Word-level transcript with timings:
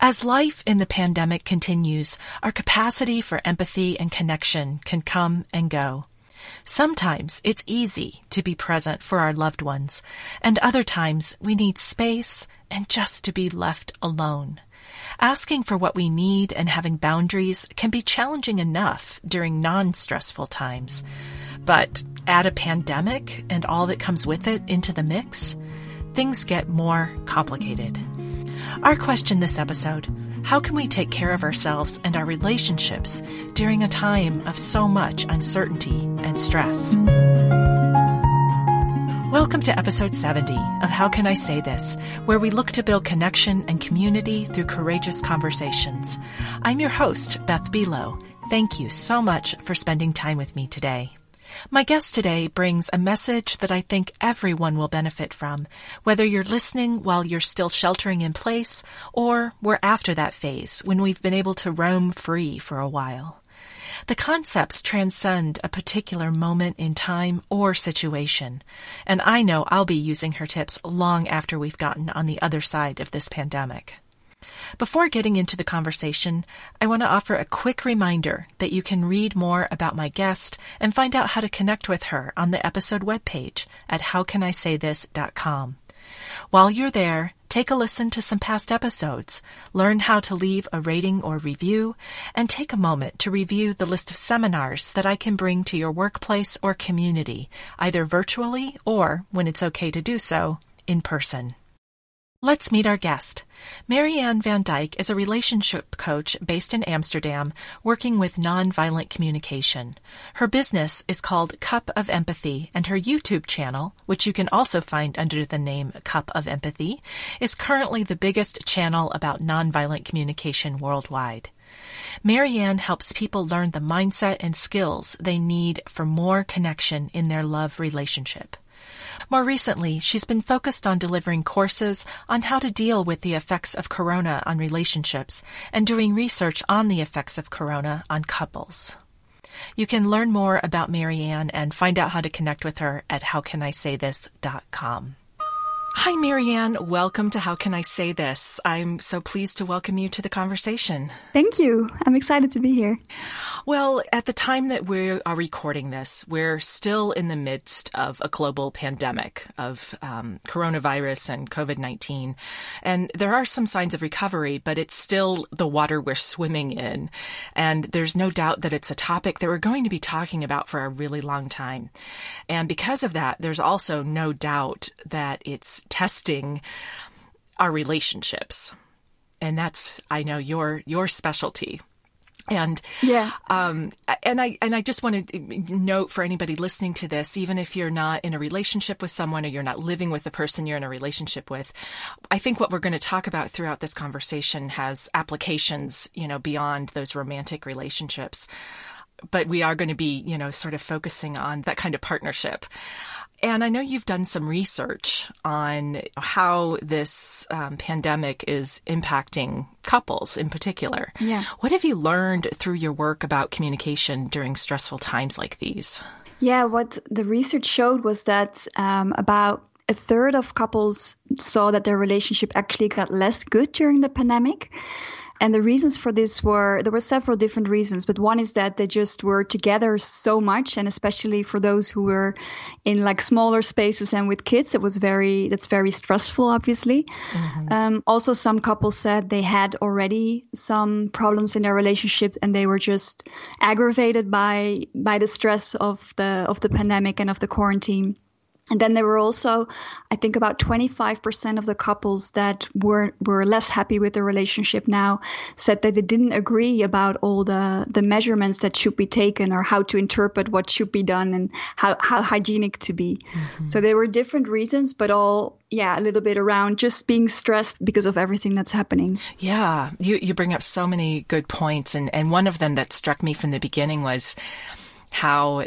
As 0.00 0.24
life 0.24 0.62
in 0.64 0.78
the 0.78 0.86
pandemic 0.86 1.44
continues, 1.44 2.18
our 2.40 2.52
capacity 2.52 3.20
for 3.20 3.40
empathy 3.44 3.98
and 3.98 4.12
connection 4.12 4.78
can 4.84 5.02
come 5.02 5.44
and 5.52 5.68
go. 5.68 6.04
Sometimes 6.64 7.40
it's 7.42 7.64
easy 7.66 8.20
to 8.30 8.40
be 8.40 8.54
present 8.54 9.02
for 9.02 9.18
our 9.18 9.32
loved 9.32 9.60
ones, 9.60 10.00
and 10.40 10.56
other 10.60 10.84
times 10.84 11.36
we 11.40 11.56
need 11.56 11.78
space 11.78 12.46
and 12.70 12.88
just 12.88 13.24
to 13.24 13.32
be 13.32 13.50
left 13.50 13.92
alone. 14.00 14.60
Asking 15.18 15.64
for 15.64 15.76
what 15.76 15.96
we 15.96 16.08
need 16.08 16.52
and 16.52 16.68
having 16.68 16.96
boundaries 16.96 17.66
can 17.74 17.90
be 17.90 18.00
challenging 18.00 18.60
enough 18.60 19.20
during 19.26 19.60
non 19.60 19.94
stressful 19.94 20.46
times. 20.46 21.02
But 21.58 22.04
add 22.24 22.46
a 22.46 22.52
pandemic 22.52 23.44
and 23.50 23.66
all 23.66 23.86
that 23.86 23.98
comes 23.98 24.28
with 24.28 24.46
it 24.46 24.62
into 24.68 24.92
the 24.92 25.02
mix, 25.02 25.56
things 26.14 26.44
get 26.44 26.68
more 26.68 27.12
complicated. 27.24 27.98
Our 28.82 28.94
question 28.94 29.40
this 29.40 29.58
episode 29.58 30.06
How 30.44 30.60
can 30.60 30.76
we 30.76 30.86
take 30.86 31.10
care 31.10 31.32
of 31.32 31.42
ourselves 31.42 32.00
and 32.04 32.16
our 32.16 32.24
relationships 32.24 33.22
during 33.54 33.82
a 33.82 33.88
time 33.88 34.46
of 34.46 34.56
so 34.56 34.86
much 34.86 35.24
uncertainty 35.28 36.00
and 36.22 36.38
stress? 36.38 36.94
Welcome 39.32 39.60
to 39.62 39.76
episode 39.76 40.14
70 40.14 40.54
of 40.54 40.90
How 40.90 41.08
Can 41.08 41.26
I 41.26 41.34
Say 41.34 41.60
This, 41.60 41.96
where 42.24 42.38
we 42.38 42.50
look 42.50 42.70
to 42.72 42.84
build 42.84 43.04
connection 43.04 43.64
and 43.68 43.80
community 43.80 44.44
through 44.44 44.66
courageous 44.66 45.20
conversations. 45.20 46.16
I'm 46.62 46.78
your 46.78 46.88
host, 46.88 47.44
Beth 47.46 47.72
Buelow. 47.72 48.22
Thank 48.48 48.78
you 48.78 48.90
so 48.90 49.20
much 49.20 49.56
for 49.56 49.74
spending 49.74 50.12
time 50.12 50.38
with 50.38 50.54
me 50.54 50.68
today. 50.68 51.17
My 51.70 51.84
guest 51.84 52.14
today 52.14 52.46
brings 52.46 52.90
a 52.92 52.98
message 52.98 53.58
that 53.58 53.70
I 53.70 53.80
think 53.80 54.12
everyone 54.20 54.76
will 54.76 54.88
benefit 54.88 55.34
from, 55.34 55.66
whether 56.04 56.24
you're 56.24 56.44
listening 56.44 57.02
while 57.02 57.24
you're 57.24 57.40
still 57.40 57.68
sheltering 57.68 58.20
in 58.20 58.32
place 58.32 58.82
or 59.12 59.54
we're 59.60 59.78
after 59.82 60.14
that 60.14 60.34
phase 60.34 60.80
when 60.84 61.00
we've 61.00 61.22
been 61.22 61.34
able 61.34 61.54
to 61.54 61.72
roam 61.72 62.12
free 62.12 62.58
for 62.58 62.78
a 62.78 62.88
while. 62.88 63.42
The 64.06 64.14
concepts 64.14 64.82
transcend 64.82 65.58
a 65.64 65.68
particular 65.68 66.30
moment 66.30 66.76
in 66.78 66.94
time 66.94 67.42
or 67.50 67.74
situation, 67.74 68.62
and 69.06 69.20
I 69.22 69.42
know 69.42 69.64
I'll 69.68 69.84
be 69.84 69.96
using 69.96 70.32
her 70.32 70.46
tips 70.46 70.80
long 70.84 71.26
after 71.28 71.58
we've 71.58 71.78
gotten 71.78 72.10
on 72.10 72.26
the 72.26 72.40
other 72.40 72.60
side 72.60 73.00
of 73.00 73.10
this 73.10 73.28
pandemic. 73.28 73.96
Before 74.78 75.08
getting 75.08 75.36
into 75.36 75.56
the 75.56 75.64
conversation, 75.64 76.44
I 76.80 76.86
want 76.86 77.02
to 77.02 77.10
offer 77.10 77.34
a 77.34 77.44
quick 77.44 77.84
reminder 77.84 78.46
that 78.58 78.72
you 78.72 78.82
can 78.82 79.04
read 79.04 79.36
more 79.36 79.68
about 79.70 79.96
my 79.96 80.08
guest 80.08 80.58
and 80.80 80.94
find 80.94 81.14
out 81.14 81.30
how 81.30 81.40
to 81.40 81.48
connect 81.48 81.88
with 81.88 82.04
her 82.04 82.32
on 82.36 82.50
the 82.50 82.64
episode 82.66 83.02
webpage 83.02 83.66
at 83.88 84.00
howcanisaythis.com. 84.00 85.76
While 86.50 86.70
you're 86.70 86.90
there, 86.90 87.34
take 87.48 87.70
a 87.70 87.74
listen 87.74 88.10
to 88.10 88.22
some 88.22 88.38
past 88.38 88.70
episodes, 88.72 89.42
learn 89.72 90.00
how 90.00 90.20
to 90.20 90.34
leave 90.34 90.68
a 90.72 90.80
rating 90.80 91.22
or 91.22 91.38
review, 91.38 91.96
and 92.34 92.48
take 92.48 92.72
a 92.72 92.76
moment 92.76 93.18
to 93.20 93.30
review 93.30 93.74
the 93.74 93.86
list 93.86 94.10
of 94.10 94.16
seminars 94.16 94.92
that 94.92 95.06
I 95.06 95.16
can 95.16 95.36
bring 95.36 95.64
to 95.64 95.76
your 95.76 95.92
workplace 95.92 96.58
or 96.62 96.74
community, 96.74 97.48
either 97.78 98.04
virtually 98.04 98.76
or, 98.84 99.24
when 99.30 99.46
it's 99.46 99.62
okay 99.62 99.90
to 99.90 100.02
do 100.02 100.18
so, 100.18 100.58
in 100.86 101.02
person. 101.02 101.54
Let's 102.40 102.70
meet 102.70 102.86
our 102.86 102.96
guest. 102.96 103.42
Marianne 103.88 104.40
Van 104.40 104.62
Dyke 104.62 104.94
is 105.00 105.10
a 105.10 105.16
relationship 105.16 105.96
coach 105.96 106.36
based 106.38 106.72
in 106.72 106.84
Amsterdam, 106.84 107.52
working 107.82 108.16
with 108.20 108.36
nonviolent 108.36 109.10
communication. 109.10 109.96
Her 110.34 110.46
business 110.46 111.02
is 111.08 111.20
called 111.20 111.58
Cup 111.58 111.90
of 111.96 112.08
Empathy, 112.08 112.70
and 112.72 112.86
her 112.86 112.96
YouTube 112.96 113.46
channel, 113.46 113.92
which 114.06 114.24
you 114.24 114.32
can 114.32 114.48
also 114.52 114.80
find 114.80 115.18
under 115.18 115.44
the 115.44 115.58
name 115.58 115.92
Cup 116.04 116.30
of 116.32 116.46
Empathy, 116.46 117.02
is 117.40 117.56
currently 117.56 118.04
the 118.04 118.14
biggest 118.14 118.64
channel 118.64 119.10
about 119.16 119.42
nonviolent 119.42 120.04
communication 120.04 120.78
worldwide. 120.78 121.50
Marianne 122.22 122.78
helps 122.78 123.12
people 123.12 123.48
learn 123.48 123.72
the 123.72 123.80
mindset 123.80 124.36
and 124.38 124.54
skills 124.54 125.16
they 125.18 125.40
need 125.40 125.80
for 125.88 126.06
more 126.06 126.44
connection 126.44 127.10
in 127.12 127.26
their 127.26 127.42
love 127.42 127.80
relationship. 127.80 128.56
More 129.30 129.44
recently, 129.44 129.98
she's 129.98 130.24
been 130.24 130.40
focused 130.40 130.86
on 130.86 130.98
delivering 130.98 131.42
courses 131.42 132.06
on 132.28 132.42
how 132.42 132.58
to 132.58 132.70
deal 132.70 133.04
with 133.04 133.20
the 133.20 133.34
effects 133.34 133.74
of 133.74 133.88
corona 133.88 134.42
on 134.46 134.58
relationships 134.58 135.42
and 135.72 135.86
doing 135.86 136.14
research 136.14 136.62
on 136.68 136.88
the 136.88 137.00
effects 137.00 137.38
of 137.38 137.50
corona 137.50 138.04
on 138.08 138.24
couples. 138.24 138.96
You 139.76 139.86
can 139.86 140.10
learn 140.10 140.30
more 140.30 140.60
about 140.62 140.90
Marianne 140.90 141.50
and 141.50 141.74
find 141.74 141.98
out 141.98 142.10
how 142.10 142.20
to 142.20 142.30
connect 142.30 142.64
with 142.64 142.78
her 142.78 143.04
at 143.10 143.22
howcanisaythis.com. 143.22 145.16
Hi, 145.94 146.14
Marianne. 146.14 146.76
Welcome 146.80 147.30
to 147.30 147.38
How 147.38 147.54
Can 147.54 147.74
I 147.74 147.80
Say 147.80 148.12
This? 148.12 148.60
I'm 148.64 148.98
so 148.98 149.20
pleased 149.20 149.58
to 149.58 149.66
welcome 149.66 149.98
you 149.98 150.08
to 150.10 150.22
the 150.22 150.28
conversation. 150.28 151.10
Thank 151.32 151.58
you. 151.58 151.88
I'm 152.06 152.14
excited 152.14 152.52
to 152.52 152.60
be 152.60 152.72
here. 152.74 152.98
Well, 153.66 154.02
at 154.12 154.24
the 154.24 154.32
time 154.32 154.68
that 154.68 154.86
we 154.86 155.20
are 155.20 155.34
recording 155.34 155.90
this, 155.90 156.24
we're 156.28 156.60
still 156.60 157.12
in 157.12 157.28
the 157.28 157.36
midst 157.36 157.90
of 157.94 158.20
a 158.22 158.28
global 158.28 158.70
pandemic 158.70 159.44
of 159.58 159.94
um, 160.00 160.40
coronavirus 160.46 161.30
and 161.30 161.50
COVID 161.50 161.78
19. 161.78 162.36
And 162.82 163.10
there 163.14 163.34
are 163.34 163.44
some 163.44 163.66
signs 163.66 163.92
of 163.92 164.00
recovery, 164.00 164.58
but 164.58 164.78
it's 164.78 164.94
still 164.94 165.46
the 165.50 165.66
water 165.66 166.00
we're 166.00 166.14
swimming 166.14 166.72
in. 166.72 167.10
And 167.54 167.84
there's 167.84 168.16
no 168.16 168.30
doubt 168.30 168.62
that 168.62 168.72
it's 168.72 168.90
a 168.90 168.94
topic 168.94 169.40
that 169.40 169.48
we're 169.48 169.58
going 169.58 169.84
to 169.84 169.90
be 169.90 169.98
talking 169.98 170.44
about 170.44 170.68
for 170.68 170.84
a 170.84 170.88
really 170.88 171.20
long 171.20 171.48
time. 171.48 171.90
And 172.48 172.68
because 172.68 173.02
of 173.02 173.14
that, 173.14 173.36
there's 173.40 173.60
also 173.60 174.02
no 174.02 174.32
doubt 174.32 174.88
that 175.06 175.42
it's 175.44 175.77
testing 175.88 176.60
our 177.58 177.72
relationships. 177.72 178.74
And 179.40 179.58
that's, 179.58 180.00
I 180.10 180.22
know, 180.22 180.38
your, 180.38 180.82
your 180.86 181.08
specialty. 181.08 181.80
And 182.50 182.80
yeah, 183.02 183.32
um, 183.50 183.92
and 184.22 184.40
I 184.40 184.56
and 184.62 184.74
I 184.74 184.80
just 184.80 185.02
want 185.02 185.28
to 185.28 185.38
note 185.76 186.10
for 186.10 186.24
anybody 186.24 186.56
listening 186.56 186.94
to 186.94 187.08
this, 187.08 187.36
even 187.36 187.58
if 187.58 187.76
you're 187.76 187.90
not 187.90 188.24
in 188.24 188.32
a 188.32 188.38
relationship 188.38 189.02
with 189.02 189.10
someone 189.10 189.44
or 189.44 189.48
you're 189.48 189.62
not 189.62 189.78
living 189.78 190.10
with 190.10 190.24
the 190.24 190.30
person 190.30 190.64
you're 190.64 190.78
in 190.78 190.84
a 190.84 190.88
relationship 190.88 191.50
with, 191.50 191.72
I 192.30 192.38
think 192.38 192.58
what 192.58 192.70
we're 192.70 192.78
going 192.78 192.94
to 192.94 192.98
talk 192.98 193.26
about 193.26 193.50
throughout 193.50 193.80
this 193.80 193.92
conversation 193.92 194.70
has 194.70 195.10
applications, 195.12 196.08
you 196.14 196.26
know, 196.26 196.38
beyond 196.38 196.90
those 196.90 197.14
romantic 197.14 197.66
relationships. 197.66 198.48
But 199.30 199.46
we 199.46 199.62
are 199.62 199.74
going 199.74 199.88
to 199.88 199.94
be, 199.94 200.22
you 200.26 200.38
know, 200.38 200.50
sort 200.50 200.74
of 200.74 200.80
focusing 200.80 201.36
on 201.36 201.62
that 201.62 201.76
kind 201.76 201.94
of 201.94 202.00
partnership. 202.00 202.64
And 203.42 203.62
I 203.62 203.68
know 203.68 203.80
you've 203.80 204.04
done 204.04 204.24
some 204.24 204.48
research 204.48 205.30
on 205.44 206.02
how 206.16 206.78
this 206.82 207.46
um, 207.50 207.76
pandemic 207.76 208.44
is 208.48 208.80
impacting 208.86 209.66
couples 209.82 210.36
in 210.36 210.50
particular. 210.50 211.12
Yeah. 211.20 211.44
What 211.60 211.72
have 211.72 211.84
you 211.84 211.94
learned 211.94 212.48
through 212.54 212.74
your 212.74 212.92
work 212.92 213.22
about 213.22 213.50
communication 213.50 214.26
during 214.28 214.56
stressful 214.56 214.98
times 214.98 215.38
like 215.38 215.58
these? 215.58 216.00
Yeah, 216.40 216.64
what 216.64 216.98
the 217.10 217.24
research 217.24 217.66
showed 217.66 218.04
was 218.04 218.24
that 218.24 218.66
um, 218.76 219.12
about 219.16 219.64
a 219.88 219.94
third 219.94 220.34
of 220.34 220.54
couples 220.54 221.16
saw 221.36 221.70
that 221.70 221.84
their 221.84 221.96
relationship 221.96 222.52
actually 222.54 222.88
got 222.88 223.10
less 223.10 223.44
good 223.44 223.72
during 223.72 224.00
the 224.00 224.08
pandemic. 224.08 224.70
And 225.40 225.54
the 225.54 225.62
reasons 225.62 225.96
for 225.98 226.12
this 226.12 226.42
were 226.42 226.80
there 226.82 226.92
were 226.92 227.00
several 227.00 227.36
different 227.36 227.68
reasons, 227.68 228.06
but 228.06 228.18
one 228.18 228.40
is 228.40 228.54
that 228.54 228.76
they 228.76 228.86
just 228.86 229.22
were 229.22 229.44
together 229.44 229.98
so 229.98 230.40
much, 230.40 230.76
and 230.76 230.88
especially 230.88 231.42
for 231.42 231.60
those 231.60 231.90
who 231.90 232.04
were 232.04 232.34
in 232.84 233.04
like 233.04 233.20
smaller 233.20 233.62
spaces 233.62 234.14
and 234.14 234.28
with 234.28 234.44
kids, 234.44 234.74
it 234.74 234.80
was 234.80 234.96
very 234.96 235.48
that's 235.48 235.68
very 235.68 235.90
stressful, 235.90 236.48
obviously. 236.48 237.04
Mm-hmm. 237.04 237.72
Um, 237.72 238.02
also, 238.06 238.32
some 238.32 238.58
couples 238.58 238.96
said 238.96 239.28
they 239.28 239.42
had 239.42 239.76
already 239.76 240.44
some 240.54 241.10
problems 241.12 241.56
in 241.56 241.62
their 241.62 241.74
relationship, 241.74 242.36
and 242.42 242.54
they 242.54 242.66
were 242.66 242.78
just 242.78 243.28
aggravated 243.60 244.30
by 244.30 244.76
by 244.94 245.18
the 245.18 245.28
stress 245.28 245.74
of 245.74 246.14
the 246.16 246.44
of 246.48 246.60
the 246.60 246.68
pandemic 246.68 247.20
and 247.20 247.30
of 247.30 247.38
the 247.38 247.48
quarantine. 247.48 248.16
And 248.70 248.80
then 248.80 248.94
there 248.94 249.06
were 249.06 249.18
also, 249.18 249.66
I 250.10 250.16
think, 250.16 250.36
about 250.36 250.58
25% 250.58 251.58
of 251.58 251.66
the 251.66 251.74
couples 251.74 252.32
that 252.32 252.68
were 252.74 253.14
were 253.24 253.46
less 253.46 253.68
happy 253.68 253.98
with 253.98 254.12
the 254.12 254.22
relationship 254.22 254.86
now 254.86 255.20
said 255.56 255.82
that 255.82 255.94
they 255.94 256.02
didn't 256.02 256.32
agree 256.32 256.82
about 256.82 257.16
all 257.22 257.44
the 257.44 257.86
the 257.88 258.02
measurements 258.02 258.60
that 258.60 258.76
should 258.76 258.96
be 258.96 259.06
taken 259.06 259.52
or 259.52 259.62
how 259.62 259.82
to 259.84 259.98
interpret 259.98 260.48
what 260.48 260.68
should 260.70 260.92
be 260.92 261.02
done 261.02 261.34
and 261.34 261.50
how 261.76 261.96
how 261.98 262.22
hygienic 262.22 262.78
to 262.78 262.92
be. 262.92 263.16
Mm-hmm. 263.16 263.66
So 263.66 263.80
there 263.80 263.96
were 263.96 264.06
different 264.06 264.48
reasons, 264.48 264.94
but 264.94 265.10
all 265.10 265.58
yeah, 265.70 265.98
a 265.98 266.00
little 266.00 266.22
bit 266.22 266.38
around 266.38 266.78
just 266.78 267.06
being 267.06 267.28
stressed 267.28 267.82
because 267.84 268.06
of 268.06 268.16
everything 268.16 268.54
that's 268.54 268.72
happening. 268.72 269.18
Yeah, 269.38 269.90
you 269.98 270.18
you 270.20 270.34
bring 270.34 270.54
up 270.54 270.62
so 270.62 270.86
many 270.86 271.22
good 271.22 271.48
points, 271.48 271.94
and 271.94 272.12
and 272.14 272.30
one 272.30 272.46
of 272.46 272.58
them 272.58 272.74
that 272.76 272.92
struck 272.92 273.22
me 273.22 273.34
from 273.34 273.50
the 273.50 273.60
beginning 273.60 274.02
was 274.02 274.36
how 275.10 275.64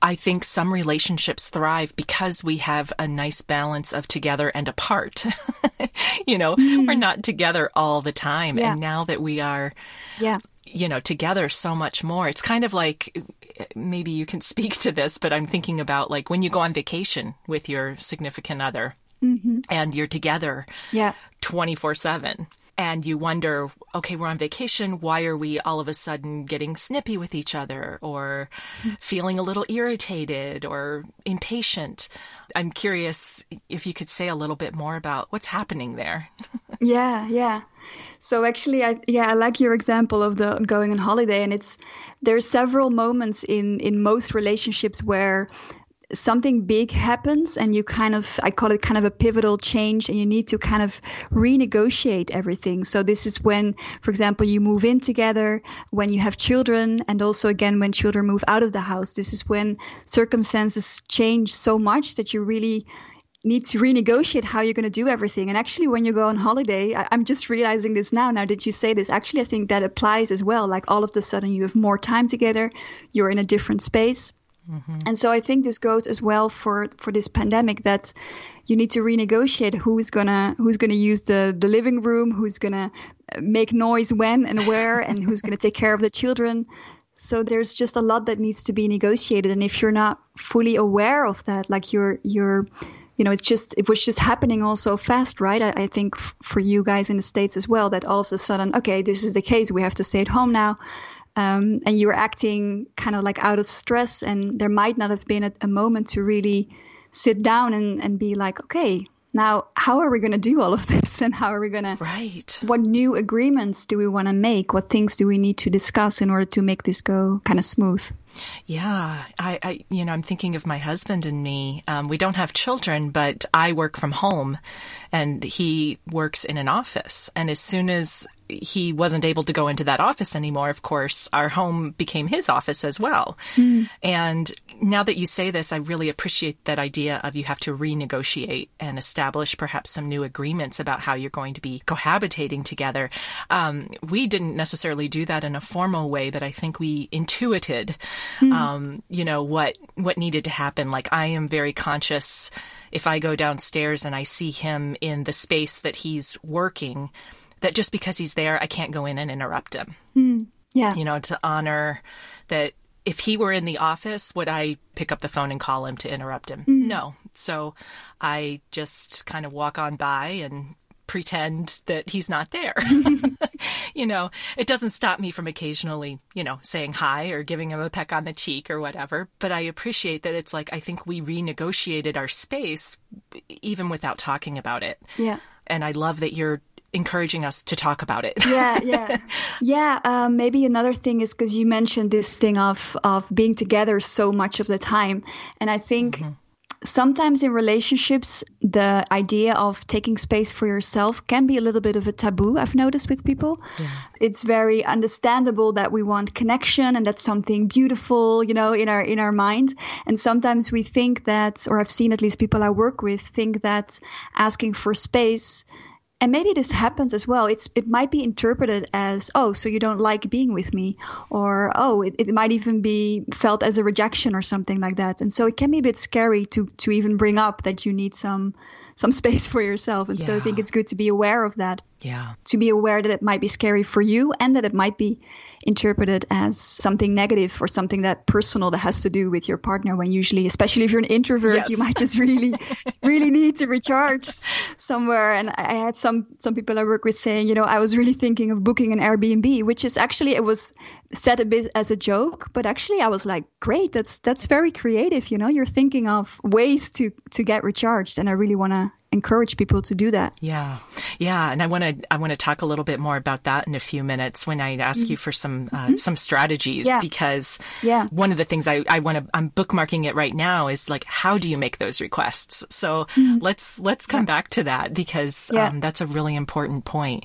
I 0.00 0.14
think 0.14 0.44
some 0.44 0.72
relationships 0.72 1.48
thrive 1.48 1.94
because 1.96 2.44
we 2.44 2.58
have 2.58 2.92
a 2.98 3.08
nice 3.08 3.42
balance 3.42 3.92
of 3.92 4.06
together 4.06 4.48
and 4.48 4.68
apart. 4.68 5.24
you 6.26 6.38
know, 6.38 6.56
mm. 6.56 6.86
we're 6.86 6.94
not 6.94 7.22
together 7.22 7.70
all 7.74 8.00
the 8.00 8.12
time. 8.12 8.58
Yeah. 8.58 8.72
And 8.72 8.80
now 8.80 9.04
that 9.04 9.20
we 9.20 9.40
are, 9.40 9.72
yeah. 10.20 10.38
you 10.64 10.88
know, 10.88 11.00
together 11.00 11.48
so 11.48 11.74
much 11.74 12.04
more, 12.04 12.28
it's 12.28 12.42
kind 12.42 12.64
of 12.64 12.72
like 12.72 13.16
maybe 13.74 14.12
you 14.12 14.26
can 14.26 14.40
speak 14.52 14.74
to 14.74 14.92
this, 14.92 15.18
but 15.18 15.32
I'm 15.32 15.46
thinking 15.46 15.80
about 15.80 16.10
like 16.10 16.30
when 16.30 16.42
you 16.42 16.50
go 16.50 16.60
on 16.60 16.72
vacation 16.72 17.34
with 17.46 17.68
your 17.68 17.96
significant 17.98 18.62
other 18.62 18.94
mm-hmm. 19.22 19.60
and 19.68 19.94
you're 19.94 20.06
together 20.06 20.66
yeah. 20.92 21.14
24 21.40 21.94
7 21.94 22.46
and 22.78 23.04
you 23.04 23.18
wonder, 23.18 23.70
okay, 23.92 24.14
we're 24.14 24.28
on 24.28 24.38
vacation. 24.38 25.00
Why 25.00 25.24
are 25.24 25.36
we 25.36 25.58
all 25.60 25.80
of 25.80 25.88
a 25.88 25.94
sudden 25.94 26.44
getting 26.44 26.76
snippy 26.76 27.16
with 27.16 27.34
each 27.34 27.56
other 27.56 27.98
or 28.00 28.48
feeling 29.00 29.40
a 29.40 29.42
little 29.42 29.66
irritated 29.68 30.64
or 30.64 31.04
impatient? 31.24 32.08
I'm 32.54 32.70
curious 32.70 33.42
if 33.68 33.84
you 33.84 33.92
could 33.92 34.08
say 34.08 34.28
a 34.28 34.36
little 34.36 34.54
bit 34.54 34.76
more 34.76 34.94
about 34.94 35.26
what's 35.30 35.46
happening 35.46 35.96
there. 35.96 36.28
yeah, 36.80 37.26
yeah. 37.28 37.62
So 38.20 38.44
actually, 38.44 38.84
I 38.84 39.00
yeah, 39.08 39.26
I 39.28 39.32
like 39.32 39.60
your 39.60 39.74
example 39.74 40.22
of 40.22 40.36
the 40.36 40.62
going 40.66 40.92
on 40.92 40.98
holiday, 40.98 41.42
and 41.42 41.52
it's 41.52 41.78
there 42.22 42.36
are 42.36 42.40
several 42.40 42.90
moments 42.90 43.44
in 43.44 43.80
in 43.80 44.02
most 44.02 44.34
relationships 44.34 45.02
where 45.02 45.48
something 46.12 46.62
big 46.62 46.90
happens 46.90 47.58
and 47.58 47.74
you 47.74 47.84
kind 47.84 48.14
of 48.14 48.40
i 48.42 48.50
call 48.50 48.70
it 48.70 48.80
kind 48.80 48.96
of 48.96 49.04
a 49.04 49.10
pivotal 49.10 49.58
change 49.58 50.08
and 50.08 50.18
you 50.18 50.24
need 50.24 50.48
to 50.48 50.56
kind 50.56 50.82
of 50.82 51.00
renegotiate 51.30 52.30
everything 52.30 52.82
so 52.82 53.02
this 53.02 53.26
is 53.26 53.42
when 53.42 53.74
for 54.00 54.10
example 54.10 54.46
you 54.46 54.58
move 54.60 54.84
in 54.84 55.00
together 55.00 55.62
when 55.90 56.10
you 56.10 56.18
have 56.18 56.36
children 56.36 57.00
and 57.08 57.20
also 57.20 57.48
again 57.48 57.78
when 57.78 57.92
children 57.92 58.26
move 58.26 58.42
out 58.48 58.62
of 58.62 58.72
the 58.72 58.80
house 58.80 59.12
this 59.12 59.34
is 59.34 59.46
when 59.46 59.76
circumstances 60.06 61.02
change 61.08 61.52
so 61.52 61.78
much 61.78 62.14
that 62.14 62.32
you 62.32 62.42
really 62.42 62.86
need 63.44 63.66
to 63.66 63.78
renegotiate 63.78 64.44
how 64.44 64.62
you're 64.62 64.74
going 64.74 64.82
to 64.82 64.90
do 64.90 65.06
everything. 65.06 65.48
And 65.48 65.56
actually, 65.56 65.86
when 65.86 66.04
you 66.04 66.12
go 66.12 66.26
on 66.26 66.36
holiday, 66.36 66.94
I, 66.94 67.06
am 67.12 67.24
just 67.24 67.48
realizing 67.48 67.94
this 67.94 68.12
now. 68.12 68.32
Now 68.32 68.44
that 68.44 68.66
you 68.66 68.72
say 68.72 68.94
this, 68.94 69.10
actually, 69.10 69.42
I 69.42 69.44
think 69.44 69.68
that 69.68 69.84
applies 69.84 70.32
as 70.32 70.42
well. 70.42 70.66
Like 70.66 70.86
all 70.88 71.04
of 71.04 71.12
a 71.14 71.22
sudden, 71.22 71.52
you 71.52 71.62
have 71.62 71.76
more 71.76 71.98
time 71.98 72.26
together, 72.26 72.70
you're 73.12 73.30
in 73.30 73.38
a 73.38 73.44
different 73.44 73.80
space. 73.80 74.32
Mm-hmm. 74.70 74.98
And 75.06 75.18
so 75.18 75.30
I 75.30 75.40
think 75.40 75.64
this 75.64 75.78
goes 75.78 76.06
as 76.06 76.20
well 76.20 76.48
for, 76.48 76.88
for 76.98 77.10
this 77.10 77.28
pandemic 77.28 77.84
that 77.84 78.12
you 78.66 78.76
need 78.76 78.90
to 78.92 79.00
renegotiate 79.00 79.74
who's 79.74 80.10
gonna 80.10 80.54
who's 80.58 80.76
gonna 80.76 80.94
use 80.94 81.24
the, 81.24 81.56
the 81.58 81.68
living 81.68 82.02
room, 82.02 82.32
who's 82.32 82.58
gonna 82.58 82.92
make 83.40 83.72
noise 83.72 84.12
when 84.12 84.44
and 84.44 84.66
where, 84.66 85.00
and 85.08 85.22
who's 85.22 85.40
gonna 85.40 85.56
take 85.56 85.74
care 85.74 85.94
of 85.94 86.00
the 86.00 86.10
children. 86.10 86.66
So 87.14 87.42
there's 87.42 87.72
just 87.72 87.96
a 87.96 88.02
lot 88.02 88.26
that 88.26 88.38
needs 88.38 88.64
to 88.64 88.72
be 88.72 88.86
negotiated, 88.86 89.50
and 89.50 89.62
if 89.62 89.82
you're 89.82 89.90
not 89.90 90.20
fully 90.36 90.76
aware 90.76 91.26
of 91.26 91.42
that, 91.44 91.68
like 91.70 91.92
you're 91.92 92.20
you're 92.22 92.66
you 93.18 93.24
know, 93.24 93.32
it's 93.32 93.42
just 93.42 93.74
it 93.76 93.88
was 93.88 94.04
just 94.04 94.20
happening 94.20 94.62
all 94.62 94.76
so 94.76 94.96
fast, 94.96 95.40
right? 95.40 95.60
I, 95.60 95.70
I 95.70 95.86
think 95.88 96.14
f- 96.16 96.36
for 96.40 96.60
you 96.60 96.84
guys 96.84 97.10
in 97.10 97.16
the 97.16 97.22
states 97.22 97.56
as 97.56 97.68
well, 97.68 97.90
that 97.90 98.04
all 98.04 98.20
of 98.20 98.30
a 98.30 98.38
sudden, 98.38 98.76
okay, 98.76 99.02
this 99.02 99.24
is 99.24 99.34
the 99.34 99.42
case. 99.42 99.72
We 99.72 99.82
have 99.82 99.96
to 99.96 100.04
stay 100.04 100.20
at 100.20 100.28
home 100.28 100.52
now. 100.52 100.78
Um, 101.38 101.82
and 101.86 101.96
you're 101.96 102.12
acting 102.12 102.88
kind 102.96 103.14
of 103.14 103.22
like 103.22 103.38
out 103.38 103.60
of 103.60 103.70
stress, 103.70 104.24
and 104.24 104.58
there 104.58 104.68
might 104.68 104.98
not 104.98 105.10
have 105.10 105.24
been 105.24 105.44
a, 105.44 105.52
a 105.60 105.68
moment 105.68 106.08
to 106.08 106.24
really 106.24 106.68
sit 107.12 107.40
down 107.40 107.74
and, 107.74 108.02
and 108.02 108.18
be 108.18 108.34
like, 108.34 108.58
okay, 108.64 109.04
now, 109.34 109.66
how 109.76 110.00
are 110.00 110.10
we 110.10 110.18
going 110.18 110.32
to 110.32 110.38
do 110.38 110.60
all 110.60 110.72
of 110.72 110.86
this 110.88 111.22
and 111.22 111.32
how 111.32 111.48
are 111.48 111.60
we 111.60 111.68
going 111.68 111.84
to 111.84 111.96
Right. 112.00 112.58
What 112.62 112.80
new 112.80 113.14
agreements 113.14 113.86
do 113.86 113.98
we 113.98 114.08
want 114.08 114.26
to 114.26 114.34
make? 114.34 114.72
What 114.72 114.90
things 114.90 115.16
do 115.16 115.28
we 115.28 115.38
need 115.38 115.58
to 115.58 115.70
discuss 115.70 116.22
in 116.22 116.30
order 116.30 116.46
to 116.46 116.62
make 116.62 116.82
this 116.82 117.02
go 117.02 117.40
kind 117.44 117.60
of 117.60 117.64
smooth? 117.64 118.04
Yeah, 118.66 119.22
I, 119.38 119.58
I 119.62 119.84
you 119.90 120.04
know, 120.04 120.12
I'm 120.12 120.22
thinking 120.22 120.56
of 120.56 120.66
my 120.66 120.78
husband 120.78 121.24
and 121.24 121.42
me. 121.42 121.84
Um, 121.86 122.08
we 122.08 122.18
don't 122.18 122.36
have 122.36 122.52
children, 122.52 123.10
but 123.10 123.44
I 123.54 123.72
work 123.72 123.96
from 123.96 124.10
home 124.10 124.58
and 125.12 125.44
he 125.44 125.98
works 126.10 126.44
in 126.44 126.56
an 126.56 126.68
office. 126.68 127.30
And 127.36 127.48
as 127.48 127.60
soon 127.60 127.90
as 127.90 128.26
he 128.48 128.92
wasn't 128.92 129.24
able 129.24 129.42
to 129.44 129.52
go 129.52 129.68
into 129.68 129.84
that 129.84 130.00
office 130.00 130.34
anymore, 130.34 130.70
of 130.70 130.82
course, 130.82 131.28
our 131.32 131.48
home 131.48 131.92
became 131.92 132.26
his 132.26 132.48
office 132.48 132.84
as 132.84 132.98
well. 132.98 133.36
Mm. 133.56 133.88
And 134.02 134.52
now 134.80 135.02
that 135.02 135.16
you 135.16 135.26
say 135.26 135.50
this, 135.50 135.72
I 135.72 135.76
really 135.76 136.08
appreciate 136.08 136.64
that 136.64 136.78
idea 136.78 137.20
of 137.24 137.36
you 137.36 137.44
have 137.44 137.60
to 137.60 137.76
renegotiate 137.76 138.68
and 138.80 138.98
establish 138.98 139.56
perhaps 139.56 139.90
some 139.90 140.08
new 140.08 140.24
agreements 140.24 140.80
about 140.80 141.00
how 141.00 141.14
you're 141.14 141.30
going 141.30 141.54
to 141.54 141.60
be 141.60 141.82
cohabitating 141.86 142.64
together. 142.64 143.10
Um, 143.50 143.90
we 144.02 144.26
didn't 144.26 144.56
necessarily 144.56 145.08
do 145.08 145.24
that 145.26 145.44
in 145.44 145.56
a 145.56 145.60
formal 145.60 146.10
way, 146.10 146.30
but 146.30 146.42
I 146.42 146.50
think 146.50 146.80
we 146.80 147.08
intuited, 147.12 147.96
mm. 148.40 148.52
um, 148.52 149.02
you 149.08 149.24
know, 149.24 149.42
what, 149.42 149.76
what 149.94 150.18
needed 150.18 150.44
to 150.44 150.50
happen. 150.50 150.90
Like 150.90 151.12
I 151.12 151.26
am 151.26 151.48
very 151.48 151.72
conscious 151.72 152.50
if 152.90 153.06
I 153.06 153.18
go 153.18 153.36
downstairs 153.36 154.04
and 154.04 154.14
I 154.14 154.22
see 154.22 154.50
him 154.50 154.96
in 155.00 155.24
the 155.24 155.32
space 155.32 155.78
that 155.80 155.96
he's 155.96 156.38
working, 156.42 157.10
that 157.60 157.74
just 157.74 157.92
because 157.92 158.18
he's 158.18 158.34
there, 158.34 158.62
I 158.62 158.66
can't 158.66 158.92
go 158.92 159.06
in 159.06 159.18
and 159.18 159.30
interrupt 159.30 159.74
him. 159.74 159.94
Mm, 160.16 160.46
yeah. 160.74 160.94
You 160.94 161.04
know, 161.04 161.18
to 161.20 161.38
honor 161.42 162.02
that 162.48 162.72
if 163.04 163.20
he 163.20 163.36
were 163.36 163.52
in 163.52 163.64
the 163.64 163.78
office, 163.78 164.34
would 164.34 164.48
I 164.48 164.76
pick 164.94 165.12
up 165.12 165.20
the 165.20 165.28
phone 165.28 165.50
and 165.50 165.58
call 165.58 165.86
him 165.86 165.96
to 165.98 166.12
interrupt 166.12 166.50
him? 166.50 166.64
Mm. 166.66 166.86
No. 166.86 167.14
So 167.32 167.74
I 168.20 168.60
just 168.70 169.24
kind 169.24 169.46
of 169.46 169.52
walk 169.52 169.78
on 169.78 169.96
by 169.96 170.26
and 170.26 170.74
pretend 171.06 171.80
that 171.86 172.10
he's 172.10 172.28
not 172.28 172.50
there. 172.50 172.74
you 173.94 174.06
know, 174.06 174.30
it 174.56 174.66
doesn't 174.66 174.90
stop 174.90 175.18
me 175.18 175.30
from 175.30 175.46
occasionally, 175.46 176.20
you 176.34 176.44
know, 176.44 176.58
saying 176.60 176.92
hi 176.92 177.28
or 177.28 177.42
giving 177.42 177.70
him 177.70 177.80
a 177.80 177.90
peck 177.90 178.12
on 178.12 178.24
the 178.24 178.32
cheek 178.32 178.70
or 178.70 178.78
whatever. 178.78 179.28
But 179.38 179.52
I 179.52 179.60
appreciate 179.60 180.22
that 180.22 180.34
it's 180.34 180.52
like, 180.52 180.72
I 180.72 180.80
think 180.80 181.06
we 181.06 181.20
renegotiated 181.20 182.16
our 182.16 182.28
space 182.28 182.96
even 183.62 183.88
without 183.88 184.18
talking 184.18 184.58
about 184.58 184.82
it. 184.82 185.00
Yeah. 185.16 185.38
And 185.66 185.84
I 185.84 185.92
love 185.92 186.20
that 186.20 186.34
you're 186.34 186.60
encouraging 186.92 187.44
us 187.44 187.62
to 187.64 187.76
talk 187.76 188.02
about 188.02 188.24
it. 188.24 188.44
yeah, 188.46 188.80
yeah, 188.82 189.16
yeah. 189.60 190.00
Um, 190.04 190.36
maybe 190.36 190.64
another 190.64 190.92
thing 190.92 191.20
is 191.20 191.34
because 191.34 191.56
you 191.56 191.66
mentioned 191.66 192.10
this 192.10 192.38
thing 192.38 192.58
of 192.58 192.96
of 193.04 193.26
being 193.32 193.54
together 193.54 194.00
so 194.00 194.32
much 194.32 194.60
of 194.60 194.66
the 194.66 194.78
time, 194.78 195.24
and 195.60 195.70
I 195.70 195.78
think. 195.78 196.18
Mm-hmm. 196.18 196.32
Sometimes 196.84 197.42
in 197.42 197.50
relationships, 197.50 198.44
the 198.62 199.04
idea 199.10 199.54
of 199.54 199.84
taking 199.88 200.16
space 200.16 200.52
for 200.52 200.64
yourself 200.64 201.26
can 201.26 201.44
be 201.48 201.56
a 201.56 201.60
little 201.60 201.80
bit 201.80 201.96
of 201.96 202.06
a 202.06 202.12
taboo, 202.12 202.56
I've 202.56 202.76
noticed 202.76 203.10
with 203.10 203.24
people. 203.24 203.60
Yeah. 203.80 203.88
It's 204.20 204.44
very 204.44 204.84
understandable 204.84 205.72
that 205.72 205.90
we 205.90 206.04
want 206.04 206.36
connection 206.36 206.94
and 206.94 207.04
that's 207.04 207.24
something 207.24 207.66
beautiful, 207.66 208.44
you 208.44 208.54
know, 208.54 208.74
in 208.74 208.88
our 208.88 209.02
in 209.02 209.18
our 209.18 209.32
mind. 209.32 209.76
And 210.06 210.20
sometimes 210.20 210.70
we 210.70 210.84
think 210.84 211.24
that, 211.24 211.66
or 211.68 211.80
I've 211.80 211.90
seen 211.90 212.12
at 212.12 212.22
least 212.22 212.38
people 212.38 212.62
I 212.62 212.70
work 212.70 213.02
with 213.02 213.22
think 213.22 213.62
that 213.62 213.98
asking 214.36 214.74
for 214.74 214.94
space 214.94 215.64
and 216.20 216.32
maybe 216.32 216.52
this 216.52 216.72
happens 216.72 217.14
as 217.14 217.28
well. 217.28 217.46
It's 217.46 217.68
it 217.74 217.86
might 217.86 218.10
be 218.10 218.24
interpreted 218.24 218.88
as 218.92 219.30
oh 219.34 219.52
so 219.52 219.68
you 219.68 219.78
don't 219.78 220.00
like 220.00 220.28
being 220.28 220.52
with 220.52 220.74
me 220.74 220.96
or 221.30 221.72
oh 221.74 222.02
it, 222.02 222.16
it 222.18 222.28
might 222.28 222.52
even 222.52 222.82
be 222.82 223.24
felt 223.32 223.62
as 223.62 223.78
a 223.78 223.84
rejection 223.84 224.34
or 224.34 224.42
something 224.42 224.80
like 224.80 224.96
that. 224.96 225.20
And 225.20 225.32
so 225.32 225.46
it 225.46 225.56
can 225.56 225.70
be 225.70 225.78
a 225.78 225.82
bit 225.82 225.96
scary 225.96 226.46
to 226.46 226.66
to 226.78 226.90
even 226.90 227.16
bring 227.16 227.38
up 227.38 227.62
that 227.62 227.86
you 227.86 227.92
need 227.92 228.14
some 228.14 228.54
some 228.96 229.12
space 229.22 229.46
for 229.46 229.62
yourself. 229.62 230.08
And 230.08 230.18
yeah. 230.18 230.24
so 230.24 230.36
i 230.36 230.40
think 230.40 230.58
it's 230.58 230.72
good 230.72 230.88
to 230.88 230.96
be 230.96 231.08
aware 231.08 231.44
of 231.44 231.56
that 231.56 231.82
yeah. 232.00 232.34
To 232.46 232.58
be 232.58 232.68
aware 232.68 233.02
that 233.02 233.10
it 233.10 233.22
might 233.22 233.40
be 233.40 233.48
scary 233.48 233.82
for 233.82 234.00
you 234.00 234.32
and 234.38 234.56
that 234.56 234.64
it 234.64 234.74
might 234.74 234.96
be 234.98 235.18
interpreted 235.62 236.24
as 236.30 236.58
something 236.58 237.14
negative 237.14 237.60
or 237.60 237.66
something 237.66 238.02
that 238.02 238.26
personal 238.26 238.70
that 238.70 238.78
has 238.78 239.02
to 239.02 239.10
do 239.10 239.28
with 239.30 239.48
your 239.48 239.58
partner 239.58 239.96
when 239.96 240.10
usually 240.10 240.46
especially 240.46 240.84
if 240.84 240.92
you're 240.92 241.00
an 241.00 241.04
introvert 241.04 241.56
yes. 241.56 241.70
you 241.70 241.76
might 241.76 241.96
just 241.96 242.18
really 242.18 242.54
really 243.02 243.30
need 243.30 243.58
to 243.58 243.66
recharge 243.66 244.26
somewhere. 244.76 245.32
And 245.32 245.50
i 245.56 245.74
had 245.74 245.96
some 245.96 246.26
some 246.38 246.54
people 246.54 246.78
i 246.78 246.84
work 246.84 247.04
with 247.04 247.18
saying 247.18 247.48
you 247.48 247.54
know 247.54 247.64
i 247.64 247.80
was 247.80 247.96
really 247.96 248.12
thinking 248.12 248.50
of 248.52 248.62
booking 248.62 248.92
an 248.92 249.00
airbnb 249.00 249.64
which 249.64 249.84
is 249.84 249.96
actually 249.96 250.34
it 250.36 250.44
was 250.44 250.72
said 251.12 251.40
a 251.40 251.44
bit 251.44 251.70
as 251.74 251.90
a 251.90 251.96
joke 251.96 252.48
but 252.52 252.64
actually 252.64 253.00
i 253.00 253.08
was 253.08 253.26
like 253.26 253.44
great 253.60 253.92
that's 253.92 254.20
that's 254.20 254.46
very 254.46 254.70
creative. 254.70 255.28
You 255.28 255.38
know 255.38 255.48
you're 255.48 255.66
thinking 255.66 256.08
of 256.08 256.40
ways 256.44 256.92
to 256.92 257.10
to 257.30 257.42
get 257.42 257.64
recharged 257.64 258.18
and 258.18 258.28
i 258.28 258.32
really 258.32 258.56
want 258.56 258.72
to 258.72 258.92
encourage 259.10 259.56
people 259.56 259.80
to 259.82 259.94
do 259.94 260.10
that. 260.10 260.36
Yeah. 260.40 260.78
Yeah. 261.18 261.50
And 261.50 261.62
I 261.62 261.66
want 261.66 261.82
to, 261.82 262.12
I 262.12 262.18
want 262.18 262.32
to 262.32 262.36
talk 262.36 262.60
a 262.60 262.66
little 262.66 262.84
bit 262.84 263.00
more 263.00 263.16
about 263.16 263.44
that 263.44 263.66
in 263.66 263.74
a 263.74 263.80
few 263.80 264.04
minutes 264.04 264.46
when 264.46 264.60
I 264.60 264.76
ask 264.76 265.00
mm-hmm. 265.00 265.12
you 265.12 265.16
for 265.16 265.32
some, 265.32 265.68
uh, 265.72 265.76
mm-hmm. 265.76 265.96
some 265.96 266.14
strategies 266.14 266.86
yeah. 266.86 267.00
because 267.00 267.58
yeah. 267.82 268.06
one 268.08 268.32
of 268.32 268.36
the 268.36 268.44
things 268.44 268.66
I, 268.66 268.84
I 268.88 268.98
want 268.98 269.18
to, 269.18 269.30
I'm 269.32 269.50
bookmarking 269.50 270.04
it 270.04 270.14
right 270.14 270.34
now 270.34 270.68
is 270.68 270.90
like, 270.90 271.04
how 271.04 271.38
do 271.38 271.50
you 271.50 271.56
make 271.56 271.78
those 271.78 272.02
requests? 272.02 272.64
So 272.68 273.06
mm-hmm. 273.06 273.38
let's, 273.40 273.78
let's 273.78 274.06
come 274.06 274.22
yeah. 274.22 274.26
back 274.26 274.50
to 274.50 274.64
that 274.64 274.92
because 274.92 275.50
um, 275.52 275.80
that's 275.80 276.02
a 276.02 276.06
really 276.06 276.36
important 276.36 276.84
point 276.84 277.24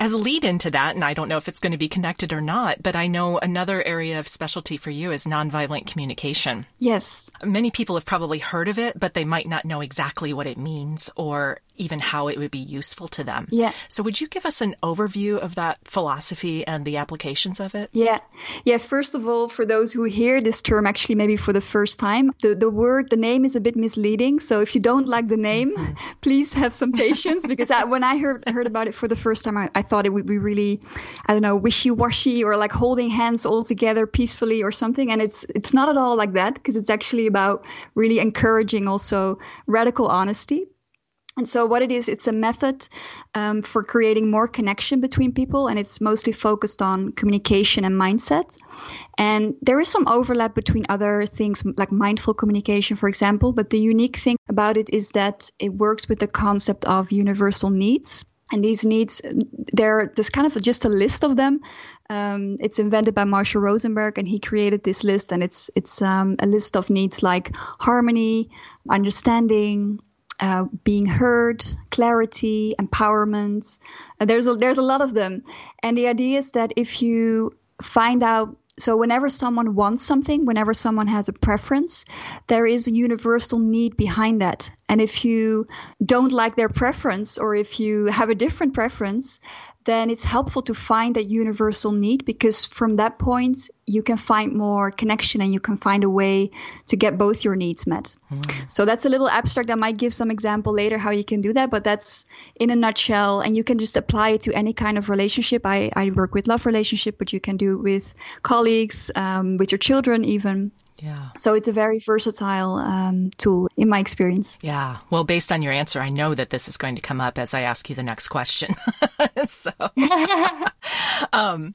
as 0.00 0.12
a 0.12 0.18
lead 0.18 0.44
into 0.44 0.70
that, 0.70 0.94
and 0.94 1.04
I 1.04 1.12
don't 1.12 1.28
know 1.28 1.36
if 1.36 1.46
it's 1.46 1.60
going 1.60 1.72
to 1.72 1.78
be 1.78 1.88
connected 1.88 2.32
or 2.32 2.40
not, 2.40 2.82
but 2.82 2.96
I 2.96 3.06
know 3.06 3.38
another 3.38 3.86
area 3.86 4.18
of 4.18 4.26
specialty 4.26 4.78
for 4.78 4.90
you 4.90 5.12
is 5.12 5.24
nonviolent 5.24 5.86
communication. 5.86 6.64
Yes. 6.78 7.30
Many 7.44 7.70
people 7.70 7.96
have 7.96 8.06
probably 8.06 8.38
heard 8.38 8.68
of 8.68 8.78
it, 8.78 8.98
but 8.98 9.12
they 9.12 9.26
might 9.26 9.46
not 9.46 9.66
know 9.66 9.82
exactly 9.82 10.32
what 10.32 10.46
it 10.46 10.56
means 10.56 11.10
or 11.16 11.60
even 11.80 11.98
how 11.98 12.28
it 12.28 12.38
would 12.38 12.50
be 12.50 12.58
useful 12.58 13.08
to 13.08 13.24
them. 13.24 13.48
Yeah. 13.50 13.72
So 13.88 14.02
would 14.02 14.20
you 14.20 14.28
give 14.28 14.44
us 14.44 14.60
an 14.60 14.76
overview 14.82 15.38
of 15.38 15.54
that 15.54 15.78
philosophy 15.84 16.66
and 16.66 16.84
the 16.84 16.98
applications 16.98 17.58
of 17.58 17.74
it? 17.74 17.88
Yeah. 17.92 18.20
Yeah. 18.64 18.78
First 18.78 19.14
of 19.14 19.26
all, 19.26 19.48
for 19.48 19.64
those 19.64 19.92
who 19.92 20.04
hear 20.04 20.42
this 20.42 20.60
term 20.60 20.86
actually 20.86 21.14
maybe 21.14 21.36
for 21.36 21.52
the 21.54 21.60
first 21.60 21.98
time, 21.98 22.32
the, 22.42 22.54
the 22.54 22.70
word, 22.70 23.08
the 23.08 23.16
name 23.16 23.44
is 23.44 23.56
a 23.56 23.60
bit 23.60 23.76
misleading. 23.76 24.40
So 24.40 24.60
if 24.60 24.74
you 24.74 24.80
don't 24.80 25.08
like 25.08 25.28
the 25.28 25.38
name, 25.38 25.74
mm-hmm. 25.74 25.94
please 26.20 26.52
have 26.52 26.74
some 26.74 26.92
patience 26.92 27.46
because 27.46 27.70
I, 27.70 27.84
when 27.84 28.04
I 28.04 28.18
heard, 28.18 28.46
heard 28.46 28.66
about 28.66 28.86
it 28.86 28.94
for 28.94 29.08
the 29.08 29.16
first 29.16 29.44
time, 29.44 29.56
I, 29.56 29.70
I 29.74 29.82
thought 29.82 30.04
it 30.04 30.12
would 30.12 30.26
be 30.26 30.38
really, 30.38 30.82
I 31.24 31.32
don't 31.32 31.42
know, 31.42 31.56
wishy-washy 31.56 32.44
or 32.44 32.56
like 32.58 32.72
holding 32.72 33.08
hands 33.08 33.46
all 33.46 33.64
together 33.64 34.06
peacefully 34.06 34.62
or 34.62 34.72
something. 34.72 35.10
And 35.10 35.22
it's, 35.22 35.44
it's 35.54 35.72
not 35.72 35.88
at 35.88 35.96
all 35.96 36.14
like 36.16 36.34
that 36.34 36.54
because 36.54 36.76
it's 36.76 36.90
actually 36.90 37.26
about 37.26 37.64
really 37.94 38.18
encouraging 38.18 38.86
also 38.86 39.38
radical 39.66 40.06
honesty 40.06 40.66
And 41.36 41.48
so, 41.48 41.64
what 41.66 41.82
it 41.82 41.92
is, 41.92 42.08
it's 42.08 42.26
a 42.26 42.32
method 42.32 42.86
um, 43.34 43.62
for 43.62 43.84
creating 43.84 44.30
more 44.30 44.48
connection 44.48 45.00
between 45.00 45.32
people, 45.32 45.68
and 45.68 45.78
it's 45.78 46.00
mostly 46.00 46.32
focused 46.32 46.82
on 46.82 47.12
communication 47.12 47.84
and 47.84 47.94
mindset. 47.94 48.56
And 49.16 49.54
there 49.62 49.78
is 49.78 49.88
some 49.88 50.08
overlap 50.08 50.54
between 50.54 50.86
other 50.88 51.24
things 51.26 51.62
like 51.76 51.92
mindful 51.92 52.34
communication, 52.34 52.96
for 52.96 53.08
example. 53.08 53.52
But 53.52 53.70
the 53.70 53.78
unique 53.78 54.16
thing 54.16 54.36
about 54.48 54.76
it 54.76 54.90
is 54.92 55.12
that 55.12 55.50
it 55.58 55.72
works 55.72 56.08
with 56.08 56.18
the 56.18 56.26
concept 56.26 56.84
of 56.84 57.12
universal 57.12 57.70
needs. 57.70 58.24
And 58.52 58.64
these 58.64 58.84
needs, 58.84 59.22
there, 59.72 60.12
there's 60.16 60.30
kind 60.30 60.48
of 60.48 60.60
just 60.60 60.84
a 60.84 60.88
list 60.88 61.22
of 61.22 61.36
them. 61.36 61.60
Um, 62.10 62.56
it's 62.58 62.80
invented 62.80 63.14
by 63.14 63.22
Marshall 63.22 63.62
Rosenberg, 63.62 64.18
and 64.18 64.26
he 64.26 64.40
created 64.40 64.82
this 64.82 65.04
list. 65.04 65.30
And 65.30 65.44
it's 65.44 65.70
it's 65.76 66.02
um, 66.02 66.34
a 66.40 66.46
list 66.46 66.76
of 66.76 66.90
needs 66.90 67.22
like 67.22 67.54
harmony, 67.78 68.50
understanding, 68.90 70.00
uh, 70.40 70.64
being 70.84 71.06
heard, 71.06 71.64
clarity, 71.90 72.74
empowerment. 72.78 73.78
Uh, 74.18 74.24
there's 74.24 74.46
a, 74.46 74.54
there's 74.54 74.78
a 74.78 74.82
lot 74.82 75.02
of 75.02 75.14
them, 75.14 75.44
and 75.82 75.96
the 75.96 76.08
idea 76.08 76.38
is 76.38 76.52
that 76.52 76.72
if 76.76 77.02
you 77.02 77.56
find 77.82 78.22
out 78.22 78.56
so 78.78 78.96
whenever 78.96 79.28
someone 79.28 79.74
wants 79.74 80.02
something, 80.02 80.46
whenever 80.46 80.72
someone 80.72 81.06
has 81.08 81.28
a 81.28 81.34
preference, 81.34 82.06
there 82.46 82.66
is 82.66 82.86
a 82.86 82.92
universal 82.92 83.58
need 83.58 83.96
behind 83.96 84.40
that. 84.40 84.70
And 84.88 85.02
if 85.02 85.24
you 85.24 85.66
don't 86.02 86.32
like 86.32 86.56
their 86.56 86.70
preference 86.70 87.36
or 87.36 87.54
if 87.54 87.78
you 87.78 88.06
have 88.06 88.30
a 88.30 88.34
different 88.34 88.72
preference, 88.72 89.40
then 89.90 90.10
it's 90.10 90.24
helpful 90.24 90.62
to 90.62 90.74
find 90.74 91.16
that 91.16 91.24
universal 91.24 91.92
need 91.92 92.24
because 92.24 92.64
from 92.64 92.94
that 92.94 93.18
point 93.18 93.70
you 93.86 94.02
can 94.02 94.16
find 94.16 94.52
more 94.52 94.90
connection 94.90 95.40
and 95.40 95.52
you 95.52 95.58
can 95.58 95.76
find 95.76 96.04
a 96.04 96.10
way 96.10 96.50
to 96.86 96.96
get 96.96 97.18
both 97.18 97.44
your 97.44 97.56
needs 97.56 97.86
met. 97.86 98.14
Mm. 98.30 98.70
So 98.70 98.84
that's 98.84 99.04
a 99.04 99.08
little 99.08 99.28
abstract. 99.28 99.70
I 99.70 99.74
might 99.74 99.96
give 99.96 100.14
some 100.14 100.30
example 100.30 100.72
later 100.72 100.96
how 100.96 101.10
you 101.10 101.24
can 101.24 101.40
do 101.40 101.52
that, 101.54 101.70
but 101.70 101.82
that's 101.82 102.26
in 102.54 102.70
a 102.70 102.76
nutshell. 102.76 103.40
And 103.40 103.56
you 103.56 103.64
can 103.64 103.78
just 103.78 103.96
apply 103.96 104.30
it 104.30 104.42
to 104.42 104.52
any 104.52 104.72
kind 104.72 104.96
of 104.96 105.08
relationship. 105.08 105.66
I, 105.66 105.90
I 105.96 106.10
work 106.10 106.34
with 106.34 106.46
love 106.46 106.66
relationship, 106.66 107.18
but 107.18 107.32
you 107.32 107.40
can 107.40 107.56
do 107.56 107.72
it 107.74 107.82
with 107.82 108.14
colleagues, 108.42 109.10
um, 109.14 109.56
with 109.56 109.72
your 109.72 109.78
children 109.78 110.24
even. 110.24 110.70
Yeah. 111.02 111.30
So 111.36 111.54
it's 111.54 111.68
a 111.68 111.72
very 111.72 111.98
versatile 111.98 112.74
um, 112.74 113.30
tool 113.36 113.68
in 113.76 113.88
my 113.88 113.98
experience. 113.98 114.58
Yeah. 114.62 114.98
Well, 115.08 115.24
based 115.24 115.50
on 115.50 115.62
your 115.62 115.72
answer, 115.72 116.00
I 116.00 116.10
know 116.10 116.34
that 116.34 116.50
this 116.50 116.68
is 116.68 116.76
going 116.76 116.96
to 116.96 117.02
come 117.02 117.20
up 117.20 117.38
as 117.38 117.54
I 117.54 117.62
ask 117.62 117.88
you 117.88 117.96
the 117.96 118.02
next 118.02 118.28
question. 118.28 118.74
so, 119.46 119.70
um, 121.32 121.74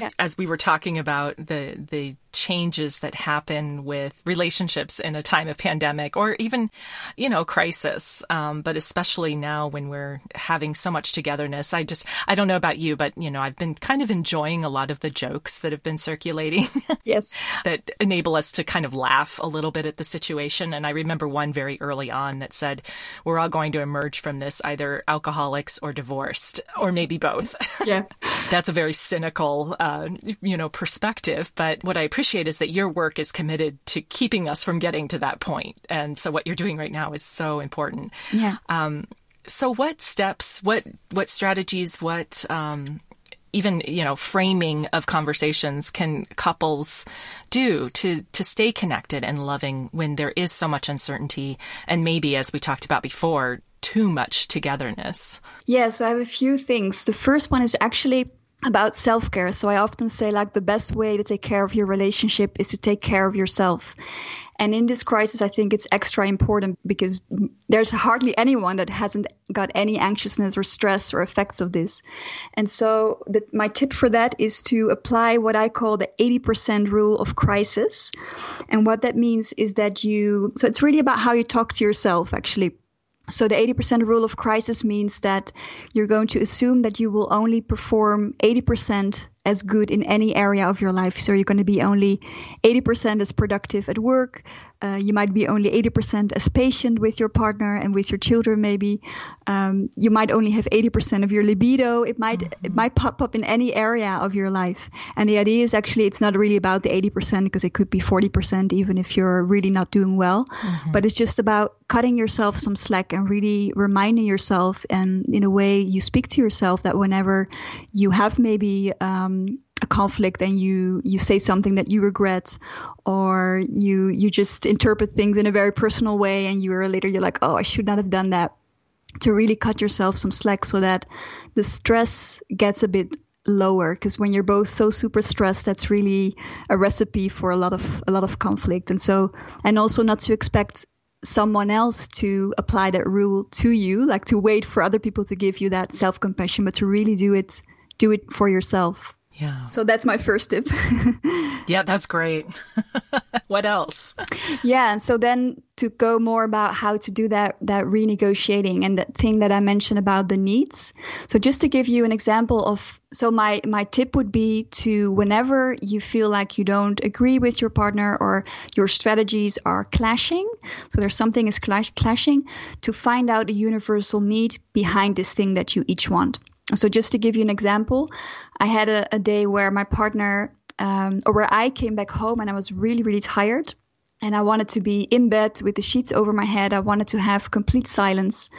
yeah. 0.00 0.10
as 0.18 0.38
we 0.38 0.46
were 0.46 0.56
talking 0.56 0.98
about 0.98 1.36
the 1.36 1.76
the 1.90 2.16
changes 2.32 3.00
that 3.00 3.14
happen 3.14 3.84
with 3.84 4.22
relationships 4.26 5.00
in 5.00 5.16
a 5.16 5.22
time 5.22 5.48
of 5.48 5.58
pandemic 5.58 6.16
or 6.16 6.36
even, 6.38 6.70
you 7.16 7.28
know, 7.28 7.44
crisis. 7.44 8.22
Um, 8.30 8.62
but 8.62 8.76
especially 8.76 9.34
now 9.36 9.68
when 9.68 9.88
we're 9.88 10.20
having 10.34 10.74
so 10.74 10.90
much 10.90 11.12
togetherness, 11.12 11.72
I 11.74 11.82
just, 11.82 12.06
I 12.26 12.34
don't 12.34 12.48
know 12.48 12.56
about 12.56 12.78
you, 12.78 12.96
but, 12.96 13.16
you 13.16 13.30
know, 13.30 13.40
I've 13.40 13.56
been 13.56 13.74
kind 13.74 14.02
of 14.02 14.10
enjoying 14.10 14.64
a 14.64 14.68
lot 14.68 14.90
of 14.90 15.00
the 15.00 15.10
jokes 15.10 15.60
that 15.60 15.72
have 15.72 15.82
been 15.82 15.98
circulating. 15.98 16.66
Yes. 17.04 17.40
that 17.64 17.90
enable 17.98 18.36
us 18.36 18.52
to 18.52 18.62
kind 18.64 18.84
of 18.84 18.94
laugh 18.94 19.40
a 19.42 19.46
little 19.46 19.70
bit 19.70 19.86
at 19.86 19.96
the 19.96 20.04
situation. 20.04 20.72
And 20.74 20.86
I 20.86 20.90
remember 20.90 21.26
one 21.26 21.52
very 21.52 21.80
early 21.80 22.10
on 22.10 22.38
that 22.40 22.52
said, 22.52 22.82
we're 23.24 23.38
all 23.38 23.48
going 23.48 23.72
to 23.72 23.80
emerge 23.80 24.20
from 24.20 24.38
this 24.38 24.60
either 24.64 25.02
alcoholics 25.08 25.78
or 25.82 25.92
divorced, 25.92 26.60
or 26.78 26.92
maybe 26.92 27.18
both. 27.18 27.56
Yeah. 27.86 28.04
That's 28.50 28.68
a 28.68 28.72
very 28.72 28.92
cynical, 28.92 29.76
uh, 29.80 30.08
you 30.40 30.56
know, 30.56 30.68
perspective. 30.68 31.52
But 31.54 31.82
what 31.82 31.96
I 31.96 32.02
appreciate 32.02 32.19
appreciate 32.20 32.46
is 32.46 32.58
that 32.58 32.68
your 32.68 32.86
work 32.86 33.18
is 33.18 33.32
committed 33.32 33.78
to 33.86 34.02
keeping 34.02 34.46
us 34.46 34.62
from 34.62 34.78
getting 34.78 35.08
to 35.08 35.18
that 35.18 35.40
point. 35.40 35.80
And 35.88 36.18
so 36.18 36.30
what 36.30 36.46
you're 36.46 36.54
doing 36.54 36.76
right 36.76 36.92
now 36.92 37.14
is 37.14 37.22
so 37.22 37.60
important. 37.60 38.12
Yeah. 38.30 38.56
Um, 38.68 39.06
so 39.46 39.72
what 39.72 40.02
steps, 40.02 40.62
what, 40.62 40.84
what 41.12 41.30
strategies, 41.30 42.02
what, 42.02 42.44
um, 42.50 43.00
even 43.54 43.82
you 43.88 44.04
know 44.04 44.14
framing 44.14 44.86
of 44.92 45.06
conversations 45.06 45.90
can 45.90 46.26
couples 46.36 47.04
do 47.50 47.88
to 47.90 48.22
to 48.30 48.44
stay 48.44 48.70
connected 48.70 49.24
and 49.24 49.44
loving 49.44 49.88
when 49.90 50.14
there 50.14 50.32
is 50.36 50.52
so 50.52 50.68
much 50.68 50.88
uncertainty 50.88 51.58
and 51.88 52.04
maybe 52.04 52.36
as 52.36 52.52
we 52.52 52.60
talked 52.60 52.84
about 52.84 53.02
before 53.02 53.60
too 53.80 54.08
much 54.08 54.46
togetherness 54.46 55.40
yeah 55.66 55.90
so 55.90 56.06
i 56.06 56.10
have 56.10 56.20
a 56.20 56.24
few 56.24 56.58
things 56.58 57.06
the 57.06 57.12
first 57.12 57.50
one 57.50 57.62
is 57.62 57.76
actually 57.80 58.30
about 58.64 58.96
self 58.96 59.30
care. 59.30 59.52
So 59.52 59.68
I 59.68 59.76
often 59.76 60.08
say, 60.08 60.30
like, 60.30 60.52
the 60.52 60.60
best 60.60 60.94
way 60.94 61.16
to 61.16 61.24
take 61.24 61.42
care 61.42 61.64
of 61.64 61.74
your 61.74 61.86
relationship 61.86 62.58
is 62.60 62.68
to 62.68 62.78
take 62.78 63.00
care 63.00 63.26
of 63.26 63.36
yourself. 63.36 63.96
And 64.60 64.74
in 64.74 64.84
this 64.84 65.04
crisis, 65.04 65.40
I 65.40 65.48
think 65.48 65.72
it's 65.72 65.86
extra 65.90 66.28
important 66.28 66.78
because 66.86 67.22
there's 67.66 67.90
hardly 67.90 68.36
anyone 68.36 68.76
that 68.76 68.90
hasn't 68.90 69.26
got 69.50 69.70
any 69.74 69.98
anxiousness 69.98 70.58
or 70.58 70.62
stress 70.62 71.14
or 71.14 71.22
effects 71.22 71.62
of 71.62 71.72
this. 71.72 72.02
And 72.52 72.68
so, 72.68 73.22
the, 73.26 73.40
my 73.54 73.68
tip 73.68 73.94
for 73.94 74.10
that 74.10 74.34
is 74.38 74.62
to 74.64 74.90
apply 74.90 75.38
what 75.38 75.56
I 75.56 75.70
call 75.70 75.96
the 75.96 76.10
80% 76.20 76.90
rule 76.90 77.18
of 77.18 77.34
crisis. 77.34 78.12
And 78.68 78.84
what 78.84 79.02
that 79.02 79.16
means 79.16 79.54
is 79.54 79.74
that 79.74 80.04
you, 80.04 80.52
so 80.58 80.66
it's 80.66 80.82
really 80.82 80.98
about 80.98 81.18
how 81.18 81.32
you 81.32 81.42
talk 81.42 81.72
to 81.74 81.84
yourself, 81.84 82.34
actually. 82.34 82.72
So 83.30 83.48
the 83.48 83.54
80% 83.54 84.06
rule 84.06 84.24
of 84.24 84.36
crisis 84.36 84.84
means 84.84 85.20
that 85.20 85.52
you're 85.92 86.06
going 86.06 86.28
to 86.28 86.40
assume 86.40 86.82
that 86.82 87.00
you 87.00 87.10
will 87.10 87.28
only 87.32 87.60
perform 87.60 88.34
80% 88.42 89.26
as 89.44 89.62
good 89.62 89.90
in 89.90 90.02
any 90.02 90.34
area 90.34 90.68
of 90.68 90.80
your 90.80 90.92
life. 90.92 91.18
So 91.18 91.32
you're 91.32 91.44
going 91.44 91.58
to 91.58 91.64
be 91.64 91.82
only 91.82 92.20
80% 92.62 93.20
as 93.20 93.32
productive 93.32 93.88
at 93.88 93.98
work. 93.98 94.42
Uh, 94.82 94.98
you 95.00 95.12
might 95.12 95.34
be 95.34 95.46
only 95.46 95.70
80% 95.70 96.32
as 96.32 96.48
patient 96.48 96.98
with 96.98 97.20
your 97.20 97.28
partner 97.28 97.76
and 97.76 97.94
with 97.94 98.10
your 98.10 98.18
children. 98.18 98.62
Maybe 98.62 99.02
um, 99.46 99.90
you 99.96 100.10
might 100.10 100.30
only 100.30 100.52
have 100.52 100.66
80% 100.72 101.22
of 101.22 101.32
your 101.32 101.44
libido. 101.44 102.02
It 102.02 102.18
might 102.18 102.40
mm-hmm. 102.40 102.66
it 102.66 102.74
might 102.74 102.94
pop 102.94 103.20
up 103.20 103.34
in 103.34 103.44
any 103.44 103.74
area 103.74 104.08
of 104.08 104.34
your 104.34 104.48
life. 104.48 104.88
And 105.16 105.28
the 105.28 105.36
idea 105.36 105.64
is 105.64 105.74
actually 105.74 106.06
it's 106.06 106.22
not 106.22 106.34
really 106.34 106.56
about 106.56 106.82
the 106.82 106.88
80% 106.88 107.44
because 107.44 107.64
it 107.64 107.74
could 107.74 107.90
be 107.90 108.00
40% 108.00 108.72
even 108.72 108.96
if 108.96 109.18
you're 109.18 109.44
really 109.44 109.70
not 109.70 109.90
doing 109.90 110.16
well. 110.16 110.46
Mm-hmm. 110.46 110.92
But 110.92 111.04
it's 111.04 111.14
just 111.14 111.38
about 111.38 111.76
cutting 111.88 112.16
yourself 112.16 112.58
some 112.58 112.76
slack 112.76 113.12
and 113.12 113.28
really 113.28 113.72
reminding 113.76 114.24
yourself 114.24 114.86
and 114.88 115.26
in 115.26 115.44
a 115.44 115.50
way 115.50 115.80
you 115.80 116.00
speak 116.00 116.28
to 116.28 116.40
yourself 116.40 116.84
that 116.84 116.96
whenever 116.96 117.48
you 117.92 118.10
have 118.10 118.38
maybe 118.38 118.92
um, 119.00 119.29
Um, 119.30 119.58
a 119.82 119.86
conflict 119.86 120.42
and 120.42 120.60
you 120.60 121.00
you 121.04 121.18
say 121.18 121.38
something 121.38 121.76
that 121.76 121.88
you 121.88 122.02
regret 122.02 122.58
or 123.06 123.62
you 123.66 124.08
you 124.08 124.30
just 124.30 124.66
interpret 124.66 125.12
things 125.12 125.38
in 125.38 125.46
a 125.46 125.52
very 125.52 125.72
personal 125.72 126.18
way 126.18 126.48
and 126.48 126.62
you're 126.62 126.86
later 126.86 127.08
you're 127.08 127.22
like 127.22 127.38
oh 127.40 127.56
i 127.56 127.62
should 127.62 127.86
not 127.86 127.96
have 127.96 128.10
done 128.10 128.30
that. 128.30 128.52
To 129.22 129.32
really 129.32 129.56
cut 129.56 129.80
yourself 129.80 130.16
some 130.16 130.30
slack 130.30 130.64
so 130.64 130.80
that 130.80 131.04
the 131.54 131.64
stress 131.64 132.42
gets 132.56 132.84
a 132.84 132.88
bit 132.88 133.16
lower 133.46 133.94
because 133.94 134.18
when 134.20 134.32
you're 134.32 134.44
both 134.44 134.68
so 134.68 134.90
super 134.90 135.20
stressed 135.20 135.66
that's 135.66 135.90
really 135.90 136.36
a 136.68 136.76
recipe 136.78 137.28
for 137.28 137.50
a 137.50 137.56
lot 137.56 137.72
of 137.72 138.04
a 138.06 138.12
lot 138.12 138.22
of 138.22 138.38
conflict. 138.38 138.90
And 138.90 139.00
so 139.00 139.32
and 139.64 139.78
also 139.78 140.04
not 140.04 140.20
to 140.20 140.32
expect 140.32 140.86
someone 141.24 141.70
else 141.70 142.08
to 142.08 142.54
apply 142.56 142.92
that 142.92 143.06
rule 143.06 143.44
to 143.50 143.70
you 143.70 144.06
like 144.06 144.26
to 144.26 144.38
wait 144.38 144.64
for 144.64 144.82
other 144.82 145.00
people 145.00 145.24
to 145.24 145.36
give 145.36 145.60
you 145.60 145.70
that 145.70 145.92
self-compassion 145.92 146.64
but 146.64 146.74
to 146.74 146.86
really 146.86 147.16
do 147.16 147.34
it 147.34 147.62
do 147.98 148.12
it 148.12 148.32
for 148.32 148.48
yourself 148.48 149.14
yeah. 149.40 149.64
So 149.64 149.84
that's 149.84 150.04
my 150.04 150.18
first 150.18 150.50
tip. 150.50 150.66
yeah, 151.66 151.82
that's 151.82 152.04
great. 152.04 152.46
what 153.46 153.64
else? 153.64 154.14
Yeah, 154.62 154.98
so 154.98 155.16
then 155.16 155.62
to 155.76 155.88
go 155.88 156.18
more 156.18 156.44
about 156.44 156.74
how 156.74 156.98
to 156.98 157.10
do 157.10 157.28
that 157.28 157.56
that 157.62 157.86
renegotiating 157.86 158.84
and 158.84 158.98
that 158.98 159.14
thing 159.14 159.38
that 159.38 159.50
I 159.50 159.60
mentioned 159.60 159.98
about 159.98 160.28
the 160.28 160.36
needs. 160.36 160.92
So 161.26 161.38
just 161.38 161.62
to 161.62 161.68
give 161.68 161.88
you 161.88 162.04
an 162.04 162.12
example 162.12 162.62
of 162.62 163.00
so 163.14 163.30
my 163.30 163.62
my 163.66 163.84
tip 163.84 164.14
would 164.14 164.30
be 164.30 164.64
to 164.82 165.10
whenever 165.12 165.74
you 165.80 166.00
feel 166.00 166.28
like 166.28 166.58
you 166.58 166.64
don't 166.64 167.02
agree 167.02 167.38
with 167.38 167.62
your 167.62 167.70
partner 167.70 168.14
or 168.20 168.44
your 168.76 168.88
strategies 168.88 169.58
are 169.64 169.84
clashing, 169.84 170.46
so 170.90 171.00
there's 171.00 171.16
something 171.16 171.48
is 171.48 171.58
clash, 171.58 171.90
clashing, 171.90 172.44
to 172.82 172.92
find 172.92 173.30
out 173.30 173.46
the 173.46 173.54
universal 173.54 174.20
need 174.20 174.58
behind 174.74 175.16
this 175.16 175.32
thing 175.32 175.54
that 175.54 175.76
you 175.76 175.84
each 175.86 176.10
want. 176.10 176.40
So, 176.74 176.88
just 176.88 177.12
to 177.12 177.18
give 177.18 177.36
you 177.36 177.42
an 177.42 177.50
example, 177.50 178.10
I 178.58 178.66
had 178.66 178.88
a, 178.88 179.14
a 179.14 179.18
day 179.18 179.46
where 179.46 179.70
my 179.70 179.84
partner, 179.84 180.54
um, 180.78 181.20
or 181.26 181.34
where 181.34 181.48
I 181.52 181.70
came 181.70 181.94
back 181.94 182.10
home 182.10 182.40
and 182.40 182.48
I 182.48 182.52
was 182.52 182.72
really, 182.72 183.02
really 183.02 183.20
tired. 183.20 183.74
And 184.22 184.36
I 184.36 184.42
wanted 184.42 184.68
to 184.70 184.82
be 184.82 185.00
in 185.00 185.30
bed 185.30 185.62
with 185.62 185.76
the 185.76 185.82
sheets 185.82 186.12
over 186.12 186.32
my 186.32 186.44
head. 186.44 186.74
I 186.74 186.80
wanted 186.80 187.08
to 187.08 187.18
have 187.18 187.50
complete 187.50 187.86
silence. 187.86 188.50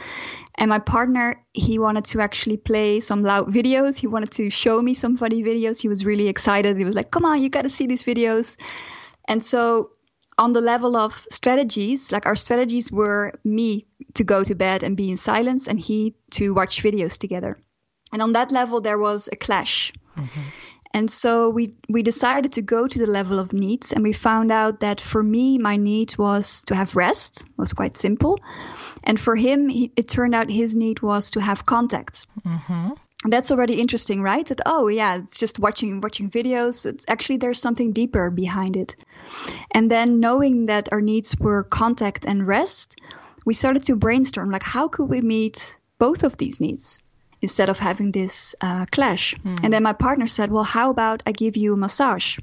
And 0.56 0.68
my 0.68 0.80
partner, 0.80 1.44
he 1.52 1.78
wanted 1.78 2.04
to 2.06 2.20
actually 2.20 2.56
play 2.56 2.98
some 2.98 3.22
loud 3.22 3.46
videos. 3.46 3.96
He 3.96 4.08
wanted 4.08 4.32
to 4.32 4.50
show 4.50 4.82
me 4.82 4.94
some 4.94 5.16
funny 5.16 5.42
videos. 5.42 5.80
He 5.80 5.88
was 5.88 6.04
really 6.04 6.26
excited. 6.26 6.76
He 6.76 6.84
was 6.84 6.96
like, 6.96 7.12
come 7.12 7.24
on, 7.24 7.40
you 7.40 7.48
got 7.48 7.62
to 7.62 7.70
see 7.70 7.86
these 7.86 8.02
videos. 8.02 8.56
And 9.26 9.42
so, 9.42 9.90
on 10.38 10.52
the 10.52 10.60
level 10.60 10.96
of 10.96 11.12
strategies, 11.30 12.10
like 12.10 12.26
our 12.26 12.36
strategies 12.36 12.90
were 12.90 13.38
me 13.44 13.86
to 14.14 14.24
go 14.24 14.42
to 14.42 14.54
bed 14.54 14.82
and 14.82 14.96
be 14.96 15.10
in 15.10 15.16
silence, 15.16 15.68
and 15.68 15.78
he 15.78 16.16
to 16.32 16.54
watch 16.54 16.82
videos 16.82 17.18
together. 17.18 17.62
And 18.12 18.22
on 18.22 18.32
that 18.32 18.52
level, 18.52 18.80
there 18.80 18.98
was 18.98 19.28
a 19.32 19.36
clash. 19.36 19.92
Mm-hmm. 20.16 20.40
And 20.94 21.10
so 21.10 21.48
we 21.48 21.72
we 21.88 22.02
decided 22.02 22.52
to 22.52 22.62
go 22.62 22.86
to 22.86 22.98
the 22.98 23.06
level 23.06 23.38
of 23.38 23.52
needs, 23.54 23.92
and 23.92 24.02
we 24.02 24.12
found 24.12 24.52
out 24.52 24.80
that 24.80 25.00
for 25.00 25.22
me, 25.22 25.56
my 25.56 25.76
need 25.76 26.18
was 26.18 26.64
to 26.64 26.74
have 26.74 26.94
rest. 26.94 27.46
Was 27.56 27.72
quite 27.72 27.96
simple, 27.96 28.38
And 29.04 29.18
for 29.18 29.34
him, 29.34 29.68
he, 29.68 29.90
it 29.96 30.08
turned 30.08 30.34
out 30.34 30.50
his 30.50 30.76
need 30.76 31.00
was 31.00 31.30
to 31.32 31.40
have 31.40 31.64
contact. 31.64 32.26
Mm-hmm. 32.46 32.90
That's 33.24 33.50
already 33.50 33.80
interesting, 33.80 34.20
right? 34.20 34.46
That 34.46 34.60
oh 34.66 34.88
yeah, 34.88 35.16
it's 35.16 35.38
just 35.38 35.58
watching 35.58 36.00
watching 36.02 36.28
videos. 36.28 36.84
It's 36.84 37.06
actually 37.08 37.38
there's 37.38 37.60
something 37.60 37.92
deeper 37.92 38.30
behind 38.30 38.76
it. 38.76 38.96
And 39.70 39.90
then 39.90 40.20
knowing 40.20 40.66
that 40.66 40.92
our 40.92 41.00
needs 41.00 41.36
were 41.38 41.62
contact 41.62 42.26
and 42.26 42.46
rest, 42.46 43.00
we 43.46 43.54
started 43.54 43.84
to 43.84 43.96
brainstorm 43.96 44.50
like 44.50 44.62
how 44.62 44.88
could 44.88 45.08
we 45.08 45.22
meet 45.22 45.78
both 45.98 46.24
of 46.24 46.36
these 46.36 46.60
needs 46.60 46.98
instead 47.42 47.68
of 47.68 47.78
having 47.78 48.12
this 48.12 48.54
uh, 48.60 48.86
clash. 48.90 49.34
Mm. 49.44 49.64
And 49.64 49.72
then 49.72 49.82
my 49.82 49.92
partner 49.92 50.26
said, 50.26 50.50
well, 50.50 50.64
how 50.64 50.90
about 50.90 51.22
I 51.26 51.32
give 51.32 51.56
you 51.56 51.74
a 51.74 51.76
massage? 51.76 52.38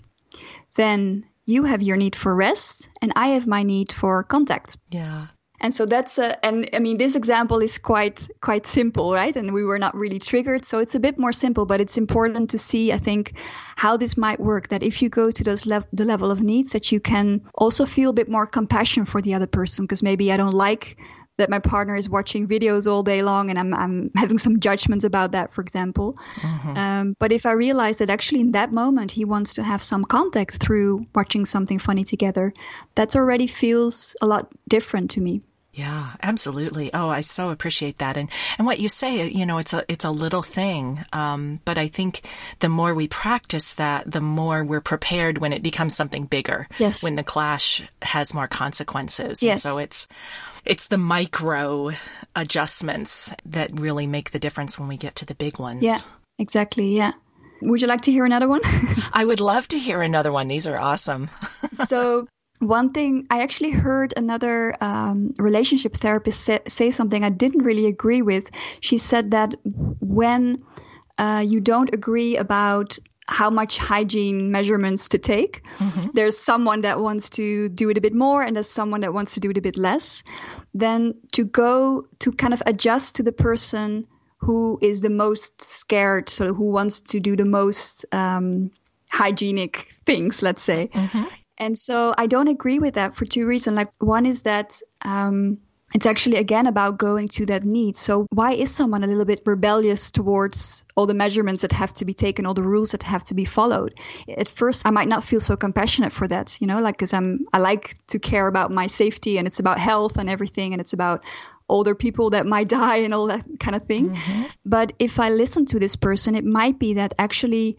Then 0.76 1.26
you 1.46 1.64
have 1.64 1.82
your 1.82 1.98
need 1.98 2.16
for 2.16 2.36
rest 2.36 2.90
and 3.02 3.12
I 3.16 3.30
have 3.30 3.48
my 3.48 3.64
need 3.64 3.92
for 3.92 4.24
contact. 4.24 4.78
Yeah. 4.92 5.28
And 5.62 5.74
so 5.74 5.86
that's 5.86 6.20
a, 6.20 6.46
and 6.46 6.70
I 6.72 6.80
mean 6.80 6.98
this 6.98 7.16
example 7.16 7.60
is 7.62 7.80
quite 7.80 8.26
quite 8.40 8.66
simple, 8.66 9.14
right? 9.14 9.36
And 9.36 9.54
we 9.54 9.64
were 9.64 9.80
not 9.80 9.94
really 9.94 10.20
triggered, 10.20 10.64
so 10.64 10.80
it's 10.80 10.96
a 10.96 11.00
bit 11.00 11.20
more 11.20 11.34
simple. 11.34 11.66
But 11.66 11.82
it's 11.82 11.98
important 11.98 12.52
to 12.52 12.58
see, 12.58 12.94
I 12.94 12.98
think, 12.98 13.34
how 13.76 13.98
this 13.98 14.16
might 14.16 14.40
work. 14.40 14.70
That 14.70 14.84
if 14.84 15.02
you 15.02 15.10
go 15.10 15.30
to 15.30 15.44
those 15.44 15.66
lev- 15.66 15.88
the 15.92 16.06
level 16.06 16.32
of 16.32 16.42
needs, 16.42 16.72
that 16.72 16.94
you 16.94 17.02
can 17.02 17.42
also 17.54 17.86
feel 17.86 18.12
a 18.12 18.14
bit 18.14 18.30
more 18.30 18.48
compassion 18.48 19.04
for 19.04 19.22
the 19.22 19.34
other 19.34 19.48
person, 19.48 19.84
because 19.84 20.02
maybe 20.02 20.32
I 20.32 20.38
don't 20.38 20.54
like 20.54 20.96
that 21.40 21.50
my 21.50 21.60
partner 21.60 21.96
is 21.96 22.10
watching 22.10 22.48
videos 22.48 22.90
all 22.90 23.04
day 23.04 23.24
long 23.24 23.50
and 23.50 23.58
I'm, 23.58 23.74
I'm 23.74 24.12
having 24.16 24.38
some 24.38 24.60
judgments 24.60 25.04
about 25.04 25.32
that, 25.32 25.52
for 25.52 25.62
example. 25.62 26.18
Mm-hmm. 26.36 26.78
Um, 26.78 27.16
but 27.20 27.32
if 27.32 27.46
I 27.46 27.54
realize 27.54 27.98
that 27.98 28.10
actually 28.10 28.42
in 28.42 28.52
that 28.52 28.72
moment 28.72 29.12
he 29.12 29.26
wants 29.26 29.56
to 29.56 29.64
have 29.64 29.84
some 29.84 30.04
context 30.04 30.62
through 30.62 31.08
watching 31.14 31.46
something 31.46 31.80
funny 31.80 32.04
together, 32.04 32.54
that's 32.96 33.16
already 33.16 33.48
feels 33.48 34.16
a 34.22 34.28
lot 34.28 34.50
different 34.68 35.12
to 35.12 35.22
me. 35.22 35.42
Yeah, 35.80 36.14
absolutely. 36.22 36.94
Oh, 36.94 37.10
I 37.10 37.22
so 37.22 37.52
appreciate 37.52 38.00
that. 38.00 38.18
And 38.18 38.30
and 38.58 38.66
what 38.66 38.80
you 38.80 38.90
say, 38.90 39.30
you 39.30 39.46
know, 39.46 39.60
it's 39.60 39.72
a 39.72 39.86
it's 39.88 40.04
a 40.04 40.10
little 40.10 40.42
thing, 40.42 41.06
um, 41.14 41.62
but 41.64 41.78
I 41.78 41.88
think 41.88 42.22
the 42.60 42.70
more 42.70 42.94
we 42.94 43.08
practice 43.08 43.76
that, 43.76 44.12
the 44.12 44.20
more 44.20 44.64
we're 44.64 44.82
prepared 44.82 45.38
when 45.38 45.54
it 45.54 45.62
becomes 45.64 45.96
something 45.96 46.26
bigger. 46.26 46.68
Yes. 46.80 47.04
When 47.04 47.16
the 47.16 47.24
clash 47.24 47.84
has 48.02 48.34
more 48.34 48.48
consequences. 48.48 49.44
Yes. 49.44 49.64
And 49.64 49.74
so 49.74 49.82
it's 49.82 50.08
it's 50.66 50.88
the 50.88 50.98
micro 50.98 51.92
adjustments 52.36 53.34
that 53.46 53.80
really 53.80 54.08
make 54.08 54.32
the 54.32 54.40
difference 54.40 54.80
when 54.80 54.88
we 54.88 54.98
get 54.98 55.16
to 55.18 55.26
the 55.26 55.36
big 55.36 55.60
ones. 55.60 55.84
Yeah. 55.84 55.98
Exactly. 56.38 56.96
Yeah. 56.96 57.12
Would 57.62 57.82
you 57.82 57.88
like 57.88 58.02
to 58.02 58.12
hear 58.12 58.26
another 58.26 58.48
one? 58.48 58.62
I 59.14 59.26
would 59.26 59.42
love 59.42 59.68
to 59.70 59.80
hear 59.80 60.02
another 60.02 60.32
one. 60.32 60.48
These 60.48 60.68
are 60.68 60.80
awesome. 60.80 61.30
so 61.74 62.28
one 62.60 62.92
thing 62.92 63.26
I 63.30 63.42
actually 63.42 63.72
heard 63.72 64.14
another 64.16 64.76
um, 64.80 65.34
relationship 65.38 65.96
therapist 65.96 66.42
say, 66.42 66.60
say, 66.68 66.92
something 66.92 67.24
I 67.24 67.30
didn't 67.30 67.64
really 67.64 67.88
agree 67.88 68.22
with. 68.22 68.50
She 68.80 68.98
said 68.98 69.32
that 69.32 69.54
when 69.64 70.64
uh, 71.18 71.44
you 71.46 71.60
don't 71.60 71.94
agree 71.94 72.38
about 72.38 72.98
how 73.30 73.50
much 73.52 73.78
hygiene 73.78 74.52
measurements 74.52 75.10
to 75.10 75.20
take, 75.20 75.64
mm-hmm. 75.78 76.10
there's 76.14 76.38
someone 76.38 76.82
that 76.82 77.00
wants 77.00 77.30
to 77.30 77.70
do 77.70 77.90
it 77.90 77.98
a 77.98 78.02
bit 78.02 78.14
more, 78.14 78.42
and 78.42 78.56
there's 78.56 78.70
someone 78.70 79.02
that 79.02 79.14
wants 79.14 79.36
to 79.36 79.40
do 79.40 79.52
it 79.52 79.58
a 79.58 79.62
bit 79.62 79.78
less. 79.78 80.24
Then 80.74 81.16
to 81.34 81.46
go 81.46 82.08
to 82.20 82.32
kind 82.32 82.54
of 82.54 82.64
adjust 82.66 83.18
to 83.18 83.24
the 83.24 83.32
person 83.32 84.08
who 84.38 84.80
is 84.82 85.02
the 85.02 85.10
most 85.10 85.62
scared, 85.62 86.30
so 86.30 86.54
who 86.54 86.72
wants 86.72 87.02
to 87.02 87.20
do 87.20 87.36
the 87.36 87.46
most 87.46 88.06
um, 88.12 88.72
hygienic 89.12 89.94
things, 90.06 90.42
let's 90.42 90.64
say. 90.64 90.90
Mm-hmm. 90.92 91.24
And 91.60 91.78
so 91.78 92.14
I 92.18 92.28
don't 92.28 92.48
agree 92.48 92.80
with 92.80 92.96
that 92.96 93.16
for 93.16 93.26
two 93.26 93.46
reasons. 93.46 93.76
Like 93.76 93.92
one 94.00 94.26
is 94.26 94.44
that 94.44 94.82
um, 95.02 95.60
it's 95.94 96.06
actually 96.06 96.38
again 96.38 96.68
about 96.68 96.98
going 96.98 97.28
to 97.30 97.46
that 97.48 97.64
need. 97.64 97.96
So 97.96 98.28
why 98.32 98.54
is 98.54 98.72
someone 98.72 99.04
a 99.04 99.08
little 99.08 99.26
bit 99.26 99.42
rebellious 99.46 100.12
towards 100.12 100.86
all 100.96 101.06
the 101.06 101.14
measurements 101.14 101.62
that 101.64 101.72
have 101.72 101.94
to 101.94 102.06
be 102.06 102.14
taken, 102.14 102.46
all 102.46 102.54
the 102.54 102.64
rules 102.64 102.92
that 102.92 103.04
have 103.04 103.24
to 103.26 103.34
be 103.34 103.46
followed? 103.46 104.00
At 104.28 104.48
first, 104.48 104.86
I 104.86 104.92
might 104.92 105.08
not 105.08 105.24
feel 105.24 105.40
so 105.40 105.58
compassionate 105.58 106.14
for 106.14 106.28
that, 106.28 106.60
you 106.62 106.68
know, 106.68 106.80
like 106.80 106.96
because 106.96 107.14
I'm 107.14 107.48
I 107.54 107.60
like 107.60 107.96
to 108.08 108.20
care 108.20 108.48
about 108.48 108.72
my 108.72 108.88
safety 108.88 109.38
and 109.38 109.48
it's 109.48 109.60
about 109.60 109.80
health 109.80 110.18
and 110.18 110.30
everything 110.30 110.74
and 110.74 110.82
it's 110.82 110.94
about 110.94 111.24
older 111.70 111.96
people 111.96 112.32
that 112.32 112.46
might 112.46 112.68
die 112.80 112.98
and 112.98 113.14
all 113.14 113.28
that 113.28 113.46
kind 113.60 113.76
of 113.76 113.84
thing. 113.84 114.10
Mm-hmm. 114.10 114.44
But 114.66 114.94
if 115.00 115.20
I 115.20 115.30
listen 115.30 115.66
to 115.68 115.80
this 115.80 115.96
person, 115.96 116.36
it 116.36 116.46
might 116.46 116.80
be 116.80 116.96
that 116.96 117.14
actually 117.18 117.78